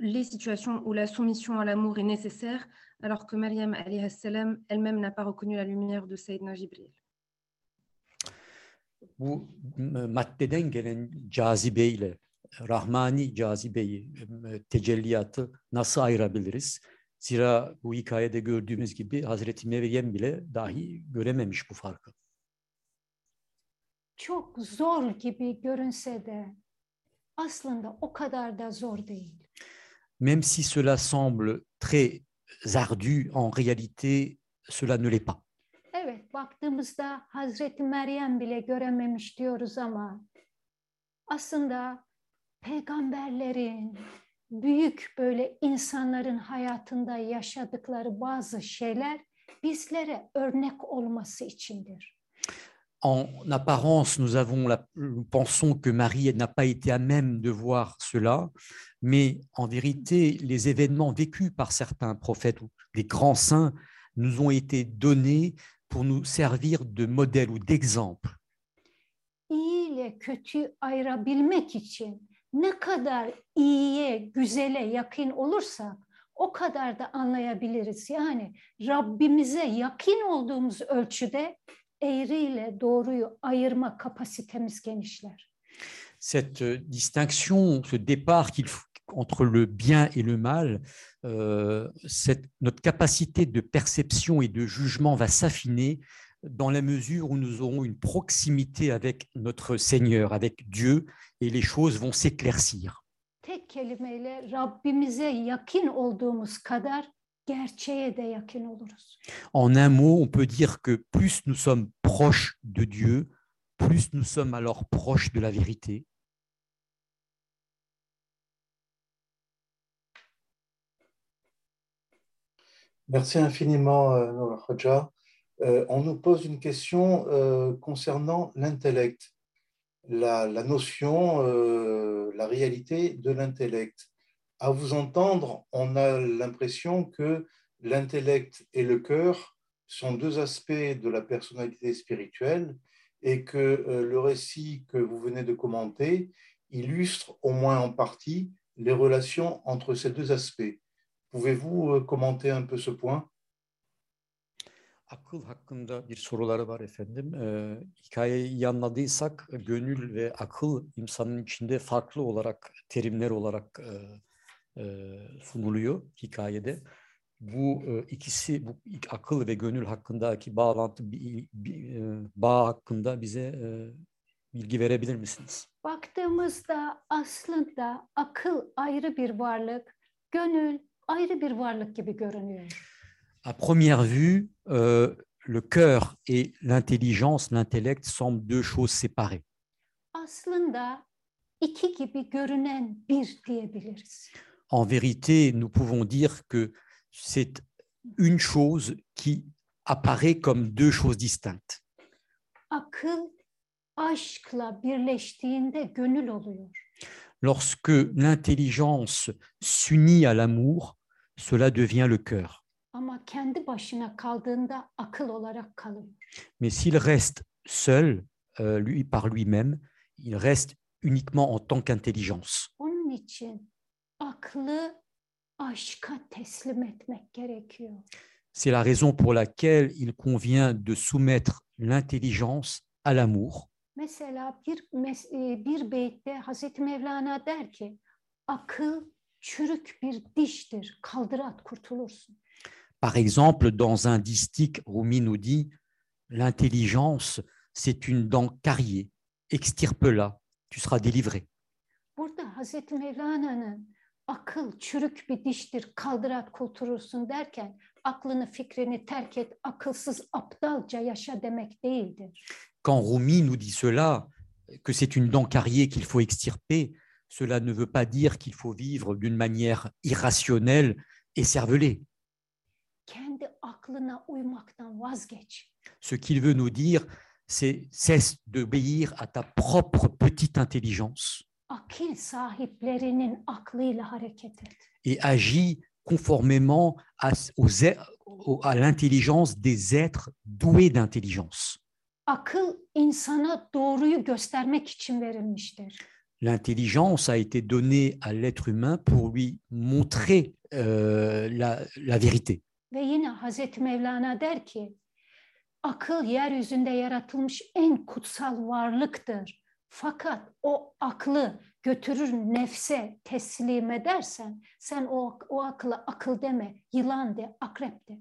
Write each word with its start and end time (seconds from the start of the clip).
les 0.00 0.24
situations 0.24 0.82
où 0.86 0.92
la 0.92 1.06
soumission 1.06 1.58
à 1.58 1.64
l'amour 1.64 1.98
est 1.98 2.04
nécessaire, 2.04 2.66
alors 3.02 3.26
que 3.26 3.36
Mariam 3.36 3.74
salam 4.08 4.60
elle-même 4.68 5.00
n'a 5.00 5.10
pas 5.10 5.24
reconnu 5.24 5.56
la 5.56 5.64
lumière 5.64 6.06
de 6.06 6.16
Sayyidina 6.16 6.54
Jibril? 6.54 6.88
Bu 9.18 9.46
maddeden 9.78 10.70
gelen 10.70 11.10
cazibeyle, 11.28 12.18
rahmani 12.60 13.34
cazibeyi, 13.34 14.08
tecelliyatı 14.70 15.52
nasıl 15.72 16.00
ayırabiliriz? 16.00 16.80
Zira 17.24 17.74
bu 17.82 17.94
hikayede 17.94 18.40
gördüğümüz 18.40 18.94
gibi 18.94 19.22
Hazreti 19.22 19.68
Meryem 19.68 20.14
bile 20.14 20.54
dahi 20.54 21.12
görememiş 21.12 21.70
bu 21.70 21.74
farkı. 21.74 22.12
Çok 24.16 24.58
zor 24.58 25.10
gibi 25.10 25.60
görünse 25.60 26.26
de 26.26 26.56
aslında 27.36 27.98
o 28.00 28.12
kadar 28.12 28.58
da 28.58 28.70
zor 28.70 29.06
değil. 29.06 29.48
Même 30.20 30.42
si 30.42 30.62
cela 30.62 30.96
semble 30.96 31.60
très 31.80 32.22
ardu, 32.74 33.30
en 33.34 33.50
réalité, 33.50 34.38
cela 34.70 34.96
ne 34.96 35.10
l'est 35.10 35.26
pas. 35.26 35.36
Evet, 35.92 36.32
baktığımızda 36.34 37.26
Hazreti 37.28 37.82
Meryem 37.82 38.40
bile 38.40 38.60
görememiş 38.60 39.38
diyoruz 39.38 39.78
ama 39.78 40.24
aslında 41.26 42.04
peygamberlerin, 42.60 43.98
büyük 44.50 45.14
böyle 45.18 45.58
insanların 45.60 46.38
hayatında 46.38 47.16
yaşadıkları 47.16 48.20
bazı 48.20 48.62
şeyler 48.62 49.20
bizlere 49.62 50.30
örnek 50.34 50.84
olması 50.84 51.44
içindir. 51.44 52.14
En 53.02 53.50
apparence, 53.50 54.22
nous 54.22 54.34
avons 54.34 54.68
la- 54.68 54.86
nous 54.96 55.26
pensons 55.30 55.74
que 55.82 55.90
Marie 55.92 56.32
n'a 56.38 56.46
pas 56.46 56.64
été 56.64 56.90
à 56.92 56.98
même 56.98 57.42
de 57.42 57.50
voir 57.50 57.96
cela, 57.98 58.50
mais 59.02 59.40
en 59.58 59.66
vérité, 59.68 60.38
les 60.48 60.68
événements 60.68 61.12
vécus 61.12 61.50
par 61.56 61.70
certains 61.72 62.14
prophètes 62.14 62.62
ou 62.62 62.70
des 62.96 63.04
grands 63.04 63.34
saints 63.34 63.74
nous 64.16 64.40
ont 64.40 64.50
été 64.50 64.84
donnés 64.84 65.54
pour 65.90 66.04
nous 66.04 66.24
servir 66.24 66.78
de 66.86 67.04
modèle 67.06 67.50
ou 67.50 67.58
d'exemple. 67.58 68.30
İyi 69.50 69.88
ile 69.92 70.18
kötüyü 70.18 70.74
ayırabilmek 70.80 71.74
için 71.74 72.28
ne 72.54 72.78
kadar 72.78 73.30
iyiye, 73.56 74.18
güzele 74.18 74.78
yakın 74.84 75.30
olursak 75.30 75.96
o 76.34 76.52
kadar 76.52 76.98
da 76.98 77.10
anlayabiliriz. 77.12 78.10
Yani 78.10 78.54
Rabbimize 78.86 79.66
yakın 79.66 80.28
olduğumuz 80.30 80.80
ölçüde 80.82 81.56
eğriyle 82.02 82.78
doğruyu 82.80 83.38
ayırma 83.42 83.96
kapasitemiz 83.96 84.82
genişler. 84.82 85.50
Cette 86.20 86.92
distinction, 86.92 87.82
ce 87.82 87.96
départ 88.06 88.50
qu'il 88.52 88.68
entre 89.12 89.44
le 89.44 89.66
bien 89.66 90.08
et 90.16 90.22
le 90.26 90.36
mal, 90.36 90.80
euh, 91.24 91.88
cette- 92.08 92.48
notre 92.60 92.80
capacité 92.82 93.44
de 93.54 93.60
perception 93.60 94.42
et 94.42 94.48
de 94.48 94.66
jugement 94.66 95.16
va 95.16 95.28
s'affiner 95.28 96.00
dans 96.50 96.70
la 96.70 96.82
mesure 96.82 97.30
où 97.30 97.36
nous 97.36 97.62
aurons 97.62 97.84
une 97.84 97.96
proximité 97.96 98.90
avec 98.90 99.28
notre 99.34 99.76
Seigneur, 99.76 100.32
avec 100.32 100.68
Dieu, 100.68 101.06
et 101.40 101.50
les 101.50 101.62
choses 101.62 101.98
vont 101.98 102.12
s'éclaircir. 102.12 103.04
Tek 103.42 103.68
kelimeyle 103.68 104.50
Rabbimize 104.52 105.30
yakın 105.30 105.86
olduğumuz 105.86 106.58
kadar 106.58 107.10
gerçeğe 107.46 108.16
de 108.16 108.22
yakın 108.22 108.64
oluruz. 108.64 109.18
En 109.52 109.74
un 109.74 109.88
mot, 109.90 110.22
on 110.22 110.28
peut 110.28 110.46
dire 110.46 110.80
que 110.82 111.04
plus 111.12 111.42
nous 111.46 111.58
sommes 111.58 111.90
proches 112.02 112.58
de 112.64 112.84
Dieu, 112.84 113.28
plus 113.76 114.12
nous 114.12 114.24
sommes 114.24 114.54
alors 114.54 114.88
proches 114.88 115.32
de 115.32 115.40
la 115.40 115.50
vérité. 115.50 116.06
Merci 123.08 123.38
infiniment, 123.38 124.14
euh, 124.14 124.32
Nour 124.32 124.64
Khodja. 124.66 125.13
Euh, 125.62 125.86
on 125.88 126.02
nous 126.02 126.16
pose 126.16 126.44
une 126.44 126.58
question 126.58 127.26
euh, 127.28 127.74
concernant 127.74 128.52
l'intellect, 128.56 129.32
la, 130.08 130.46
notion, 130.64 131.46
euh, 131.46 132.32
la 132.34 132.46
réalité 132.46 133.14
de 133.14 133.30
l'intellect. 133.30 134.08
À 134.58 134.70
vous 134.70 134.94
entendre, 134.94 135.66
on 135.72 135.96
a 135.96 136.18
l'impression 136.20 137.04
que 137.04 137.46
l'intellect 137.80 138.66
et 138.72 138.82
le 138.82 138.98
cœur 138.98 139.56
sont 139.86 140.14
deux 140.14 140.38
aspects 140.38 140.72
de 140.72 141.08
la 141.08 141.22
personnalité 141.22 141.94
spirituelle 141.94 142.76
et 143.22 143.44
que 143.44 143.84
le 143.88 144.18
récit 144.18 144.84
que 144.88 144.98
vous 144.98 145.18
venez 145.18 145.44
de 145.44 145.54
commenter 145.54 146.30
illustre 146.70 147.36
au 147.42 147.52
moins 147.52 147.78
en 147.78 147.92
partie 147.92 148.50
les 148.76 148.92
relations 148.92 149.66
entre 149.68 149.94
ces 149.94 150.10
deux 150.10 150.32
aspects. 150.32 150.78
Pouvez-vous 151.30 152.02
commenter 152.02 152.50
un 152.50 152.62
peu 152.62 152.76
ce 152.76 152.90
point? 152.90 153.28
Akıl 155.10 155.44
hakkında 155.44 156.08
bir 156.08 156.16
soruları 156.16 156.68
var 156.68 156.80
efendim. 156.80 157.34
Ee, 157.34 157.78
hikayeyi 158.04 158.48
iyi 158.48 158.68
anladıysak 158.68 159.48
gönül 159.66 160.14
ve 160.14 160.32
akıl 160.32 160.86
insanın 160.96 161.42
içinde 161.42 161.78
farklı 161.78 162.22
olarak 162.22 162.72
terimler 162.88 163.30
olarak 163.30 163.80
e, 163.80 163.92
e, 164.82 164.84
sunuluyor 165.42 166.02
hikayede. 166.22 166.82
Bu 167.40 167.82
e, 167.86 167.98
ikisi, 168.10 168.66
bu 168.66 168.76
akıl 169.10 169.46
ve 169.46 169.54
gönül 169.54 169.84
hakkındaki 169.84 170.56
bağlantı, 170.56 171.12
bir, 171.12 171.48
bir, 171.52 171.96
e, 171.96 172.28
bağ 172.36 172.66
hakkında 172.66 173.20
bize 173.20 173.40
e, 173.40 173.68
bilgi 174.54 174.80
verebilir 174.80 175.16
misiniz? 175.16 175.68
Baktığımızda 175.84 177.02
aslında 177.08 178.08
akıl 178.16 178.60
ayrı 178.76 179.16
bir 179.16 179.30
varlık, 179.30 179.96
gönül 180.30 180.78
ayrı 181.08 181.40
bir 181.40 181.50
varlık 181.50 181.96
gibi 181.96 182.16
görünüyor. 182.16 182.93
À 183.46 183.52
première 183.52 184.02
vue, 184.02 184.50
euh, 184.68 185.14
le 185.44 185.60
cœur 185.60 186.16
et 186.26 186.54
l'intelligence, 186.62 187.50
l'intellect 187.50 188.06
semblent 188.06 188.46
deux 188.46 188.62
choses 188.62 188.90
séparées. 188.90 189.44
Aslında 190.14 191.06
iki 191.60 191.94
gibi 191.94 192.30
görünen 192.30 193.04
bir 193.08 193.42
diyebiliriz. 193.46 194.30
En 194.70 194.84
vérité, 194.84 195.52
nous 195.52 195.68
pouvons 195.68 196.06
dire 196.06 196.46
que 196.48 196.72
c'est 197.10 197.62
une 198.16 198.38
chose 198.38 198.96
qui 199.14 199.44
apparaît 199.84 200.40
comme 200.40 200.70
deux 200.70 200.90
choses 200.90 201.18
distinctes. 201.18 201.82
Akıl 202.70 203.30
aşkla 203.96 204.80
birleştiğinde 204.82 205.82
gönül 205.82 206.28
oluyor. 206.28 206.70
Lorsque 207.42 207.92
l'intelligence 208.16 209.30
s'unit 209.60 210.24
à 210.24 210.32
l'amour, 210.32 210.96
cela 211.36 211.70
devient 211.70 212.06
le 212.08 212.16
cœur. 212.16 212.63
Ama 212.94 213.24
kendi 213.26 213.66
başına 213.66 214.16
kaldığında 214.16 214.90
akıl 214.98 215.28
olarak 215.28 215.76
kalıyor. 215.76 216.08
Mais 216.60 216.74
s'il 216.74 217.04
reste 217.06 217.42
seul, 217.66 218.18
euh, 218.60 218.86
lui 218.86 219.04
par 219.10 219.24
lui-même, 219.34 219.80
il 220.18 220.34
reste 220.42 220.76
uniquement 221.02 221.54
en 221.54 221.58
tant 221.66 221.82
qu'intelligence. 221.84 222.50
Onun 222.78 223.10
için 223.10 223.70
aklı 224.18 225.02
aşka 225.58 226.20
teslim 226.30 226.82
etmek 226.82 227.32
gerekiyor. 227.32 227.92
C'est 228.52 228.72
la 228.72 228.82
raison 228.84 229.16
pour 229.16 229.34
laquelle 229.34 229.90
il 229.94 230.12
convient 230.12 230.72
de 230.86 230.94
soumettre 230.94 231.60
l'intelligence 231.78 232.80
à 233.04 233.14
l'amour. 233.16 233.68
Mesela 233.96 234.62
bir 234.66 234.78
mes- 234.92 235.28
e, 235.32 235.64
bir 235.64 235.90
beytte 235.90 236.34
Hazreti 236.38 236.82
Mevlana 236.82 237.46
der 237.46 237.72
ki 237.72 237.98
akıl 238.46 239.04
çürük 239.40 239.98
bir 240.02 240.22
diştir. 240.36 240.98
Kaldır 241.02 241.38
at 241.38 241.64
kurtulursun. 241.64 242.38
Par 243.04 243.18
exemple, 243.18 243.70
dans 243.70 244.08
un 244.08 244.18
distique, 244.18 244.80
Rumi 244.86 245.20
nous 245.20 245.36
dit 245.36 245.68
L'intelligence, 246.30 247.42
c'est 247.74 248.08
une 248.08 248.30
dent 248.30 248.48
carriée. 248.62 249.10
Extirpe-la, 249.50 250.40
tu 250.70 250.80
seras 250.80 251.00
délivré. 251.00 251.46
Burada 252.16 252.56
Hazreti 252.56 252.94
Mevlana'nın 252.94 253.94
akıl 254.26 254.78
çürük 254.78 255.26
bir 255.28 255.44
diştir. 255.44 255.92
Kaldır 255.94 256.30
at 256.30 256.52
kurtulursun 256.52 257.28
derken 257.28 257.78
aklını 258.04 258.50
fikrini 258.50 259.06
terk 259.06 259.38
et, 259.38 259.52
akılsız 259.62 260.20
aptalca 260.32 261.00
yaşa 261.00 261.42
demek 261.42 261.84
değildir. 261.84 262.46
Quand 262.82 263.04
Rumi 263.04 263.46
nous 263.46 263.60
dit 263.60 263.80
cela, 263.80 264.28
que 264.82 264.92
c'est 264.94 265.16
une 265.16 265.30
dent 265.32 265.48
carriée 265.48 265.88
qu'il 265.90 266.04
faut 266.04 266.22
extirper, 266.22 266.94
cela 267.28 267.60
ne 267.60 267.72
veut 267.72 267.92
pas 267.92 268.06
dire 268.06 268.38
qu'il 268.38 268.54
faut 268.54 268.72
vivre 268.72 269.14
d'une 269.14 269.36
manière 269.36 269.90
irrationnelle 270.04 270.96
et 271.36 271.44
cervelée. 271.44 272.00
Kendi 273.06 273.48
aklına 273.62 274.24
uymaktan 274.28 275.00
vazgeç. 275.00 275.70
Ce 276.00 276.16
qu'il 276.16 276.42
veut 276.42 276.56
nous 276.56 276.74
dire, 276.74 277.06
c'est 277.46 277.88
cesse 277.90 278.36
d'obéir 278.46 279.12
à 279.18 279.26
ta 279.26 279.42
propre 279.42 280.08
petite 280.08 280.58
intelligence 280.58 281.44
Akil 281.68 282.16
sahiplerinin 282.16 283.44
aklıyla 283.46 284.12
hareket 284.12 284.62
et. 284.62 284.68
et 285.04 285.18
agis 285.24 285.80
conformément 286.04 286.96
à, 287.18 287.32
aux 287.56 288.60
l'intelligence 288.74 289.58
des 289.58 289.94
êtres 289.94 290.30
doués 290.44 290.90
d'intelligence. 290.90 291.78
Akıl 292.26 292.76
insana 292.94 293.70
doğruyu 293.74 294.24
göstermek 294.24 294.88
için 294.88 295.20
verilmiştir. 295.20 295.98
L'intelligence 296.42 297.32
a 297.32 297.36
été 297.36 297.62
donnée 297.62 298.18
à 298.20 298.32
l'être 298.32 298.68
humain 298.68 298.98
pour 298.98 299.30
lui 299.34 299.58
montrer 299.70 300.52
euh, 300.74 301.48
la, 301.50 301.86
la 301.96 302.18
vérité. 302.18 302.62
Ve 302.94 303.02
yine 303.02 303.28
Hazreti 303.28 303.80
Mevlana 303.80 304.40
der 304.40 304.66
ki, 304.66 304.96
akıl 305.82 306.24
yeryüzünde 306.24 306.90
yaratılmış 306.90 307.62
en 307.74 308.06
kutsal 308.06 308.68
varlıktır. 308.68 309.62
Fakat 309.88 310.52
o 310.62 310.94
aklı 311.00 311.60
götürür 311.82 312.32
nefse 312.32 313.18
teslim 313.24 313.90
edersen, 313.90 314.62
sen 314.78 315.06
o, 315.10 315.38
o 315.48 315.62
akıla 315.62 316.04
akıl 316.06 316.42
deme, 316.42 316.74
yılan 316.92 317.36
de, 317.36 317.56
akrep 317.60 318.08
de. 318.08 318.18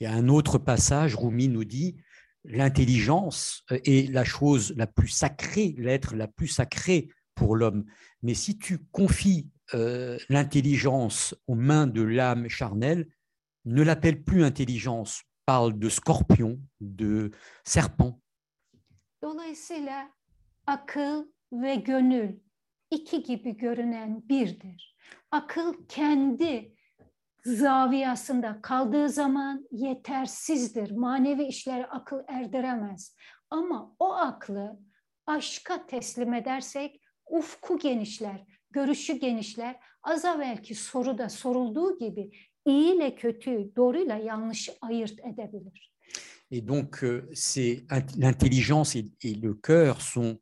Et 0.00 0.08
un 0.08 0.28
autre 0.28 0.58
passage, 0.64 1.16
Rumi 1.16 1.48
nous 1.48 1.68
dit, 1.68 1.96
l'intelligence 2.44 3.62
est 3.70 4.10
la 4.10 4.24
chose 4.24 4.74
la 4.76 4.86
plus 4.86 5.08
sacrée, 5.08 5.74
l'être 5.78 6.16
la 6.16 6.26
plus 6.26 6.48
sacrée 6.48 7.08
pour 7.34 7.56
l'homme. 7.56 7.84
Mais 8.22 8.34
si 8.34 8.58
tu 8.58 8.78
confies 8.92 9.50
euh, 9.74 10.18
l'intelligence 10.28 11.34
aux 11.46 11.54
mains 11.54 11.86
de 11.86 12.02
l'âme 12.02 12.48
charnelle, 12.48 13.06
ne 13.64 13.82
l'appelle 13.82 14.22
plus 14.22 14.42
intelligence, 14.42 15.22
parle 15.46 15.78
de 15.78 15.88
scorpion, 15.88 16.60
de 16.80 17.30
serpent. 17.64 18.20
Dolayısıyla 19.22 20.10
akıl 20.66 21.26
ve 21.52 21.74
gönül 21.74 22.40
iki 22.90 23.22
gibi 23.22 23.56
görünen 23.56 24.28
birdir. 24.28 24.96
Akıl 25.30 25.86
kendi 25.88 26.74
zaviyasında 27.44 28.62
kaldığı 28.62 29.08
zaman 29.08 29.68
yetersizdir. 29.70 30.90
Manevi 30.90 31.44
işlere 31.44 31.86
akıl 31.86 32.20
erdiremez. 32.28 33.16
Ama 33.50 33.96
o 33.98 34.12
aklı 34.12 34.78
aşka 35.26 35.86
teslim 35.86 36.34
edersek 36.34 37.00
ufku 37.26 37.78
genişler, 37.78 38.44
görüşü 38.70 39.12
genişler. 39.12 39.76
Az 40.02 40.24
evvelki 40.24 40.74
soruda 40.74 41.28
sorulduğu 41.28 41.98
gibi 41.98 42.30
iyi 42.66 42.94
ile 42.94 43.16
doğruyla 43.76 44.14
ayırt 44.82 45.18
edebilir. 45.20 45.90
Et 46.50 46.60
donc, 46.60 47.04
euh, 47.04 47.28
c'est 47.32 47.84
int- 47.90 48.18
l'intelligence 48.18 48.96
et, 48.96 49.34
le 49.34 49.54
cœur 49.54 50.00
sont 50.00 50.40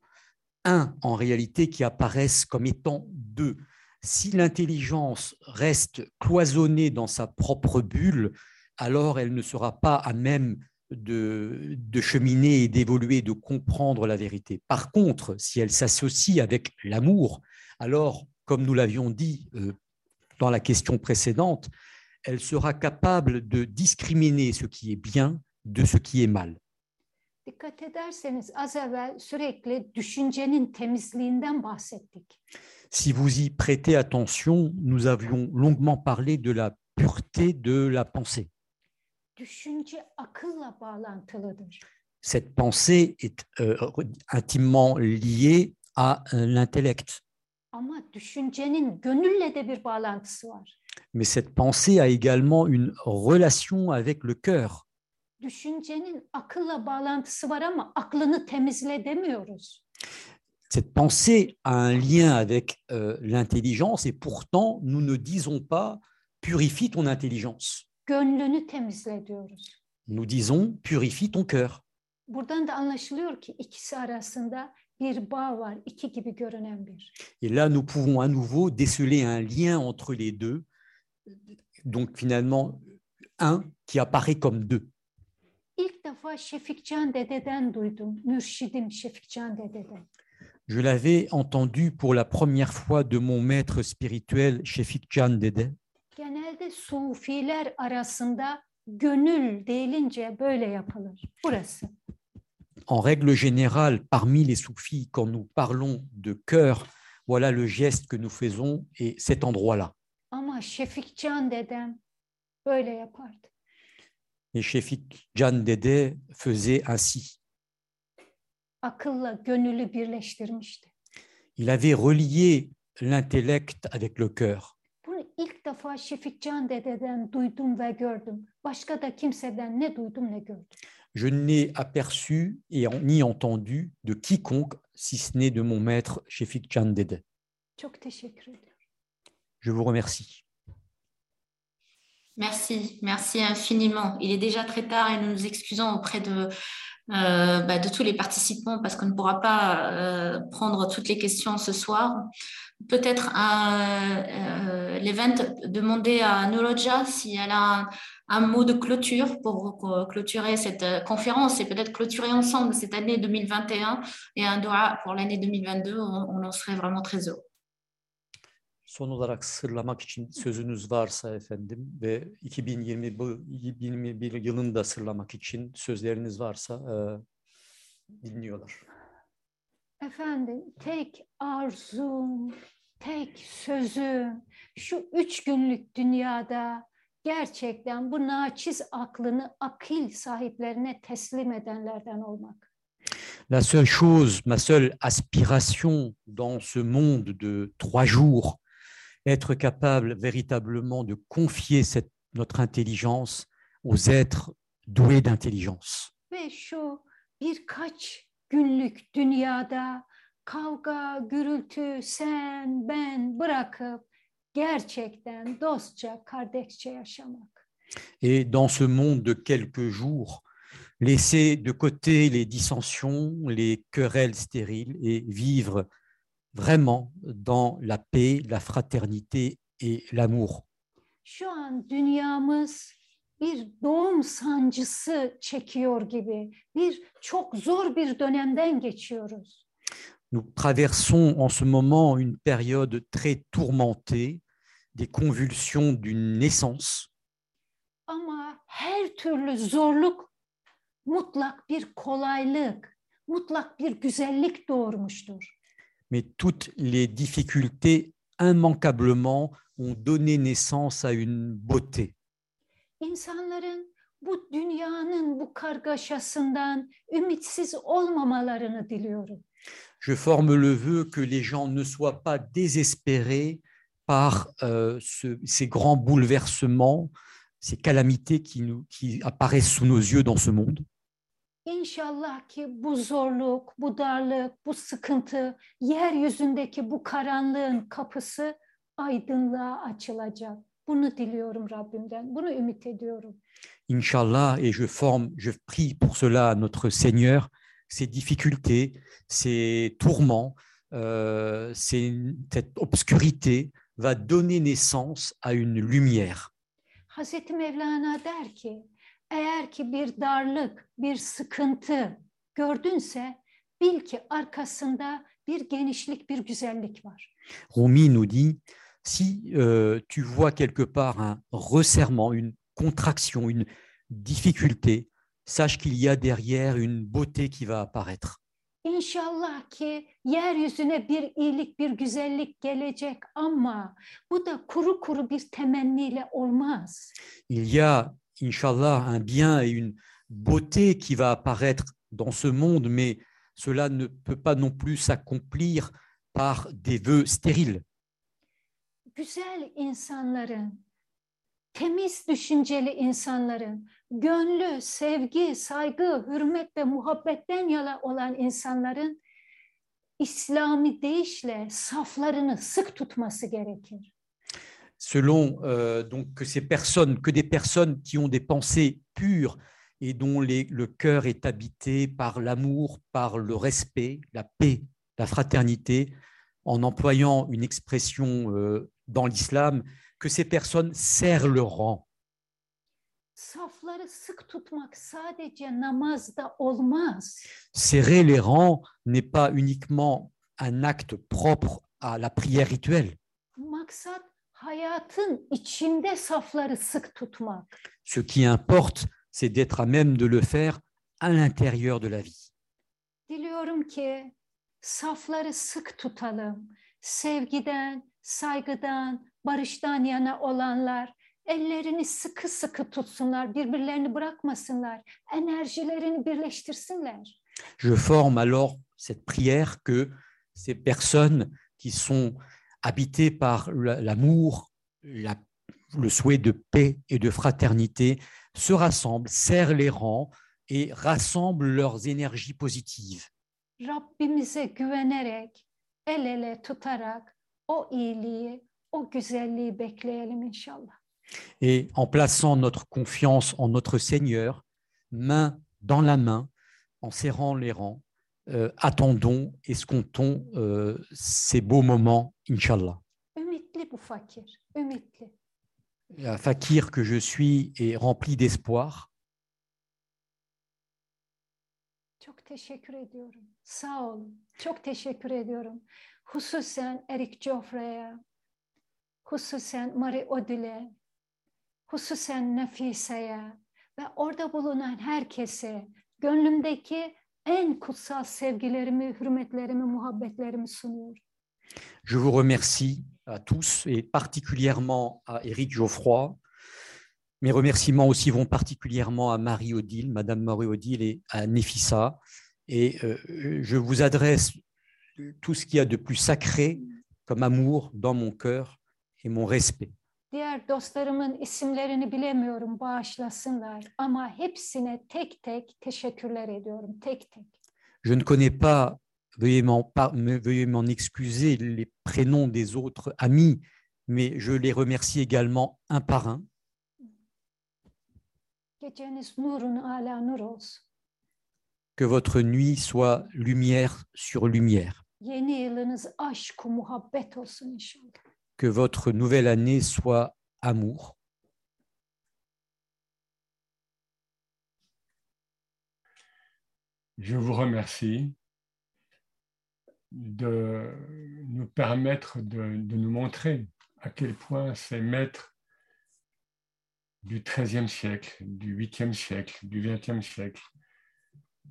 un 0.64 0.96
en 1.02 1.14
réalité 1.14 1.68
qui 1.68 1.84
apparaissent 1.84 2.46
comme 2.46 2.66
étant 2.66 3.06
deux. 3.10 3.56
Si 4.02 4.30
l'intelligence 4.30 5.36
reste 5.42 6.10
cloisonnée 6.18 6.90
dans 6.90 7.06
sa 7.06 7.26
propre 7.26 7.82
bulle, 7.82 8.32
alors 8.78 9.18
elle 9.18 9.34
ne 9.34 9.42
sera 9.42 9.80
pas 9.80 9.96
à 9.96 10.12
même 10.14 10.56
de, 10.90 11.74
de 11.76 12.00
cheminer 12.00 12.62
et 12.62 12.68
d'évoluer, 12.68 13.20
de 13.20 13.32
comprendre 13.32 14.06
la 14.06 14.16
vérité. 14.16 14.62
Par 14.66 14.90
contre, 14.92 15.34
si 15.38 15.60
elle 15.60 15.70
s'associe 15.70 16.38
avec 16.38 16.74
l'amour, 16.84 17.42
alors, 17.78 18.26
comme 18.46 18.64
nous 18.64 18.74
l'avions 18.74 19.10
dit 19.10 19.50
euh, 19.54 19.72
dans 20.40 20.48
la 20.50 20.60
question 20.60 20.96
précédente, 20.96 21.68
elle 22.28 22.40
sera 22.40 22.74
capable 22.74 23.48
de 23.48 23.64
discriminer 23.64 24.52
ce 24.52 24.66
qui 24.66 24.92
est 24.92 25.02
bien 25.12 25.40
de 25.64 25.84
ce 25.86 25.96
qui 25.96 26.22
est 26.22 26.32
mal. 26.40 26.58
Dikkat 27.46 27.82
ederseniz 27.82 28.50
az 28.54 28.76
evvel 28.76 29.18
sürekli 29.18 29.94
düşüncenin 29.94 30.72
temizliğinden 30.72 31.62
bahsettik. 31.62 32.40
Si 32.90 33.12
vous 33.12 33.38
y 33.38 33.50
prêtez 33.50 33.96
attention, 33.96 34.72
nous 34.74 35.06
avions 35.06 35.50
longuement 35.54 35.96
parlé 36.04 36.36
de 36.44 36.56
la 36.56 36.76
pureté 36.96 37.64
de 37.64 37.94
la 37.94 38.04
pensée. 38.04 38.48
Düşünce 39.36 40.06
akılla 40.16 40.78
bağlantılıdır. 40.80 41.80
Cette 42.20 42.54
pensée 42.54 43.16
est 43.18 43.44
euh, 43.60 43.76
intimement 44.32 44.98
liée 44.98 45.74
à 45.96 46.24
euh, 46.34 46.46
l'intellect, 46.46 47.22
Ama 47.72 48.02
düşüncenin 48.12 49.00
gönülle 49.00 49.54
de 49.54 49.68
bir 49.68 49.84
bağlantısı 49.84 50.48
var. 50.48 50.78
Mais 51.14 51.24
cette 51.24 51.54
pensée 51.54 52.00
a 52.00 52.08
également 52.08 52.66
une 52.66 52.92
relation 53.04 53.90
avec 53.90 54.24
le 54.24 54.34
cœur. 54.34 54.86
Cette 60.70 60.92
pensée 60.92 61.58
a 61.64 61.74
un 61.74 61.96
lien 61.96 62.34
avec 62.34 62.82
euh, 62.90 63.16
l'intelligence 63.20 64.04
et 64.04 64.12
pourtant 64.12 64.80
nous 64.82 65.00
ne 65.00 65.16
disons 65.16 65.60
pas 65.60 66.00
purifie 66.40 66.90
ton 66.90 67.06
intelligence. 67.06 67.86
Nous 70.08 70.26
disons 70.26 70.78
purifie 70.82 71.30
ton 71.30 71.44
cœur. 71.44 71.84
Et 77.42 77.48
là, 77.48 77.68
nous 77.68 77.82
pouvons 77.82 78.20
à 78.20 78.28
nouveau 78.28 78.70
déceler 78.70 79.22
un 79.22 79.40
lien 79.40 79.78
entre 79.78 80.14
les 80.14 80.32
deux. 80.32 80.64
Donc 81.84 82.16
finalement, 82.16 82.80
un 83.38 83.64
qui 83.86 83.98
apparaît 83.98 84.38
comme 84.38 84.64
deux. 84.64 84.88
Je 90.68 90.80
l'avais 90.80 91.28
entendu 91.30 91.92
pour 91.92 92.14
la 92.14 92.24
première 92.24 92.72
fois 92.72 93.04
de 93.04 93.18
mon 93.18 93.40
maître 93.40 93.82
spirituel, 93.82 94.60
Shefik 94.64 95.08
Can 95.10 95.30
Dede. 95.30 95.74
Genelde 96.16 96.70
sufiler 96.70 97.74
arasında 97.78 98.62
gönül 98.86 99.66
deyilince 99.66 100.36
böyle 100.40 100.66
yapılır. 100.66 101.22
Burası. 101.44 101.88
En 102.86 103.02
règle 103.02 103.34
générale, 103.36 104.00
parmi 104.10 104.44
les 104.44 104.56
soufis, 104.56 105.08
quand 105.12 105.26
nous 105.26 105.46
parlons 105.54 106.02
de 106.12 106.32
cœur, 106.46 106.86
voilà 107.26 107.50
le 107.52 107.66
geste 107.66 108.06
que 108.06 108.16
nous 108.16 108.30
faisons 108.30 108.86
et 108.98 109.14
cet 109.18 109.44
endroit-là. 109.44 109.94
Ama 110.58 110.62
Şefikcan 110.62 111.50
dedem 111.50 112.00
böyle 112.66 112.90
yapardı. 112.90 113.46
Et 114.54 114.64
Shefik 114.64 115.28
Can 115.34 115.66
Dede 115.66 116.16
faisait 116.34 116.88
ainsi. 116.88 117.20
Akılla 118.82 119.32
gönülü 119.32 119.92
birleştirmişti. 119.92 120.90
Il 121.56 121.68
avait 121.68 121.94
relié 121.94 122.70
l'intellect 123.02 123.94
avec 123.94 124.20
le 124.20 124.24
cœur. 124.24 124.62
Bunu 125.06 125.32
ilk 125.36 125.66
defa 125.66 125.96
Şefikcan 125.96 126.68
dededen 126.68 127.32
duydum 127.32 127.78
ve 127.78 127.90
gördüm. 127.90 128.46
Başka 128.64 129.02
da 129.02 129.16
kimseden 129.16 129.80
ne 129.80 129.96
duydum 129.96 130.32
ne 130.32 130.38
gördüm. 130.38 130.66
Je 131.14 131.28
n'ai 131.28 131.72
aperçu 131.74 132.62
et 132.70 133.02
ni 133.02 133.22
entendu 133.22 133.90
de 134.04 134.14
quiconque, 134.14 134.74
si 134.94 135.18
ce 135.18 135.38
n'est 135.38 135.54
de 135.54 135.62
mon 135.62 135.80
maître 135.80 136.20
Shefik 136.28 136.70
Can 136.70 136.96
Dede. 136.96 137.22
Çok 137.76 138.00
teşekkür 138.00 138.52
ederim. 138.52 138.74
Je 139.60 139.72
vous 139.72 139.84
remercie. 139.84 140.47
Merci, 142.38 143.00
merci 143.02 143.42
infiniment. 143.42 144.16
Il 144.20 144.30
est 144.30 144.38
déjà 144.38 144.62
très 144.62 144.86
tard 144.86 145.10
et 145.10 145.20
nous 145.20 145.32
nous 145.32 145.44
excusons 145.44 145.90
auprès 145.90 146.20
de, 146.20 146.48
euh, 147.10 147.60
bah, 147.60 147.80
tous 147.80 148.04
les 148.04 148.12
participants 148.14 148.78
parce 148.80 148.94
qu'on 148.94 149.06
ne 149.06 149.14
pourra 149.14 149.40
pas 149.40 149.90
euh, 149.92 150.38
prendre 150.52 150.88
toutes 150.88 151.08
les 151.08 151.18
questions 151.18 151.58
ce 151.58 151.72
soir. 151.72 152.14
Peut-être 152.88 153.32
euh, 153.36 154.98
l'event 155.00 155.34
demander 155.64 156.20
à 156.20 156.48
Noloja 156.48 157.04
si 157.04 157.34
elle 157.36 157.50
a 157.50 157.88
un, 158.28 158.40
mot 158.40 158.62
de 158.62 158.72
clôture 158.72 159.40
pour 159.42 160.06
clôturer 160.08 160.56
cette 160.56 160.84
euh, 160.84 161.00
conférence 161.00 161.58
et 161.58 161.64
peut-être 161.64 161.92
clôturer 161.92 162.30
ensemble 162.30 162.72
cette 162.72 162.94
année 162.94 163.18
2021 163.18 164.00
et 164.36 164.46
un 164.46 164.58
doigt 164.58 165.00
pour 165.02 165.14
l'année 165.14 165.38
2022. 165.38 165.98
On, 165.98 166.28
on 166.30 166.46
en 166.46 166.52
serait 166.52 166.76
vraiment 166.76 167.02
très 167.02 167.28
heureux. 167.28 167.47
Son 168.88 169.10
olarak 169.10 169.44
sırlamak 169.44 170.00
için 170.00 170.30
sözünüz 170.30 170.90
varsa 170.90 171.34
efendim 171.34 171.98
ve 172.02 172.28
2020 172.42 173.18
bu 173.18 173.30
2021 173.50 174.32
yılını 174.32 174.74
da 174.74 174.84
sırlamak 174.84 175.34
için 175.34 175.72
sözleriniz 175.74 176.40
varsa 176.40 176.74
e, 176.74 176.94
dinliyorlar. 178.22 178.72
Efendim 180.02 180.64
tek 180.80 181.26
arzum, 181.38 182.54
tek 183.00 183.38
sözüm 183.38 184.42
şu 184.76 185.08
üç 185.12 185.44
günlük 185.44 185.96
dünyada 185.96 186.88
gerçekten 187.24 188.12
bu 188.12 188.28
naçiz 188.28 188.82
aklını 188.92 189.56
akıl 189.60 190.10
sahiplerine 190.10 191.00
teslim 191.00 191.52
edenlerden 191.52 192.20
olmak. 192.20 192.72
La 193.50 193.62
seule 193.62 193.86
chose, 193.86 194.42
ma 194.44 194.58
seule 194.58 194.96
aspiration 195.00 196.14
dans 196.36 196.72
ce 196.72 196.82
monde 196.82 197.40
de 197.40 197.70
trois 197.78 198.06
jours, 198.06 198.58
être 199.28 199.54
capable 199.54 200.14
véritablement 200.14 201.04
de 201.04 201.14
confier 201.28 201.82
cette, 201.84 202.10
notre 202.34 202.60
intelligence 202.60 203.46
aux 203.84 203.96
êtres 204.08 204.54
doués 204.86 205.20
d'intelligence. 205.20 206.12
Ve 206.32 206.50
şu 206.50 207.00
birkaç 207.40 208.28
günlük 208.48 209.14
dünyada 209.14 210.04
kavga, 210.44 211.18
gürültü, 211.30 212.00
sen, 212.02 212.88
ben 212.88 213.38
bırakıp 213.38 214.00
gerçekten 214.54 215.60
dostça, 215.60 216.22
kardeşçe 216.24 216.90
yaşamak. 216.90 217.68
Et 218.22 218.44
dans 218.52 218.68
ce 218.68 218.84
monde 218.84 219.22
de 219.22 219.34
quelques 219.34 219.88
jours, 219.88 220.42
laisser 221.00 221.56
de 221.56 221.72
côté 221.72 222.30
les 222.30 222.44
dissensions, 222.44 223.48
les 223.48 223.84
querelles 223.90 224.34
stériles 224.34 224.96
et 225.02 225.24
vivre 225.26 225.88
vraiment 226.54 227.12
dans 227.22 227.78
la 227.82 227.98
paix, 227.98 228.42
la 228.48 228.60
fraternité 228.60 229.58
et 229.80 230.04
l'amour. 230.12 230.66
Şu 231.24 231.50
an 231.50 231.88
dünyamız 231.88 232.92
bir 233.40 233.66
doğum 233.82 234.22
sancısı 234.22 235.38
çekiyor 235.40 236.02
gibi. 236.02 236.50
Bir 236.74 237.02
çok 237.20 237.56
zor 237.56 237.96
bir 237.96 238.18
dönemden 238.18 238.80
geçiyoruz. 238.80 239.68
Nous 240.32 240.44
traversons 240.54 241.34
en 241.38 241.48
ce 241.48 241.64
moment 241.64 242.18
une 242.18 242.36
période 242.44 243.00
très 243.10 243.42
tourmentée, 243.50 244.40
des 244.94 245.06
convulsions 245.06 245.94
d'une 246.02 246.38
naissance, 246.38 247.08
Ama 248.06 248.60
her 248.66 249.14
türlü 249.14 249.58
zorluk 249.58 250.32
mutlak 251.06 251.68
bir 251.68 251.94
kolaylık, 251.94 252.98
mutlak 253.26 253.78
bir 253.78 253.92
güzellik 254.00 254.68
doğurmuştur. 254.68 255.57
Mais 256.10 256.22
toutes 256.38 256.70
les 256.76 257.06
difficultés 257.06 258.12
immanquablement 258.40 259.52
ont 259.78 259.94
donné 259.94 260.38
naissance 260.38 261.04
à 261.04 261.12
une 261.12 261.54
beauté. 261.54 262.14
İnsanların 263.00 263.94
bu 264.22 264.48
dünyanın 264.52 265.40
bu 265.40 265.54
kargaşasından 265.54 266.90
ümitsiz 267.12 267.74
olmamalarını 267.82 268.88
diliyorum. 268.90 269.44
Je 270.00 270.14
forme 270.16 270.54
le 270.54 270.74
vœu 270.74 271.10
que 271.10 271.20
les 271.20 271.42
gens 271.42 271.68
ne 271.68 271.84
soient 271.84 272.22
pas 272.22 272.38
désespérés 272.38 273.60
par 274.06 274.48
euh, 274.62 274.98
ce- 275.00 275.38
ces 275.44 275.68
grands 275.68 275.96
bouleversements, 275.96 277.10
ces 277.60 277.76
calamités 277.76 278.42
qui, 278.42 278.62
nous, 278.62 278.86
qui 278.88 279.20
apparaissent 279.22 279.68
sous 279.70 279.86
nos 279.86 279.98
yeux 279.98 280.22
dans 280.22 280.36
ce 280.36 280.50
monde. 280.50 280.80
İnşallah 281.72 282.48
ki 282.48 282.66
bu 282.70 282.96
zorluk, 282.96 283.74
bu 283.78 283.98
darlık, 283.98 284.66
bu 284.66 284.74
sıkıntı, 284.74 285.58
yeryüzündeki 285.80 286.90
bu 286.90 287.02
karanlığın 287.02 287.80
kapısı 287.88 288.54
aydınlığa 288.96 289.82
açılacak. 289.82 290.58
Bunu 290.86 291.16
diliyorum 291.16 291.70
Rabbimden. 291.70 292.34
Bunu 292.34 292.50
ümit 292.52 292.86
ediyorum. 292.86 293.36
Inch'Allah, 293.88 294.58
et 294.58 294.72
je 294.74 294.86
forme, 294.86 295.30
je 295.38 295.50
prie 295.66 295.94
pour 296.00 296.14
cela 296.16 296.54
notre 296.54 296.90
Seigneur, 296.90 297.48
ces 297.88 298.06
difficultés, 298.12 298.92
ces 299.28 299.96
tourments, 299.98 300.54
euh, 300.92 301.74
ces- 301.74 302.34
cette 302.52 302.72
obscurité 302.78 303.70
va 303.98 304.14
donner 304.14 304.60
naissance 304.60 305.34
à 305.42 305.52
une 305.52 305.80
lumière. 305.80 306.38
Hazreti 307.08 307.52
Mevlana 307.52 308.18
der 308.24 308.54
ki, 308.54 308.82
eğer 309.30 309.70
ki 309.70 309.92
bir 309.92 310.20
darlık, 310.20 310.88
bir 310.98 311.16
sıkıntı 311.16 312.20
gördünse 312.54 313.38
bil 313.80 314.00
ki 314.00 314.20
arkasında 314.30 315.24
bir 315.48 315.68
genişlik, 315.68 316.30
bir 316.30 316.38
güzellik 316.38 317.04
var. 317.04 317.36
Rumi 317.76 318.14
nous 318.14 318.30
dit, 318.30 318.60
si 319.04 319.52
euh, 319.54 320.00
tu 320.08 320.22
vois 320.22 320.54
quelque 320.54 320.84
part 320.92 321.18
un 321.20 321.42
resserrement, 321.52 322.34
une 322.34 322.52
contraction, 322.74 323.48
une 323.48 323.64
difficulté, 324.10 325.08
sache 325.44 325.78
qu'il 325.78 325.94
y 325.94 326.08
a 326.08 326.16
derrière 326.16 326.76
une 326.76 327.06
beauté 327.06 327.48
qui 327.48 327.64
va 327.66 327.80
apparaître. 327.80 328.38
İnşallah 328.84 329.70
ki 329.70 330.08
yeryüzüne 330.24 331.08
bir 331.08 331.32
iyilik, 331.36 331.78
bir 331.78 331.90
güzellik 331.90 332.60
gelecek 332.60 333.18
ama 333.34 333.94
bu 334.30 334.46
da 334.46 334.66
kuru 334.68 335.00
kuru 335.00 335.30
bir 335.30 335.48
temenniyle 335.52 336.28
olmaz. 336.32 337.12
Il 337.48 337.74
y 337.74 337.82
a, 337.82 338.14
Inch'Allah, 338.42 339.04
un 339.06 339.20
bien 339.20 339.62
et 339.62 339.70
une 339.70 339.94
beauté 340.30 340.98
qui 340.98 341.14
va 341.14 341.30
apparaître 341.30 341.84
dans 342.12 342.32
ce 342.32 342.48
monde, 342.48 342.88
mais 342.88 343.18
cela 343.54 343.88
ne 343.88 344.06
peut 344.06 344.40
pas 344.40 344.54
non 344.54 344.70
plus 344.70 344.96
s'accomplir 344.96 345.90
par 346.32 346.68
des 346.72 346.98
vœux 346.98 347.26
stériles. 347.26 347.82
Güzel 349.16 349.72
insanların, 349.74 350.84
temiz 351.72 352.28
düşünceli 352.28 352.90
insanların, 352.90 353.88
gönlü, 354.10 354.80
sevgi, 354.80 355.54
saygı, 355.56 356.26
hürmet 356.28 356.76
ve 356.76 356.84
muhabbetten 356.84 357.68
yana 357.68 358.00
olan 358.02 358.34
insanların 358.34 359.22
İslami 360.18 361.02
deyişle 361.02 361.68
saflarını 361.70 362.58
sık 362.58 362.96
tutması 362.96 363.46
gerekir. 363.46 364.17
Selon 364.98 365.60
euh, 365.62 366.02
donc 366.02 366.34
que 366.34 366.44
ces 366.44 366.60
personnes, 366.60 367.20
que 367.20 367.30
des 367.30 367.42
personnes 367.44 368.02
qui 368.02 368.18
ont 368.18 368.28
des 368.28 368.40
pensées 368.40 369.00
pures 369.14 369.56
et 370.00 370.12
dont 370.14 370.40
les- 370.40 370.64
le 370.70 370.86
cœur 370.86 371.26
est 371.26 371.46
habité 371.46 372.06
par 372.08 372.40
l'amour, 372.40 373.00
par 373.12 373.38
le 373.38 373.54
respect, 373.56 374.20
la 374.32 374.44
paix, 374.44 374.82
la 375.18 375.26
fraternité, 375.26 376.12
en 376.64 376.82
employant 376.82 377.48
une 377.50 377.62
expression 377.62 378.52
euh, 378.54 378.90
dans 379.06 379.26
l'islam, 379.26 379.82
que 380.18 380.28
ces 380.28 380.44
personnes 380.44 380.92
serrent 380.94 381.48
le 381.48 381.62
rang. 381.62 382.06
Serrer 387.72 388.24
les 388.24 388.40
rangs 388.40 388.82
n'est 389.06 389.22
pas 389.22 389.52
uniquement 389.52 390.32
un 390.58 390.82
acte 390.82 391.14
propre 391.14 391.80
à 392.00 392.18
la 392.18 392.30
prière 392.30 392.68
rituelle. 392.68 393.16
Maksat 393.56 394.22
Ce 398.04 398.20
qui 398.20 398.44
importe, 398.44 399.06
c'est 399.30 399.48
d'être 399.48 399.80
à 399.80 399.86
même 399.86 400.16
de 400.16 400.26
le 400.26 400.40
faire 400.40 400.80
à 401.20 401.28
l'intérieur 401.30 402.00
de 402.00 402.08
la 402.08 402.20
vie. 402.20 402.52
Ki 403.28 404.34
sık 405.52 405.98
tutalım. 405.98 406.68
Sevgiden, 407.00 408.10
saygıdan, 408.22 409.26
barıştan 409.44 410.04
yana 410.04 410.40
olanlar 410.40 411.12
ellerini 411.46 412.04
sıkı 412.04 412.48
sıkı 412.48 412.90
tutsunlar, 412.90 413.54
birbirlerini 413.54 414.14
bırakmasınlar, 414.14 415.00
enerjilerini 415.34 416.26
birleştirsinler. 416.26 417.40
je 417.78 417.94
forme 417.94 418.38
alors 418.38 418.76
cette 418.96 419.24
prière 419.24 419.82
que 419.82 420.10
ces 420.54 420.74
personnes 420.74 421.50
qui 421.78 421.90
sont 421.90 422.34
habitées 422.82 423.30
par 423.30 423.70
la- 423.72 424.00
l'amour, 424.00 424.72
la- 425.02 425.40
le 425.96 426.08
souhait 426.08 426.38
de 426.38 426.52
paix 426.70 426.98
et 427.08 427.18
de 427.18 427.30
fraternité 427.30 428.20
se 428.54 428.72
rassemblent, 428.72 429.28
serrent 429.28 429.74
les 429.74 429.90
rangs 429.90 430.30
et 430.68 430.92
rassemblent 430.92 431.66
leurs 431.66 432.06
énergies 432.06 432.54
positives. 432.54 433.26
Rabbimize 433.80 434.66
güvenerek, 434.66 435.64
el 436.06 436.26
ele 436.26 436.60
tutarak 436.62 437.36
o 437.68 437.88
iyiliği, 437.90 438.64
o 438.92 439.10
güzelliği 439.10 439.78
bekleyelim 439.78 440.42
inşallah. 440.42 440.98
Et 441.60 441.90
en 441.94 442.06
plaçant 442.06 442.56
notre 442.56 442.86
confiance 442.88 443.54
en 443.58 443.68
notre 443.68 443.98
Seigneur, 443.98 444.64
main 445.10 445.60
dans 445.80 446.02
la 446.02 446.16
main, 446.16 446.48
en 447.02 447.10
serrant 447.10 447.54
les 447.54 447.72
rangs, 447.72 448.02
euh, 448.48 448.70
attendons, 448.78 449.52
escomptons 449.64 450.46
euh, 450.54 450.98
ces 451.12 451.60
beaux 451.60 451.82
moments, 451.82 452.34
Inch'Allah. 452.48 453.00
La 456.16 456.38
fakir 456.38 456.90
que 456.90 457.04
je 457.04 457.18
suis 457.20 457.72
est 457.76 457.96
rempli 457.96 458.36
d'espoir. 458.36 459.10
Çok 462.20 462.44
teşekkür 462.44 462.94
ediyorum. 462.94 463.42
Sağ 463.64 464.08
olun. 464.08 464.46
Çok 464.58 464.84
teşekkür 464.84 465.30
ediyorum. 465.30 465.80
Hususen 466.24 467.04
Eric 467.08 467.38
Joffre'ye, 467.40 468.14
hususen 469.24 469.98
Marie 469.98 470.26
Odile, 470.26 470.90
hususen 471.86 472.56
Nefise'ye 472.56 473.52
ve 473.98 474.02
orada 474.16 474.52
bulunan 474.52 474.98
herkese 474.98 475.88
gönlümdeki 476.18 477.16
Je 482.04 482.16
vous 482.16 482.30
remercie 482.30 483.04
à 483.26 483.38
tous 483.38 483.84
et 483.86 484.02
particulièrement 484.02 485.22
à 485.26 485.44
Éric 485.44 485.72
Geoffroy 485.72 486.36
Mes 487.42 487.52
remerciements 487.52 488.08
aussi 488.08 488.30
vont 488.30 488.46
particulièrement 488.46 489.32
à 489.32 489.38
Marie-Odile, 489.38 490.10
Madame 490.10 490.42
Marie-Odile 490.42 491.02
et 491.02 491.22
à 491.28 491.46
Nefissa. 491.46 492.18
Et 492.66 492.98
euh, 493.04 493.16
je 493.62 493.76
vous 493.76 494.02
adresse 494.02 494.52
tout 495.40 495.54
ce 495.54 495.66
qu'il 495.66 495.76
y 495.76 495.80
a 495.80 495.84
de 495.84 495.96
plus 495.96 496.16
sacré 496.16 496.80
comme 497.26 497.42
amour 497.42 497.90
dans 497.94 498.14
mon 498.14 498.30
cœur 498.30 498.80
et 499.24 499.28
mon 499.28 499.44
respect. 499.44 499.92
Diğer 500.32 500.68
dostlarımın 500.68 501.36
isimlerini 501.36 502.12
bilemiyorum, 502.12 502.80
bağışlasınlar. 502.80 503.84
Ama 503.98 504.38
hepsine 504.38 505.06
tek 505.08 505.42
tek 505.42 505.80
teşekkürler 505.80 506.48
ediyorum, 506.48 507.00
tek 507.00 507.30
tek. 507.30 507.44
Je 508.04 508.18
ne 508.18 508.24
connais 508.24 508.58
pas, 508.58 508.98
veuillez 509.38 509.62
m'en 509.62 509.82
veuillez 510.44 510.66
m'en 510.66 510.86
excuser, 510.86 511.58
les 511.58 511.90
prénoms 512.04 512.52
des 512.54 512.76
autres 512.76 513.14
amis, 513.18 513.60
mais 514.06 514.38
je 514.38 514.52
les 514.52 514.72
remercie 514.72 515.20
également 515.20 515.78
un 515.88 516.00
par 516.00 516.28
un. 516.28 516.42
Geceniz 518.80 519.38
nurun 519.38 519.76
ala 519.82 520.20
nur 520.20 520.40
olsun. 520.40 520.82
Que 521.96 522.04
votre 522.04 522.42
nuit 522.42 522.76
soit 522.76 523.26
lumière 523.32 524.04
sur 524.14 524.46
lumière. 524.46 525.04
Que 528.58 528.66
votre 528.66 529.12
nouvelle 529.12 529.46
année 529.46 529.80
soit 529.80 530.36
amour. 530.62 531.16
Je 537.18 537.36
vous 537.36 537.54
remercie 537.54 538.34
de 540.10 540.92
nous 541.48 541.68
permettre 541.68 542.40
de, 542.40 542.64
nous 542.64 543.10
montrer 543.10 543.68
à 544.00 544.10
quel 544.10 544.34
point 544.34 544.74
ces 544.74 545.00
maîtres 545.00 545.54
du 547.22 547.40
XIIIe 547.40 547.88
siècle, 547.88 548.36
du 548.40 548.76
8e 548.76 549.12
siècle, 549.12 549.66
du 549.68 549.82
20e 549.82 550.20
siècle, 550.20 550.62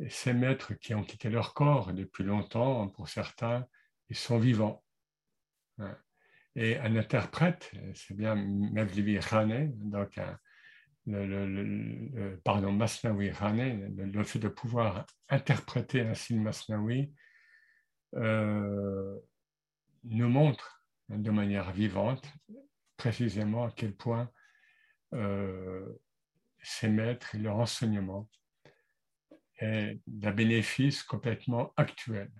ces 0.07 0.31
maîtres 0.31 0.73
qui 0.73 0.93
ont 0.93 1.03
quitté 1.03 1.29
leur 1.29 1.53
corps 1.53 1.91
depuis 1.93 2.23
longtemps, 2.23 2.87
pour 2.87 3.09
certains, 3.09 3.67
ils 4.09 4.15
sont 4.15 4.39
vivants. 4.39 4.83
Hein. 5.79 5.97
Et 6.59 6.75
un 6.79 6.95
interprète, 6.95 7.71
c'est 7.93 8.17
bien 8.17 8.33
Mevlevi 8.35 9.19
Rane, 9.19 9.71
donc 9.75 10.19
le, 11.05 12.35
pardon, 12.43 12.71
Masnawi 12.71 13.29
Rane, 13.29 13.95
le, 13.95 14.23
fait 14.23 14.39
de 14.39 14.47
pouvoir 14.47 15.05
interpréter 15.29 16.01
ainsi 16.01 16.33
le 16.33 16.41
Masnawi, 16.41 17.13
euh, 18.15 19.19
nous 20.05 20.29
montre 20.29 20.83
de 21.09 21.29
manière 21.29 21.71
vivante 21.73 22.27
précisément 22.97 23.65
à 23.65 23.71
quel 23.71 23.95
point 23.95 24.31
euh, 25.13 25.85
ces 26.63 26.89
maîtres 26.89 27.35
et 27.35 27.37
leur 27.37 27.57
enseignement 27.57 28.27
est 29.59 29.99
d'un 30.07 30.31
bénéfice 30.31 31.03
complètement 31.03 31.71
actuel. 31.77 32.31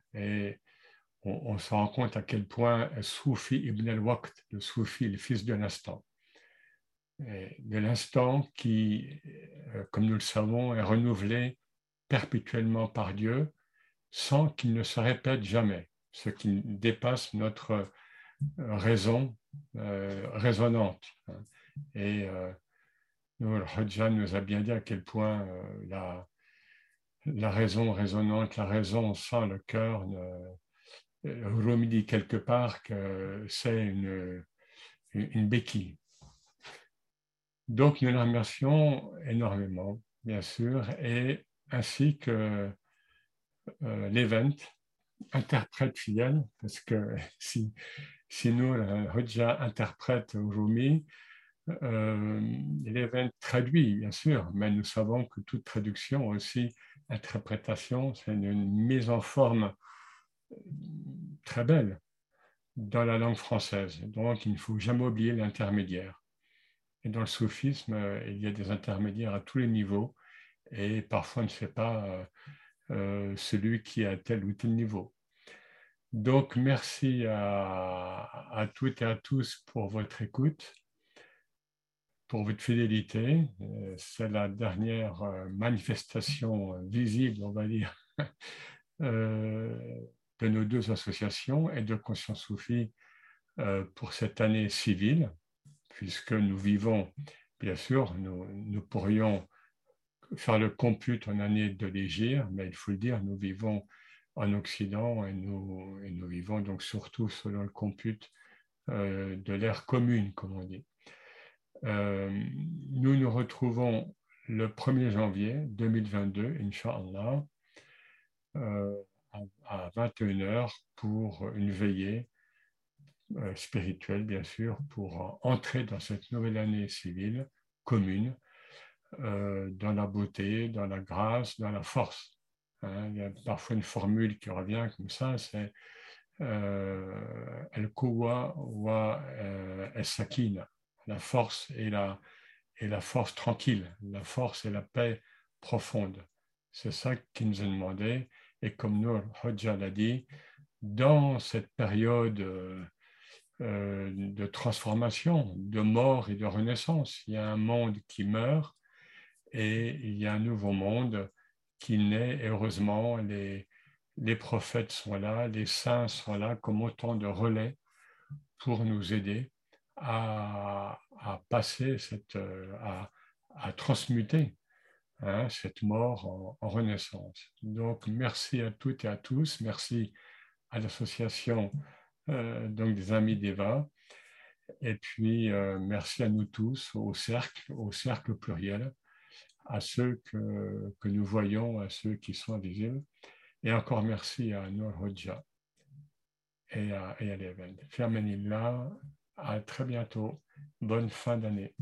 On, 1.27 1.57
se 1.57 1.73
rend 1.73 1.87
compte 1.87 2.17
à 2.17 2.21
quel 2.21 2.45
point 2.45 2.89
Soufi 3.01 3.57
ibn 3.57 3.87
al-Waqt, 3.89 4.45
le 4.51 4.59
Soufi, 4.59 5.07
le 5.09 5.17
fils 5.17 5.45
de 5.45 5.53
l'instant, 5.53 6.03
de 7.19 7.77
l'instant 7.77 8.47
qui, 8.55 9.09
euh, 9.75 9.83
comme 9.91 10.05
nous 10.05 10.13
le 10.13 10.19
savons, 10.19 10.75
est 10.75 10.81
renouvelé 10.81 11.57
perpétuellement 12.07 12.87
par 12.87 13.13
Dieu 13.13 13.51
sans 14.11 14.49
qu'il 14.49 14.73
ne 14.73 14.83
se 14.83 14.99
répète 14.99 15.43
jamais, 15.43 15.89
ce 16.11 16.29
qui 16.29 16.61
dépasse 16.63 17.33
notre 17.33 17.71
euh, 18.59 18.75
raison 18.77 19.35
euh, 19.75 20.27
raisonnante. 20.33 21.03
hein. 21.27 21.43
Et 21.93 22.27
euh, 22.27 22.51
nous, 23.39 23.57
le 23.57 23.65
Hodja 23.77 24.09
nous 24.09 24.35
a 24.35 24.41
bien 24.41 24.61
dit 24.61 24.71
à 24.71 24.79
quel 24.79 25.03
point 25.03 25.41
euh, 25.41 26.25
la, 27.25 27.49
raison 27.51 27.91
raisonnante, 27.91 28.55
la 28.57 28.65
raison 28.65 29.13
sans 29.13 29.45
le 29.45 29.59
cœur, 29.59 30.07
ne- 30.07 30.55
Rumi 31.23 31.88
dit 31.88 32.06
quelque 32.06 32.38
part 32.38 32.81
que 32.84 33.45
c'est 33.49 33.85
une, 33.85 34.44
une 35.14 35.49
béquille. 35.49 35.98
Donc, 37.68 38.02
nous 38.02 38.11
le 38.11 38.19
remercions 38.19 39.11
énormément, 39.26 40.02
bien 40.23 40.41
sûr, 40.41 40.89
et 41.02 41.45
ainsi 41.72 42.18
que 42.18 42.72
euh, 43.84 44.10
l'event, 44.10 44.56
interprète 45.34 45.98
fidèle, 45.98 46.44
parce 46.61 46.80
que 46.80 47.15
si, 47.39 47.73
si 48.30 48.52
nous, 48.53 48.73
le 48.73 49.10
Hodja 49.14 49.61
interprète 49.61 50.31
Rumi, 50.35 51.06
euh, 51.84 52.39
l'event 52.85 53.30
traduit, 53.41 53.95
bien 53.95 54.11
sûr, 54.11 54.49
mais 54.53 54.72
nous 54.72 54.85
savons 54.85 55.26
que 55.26 55.41
toute 55.41 55.65
traduction 55.65 56.27
aussi, 56.30 56.73
interprétation, 57.10 58.14
c'est 58.14 58.31
une, 58.31 58.72
mise 58.72 59.10
en 59.10 59.19
forme 59.19 59.64
euh, 59.64 59.86
très 61.43 61.63
belle 61.63 61.99
dans 62.75 63.03
la 63.03 63.17
langue 63.17 63.35
française. 63.35 63.99
Donc, 64.01 64.45
il 64.45 64.53
ne 64.53 64.57
faut 64.57 64.77
jamais 64.77 65.05
oublier 65.05 65.33
l'intermédiaire. 65.33 66.21
Et 67.03 67.09
dans 67.09 67.21
le 67.21 67.25
soufisme, 67.25 67.93
euh, 67.93 68.23
il 68.27 68.37
y 68.37 68.47
a 68.47 68.51
des 68.51 68.71
intermédiaires 68.71 69.33
à 69.33 69.39
tous 69.39 69.59
les 69.59 69.67
niveaux, 69.67 70.15
et 70.71 71.01
parfois 71.01 71.43
on 71.43 71.45
ne 71.45 71.49
sait 71.49 71.67
pas 71.67 72.05
euh, 72.05 72.25
euh, 72.91 73.35
celui 73.35 73.81
qui 73.81 74.03
est 74.03 74.07
à 74.07 74.17
tel 74.17 74.43
ou 74.43 74.53
tel 74.53 74.75
niveau. 74.75 75.13
Donc, 76.13 76.55
merci 76.55 77.25
à, 77.27 78.69
toutes 78.75 79.01
et 79.01 79.05
à 79.05 79.15
tous 79.15 79.63
pour 79.67 79.89
votre 79.89 80.21
écoute, 80.21 80.73
pour 82.27 82.45
votre 82.45 82.61
fidélité. 82.61 83.43
C'est 83.97 84.29
la 84.29 84.47
dernière 84.47 85.21
manifestation 85.51 86.81
visible, 86.87 87.43
on 87.43 87.51
va 87.51 87.67
dire, 87.67 87.93
de 90.39 90.47
nos 90.47 90.64
deux 90.64 90.91
associations 90.91 91.69
et 91.72 91.81
de 91.81 91.95
Conscience 91.95 92.41
Soufie 92.41 92.91
euh, 93.59 93.84
pour 93.95 94.14
cette 94.14 94.41
année 94.41 94.69
civile, 94.69 95.31
puisque 95.89 96.34
nous 96.34 96.57
vivons, 96.57 97.11
bien 97.59 97.76
sûr, 97.76 98.14
nous, 98.15 98.45
nous 98.45 98.81
pourrions 98.81 99.47
faire 100.35 100.59
le 100.59 100.69
compute 100.69 101.27
en 101.27 101.39
année 101.39 101.69
de 101.69 101.88
légère, 101.88 102.49
mais 102.51 102.68
il 102.68 102.76
faut 102.76 102.91
le 102.91 102.97
dire, 102.97 103.23
nous 103.23 103.38
vivons 103.38 103.88
en 104.35 104.53
Occident 104.53 105.26
et 105.26 105.34
nous, 105.34 105.99
et 106.03 106.11
nous 106.11 106.27
vivons 106.27 106.61
donc 106.61 106.84
surtout 106.84 107.30
selon 107.30 107.64
le 107.64 107.69
compute 107.69 108.31
euh, 108.89 109.35
de 109.38 109.53
l'ère 109.53 109.85
commune, 109.85 110.34
comme 110.34 110.55
on 110.55 110.65
dit. 110.65 110.85
Euh, 111.85 112.30
nous 112.91 113.15
nous 113.15 113.31
retrouvons 113.31 114.15
le 114.47 114.68
1er 114.68 115.09
janvier 115.09 115.55
2022, 115.69 116.57
Inch'Allah, 116.61 117.43
à, 119.65 119.85
à 119.85 119.89
21h 119.89 120.72
pour 120.95 121.49
une 121.55 121.72
veillée 121.72 122.27
euh, 123.35 123.53
spirituelle, 123.55 124.23
bien 124.23 124.43
sûr, 124.43 124.77
pour 124.89 125.38
entrer 125.41 125.84
dans 125.84 125.99
cette 125.99 126.31
nouvelle 126.31 126.57
année 126.57 126.88
civile 126.88 127.49
commune, 127.84 128.34
euh, 129.19 129.69
dans 129.72 129.91
la 129.91 130.07
beauté, 130.07 130.69
dans 130.69 130.88
la 130.88 130.99
grâce, 130.99 131.59
dans 131.59 131.72
la 131.72 131.84
force. 131.84 132.38
Hein, 132.84 133.09
il 133.09 133.18
y 133.18 133.23
a 133.23 133.30
parfois 133.43 133.76
une 133.76 133.84
formule 133.84 134.39
qui 134.39 134.49
revient 134.49 134.88
comme 134.95 135.09
ça, 135.09 135.38
c'est 135.38 135.73
euh, 136.39 137.65
El 137.73 137.89
Quwa 137.89 138.53
wa 138.57 139.22
El 139.93 140.05
Sakina, 140.05 140.69
la 141.05 141.19
force 141.19 141.69
et 141.72 141.89
la, 141.89 142.22
et 142.77 142.88
la 142.88 143.01
force 143.01 143.35
tranquille, 143.35 143.93
la 144.03 144.23
force 144.23 144.64
et 144.64 144.69
la 144.69 144.84
paix 144.84 145.22
profonde. 145.59 146.23
C'est 146.72 146.91
ça 146.91 147.15
qui 147.34 147.43
nous 147.45 147.61
est 147.61 147.65
demandé. 147.65 148.30
Et 148.61 148.73
comme 148.73 148.99
nous, 148.99 149.21
Hodja 149.43 149.75
l'a 149.75 149.89
dit, 149.89 150.25
dans 150.81 151.39
cette 151.39 151.69
période 151.75 152.39
euh, 152.39 152.84
euh, 153.61 154.11
de 154.13 154.45
transformation, 154.45 155.53
de 155.57 155.81
mort 155.81 156.29
et 156.29 156.35
de 156.35 156.45
renaissance, 156.45 157.23
il 157.27 157.35
y 157.35 157.38
a 157.38 157.47
un 157.47 157.57
monde 157.57 157.97
qui 158.07 158.23
meurt 158.23 158.75
et 159.51 159.95
il 160.03 160.17
y 160.17 160.27
a 160.27 160.34
un 160.34 160.39
nouveau 160.39 160.71
monde 160.71 161.31
qui 161.79 161.97
naît. 161.97 162.38
Et 162.43 162.47
heureusement, 162.47 163.17
les, 163.17 163.67
prophètes 164.35 164.91
sont 164.91 165.15
là, 165.15 165.47
les 165.47 165.65
saints 165.65 166.07
sont 166.07 166.35
là 166.35 166.55
comme 166.55 166.81
autant 166.81 167.15
de 167.15 167.27
relais 167.27 167.77
pour 168.59 168.85
nous 168.85 169.13
aider 169.13 169.51
à, 169.95 170.99
passer, 171.49 171.97
cette, 171.97 172.35
euh, 172.35 172.73
à 173.55 173.73
transmuter 173.73 174.55
hein, 175.22 175.49
cette 175.49 175.81
mort 175.81 176.27
en, 176.27 176.57
en 176.61 176.69
renaissance. 176.69 177.52
Donc, 177.61 178.07
merci 178.07 178.61
à 178.61 178.72
toutes 178.72 179.06
et 179.06 179.07
à 179.07 179.18
tous. 179.18 179.61
Merci 179.61 180.14
à 180.69 180.80
l'association 180.80 181.72
euh, 182.30 182.68
des 182.68 183.14
Amis 183.14 183.38
d'Eva. 183.38 183.88
Et 184.81 184.95
puis, 184.95 185.49
euh, 185.49 185.80
merci 185.80 186.23
à 186.23 186.30
nous 186.30 186.45
tous, 186.45 186.94
au 186.95 187.14
cercle, 187.14 187.73
au 187.73 187.91
cercle 187.91 188.35
pluriel, 188.35 188.91
à 189.65 189.80
ceux 189.80 190.22
que, 190.26 190.94
nous 191.06 191.26
voyons, 191.26 191.80
à 191.80 191.89
ceux 191.89 192.15
qui 192.15 192.34
sont 192.34 192.56
invisibles. 192.56 193.02
Et 193.64 193.72
encore 193.72 194.03
merci 194.03 194.53
à 194.53 194.69
Noor 194.69 195.02
Hodja 195.02 195.44
et 196.69 196.91
à, 196.91 197.15
et 197.19 197.31
à 197.31 197.38
l'Even. 197.38 197.76
Fermenillah, 197.89 198.89
à 199.38 199.60
très 199.61 199.85
bientôt. 199.85 200.41
Bonne 200.81 201.10
fin 201.10 201.38
d'année. 201.38 201.73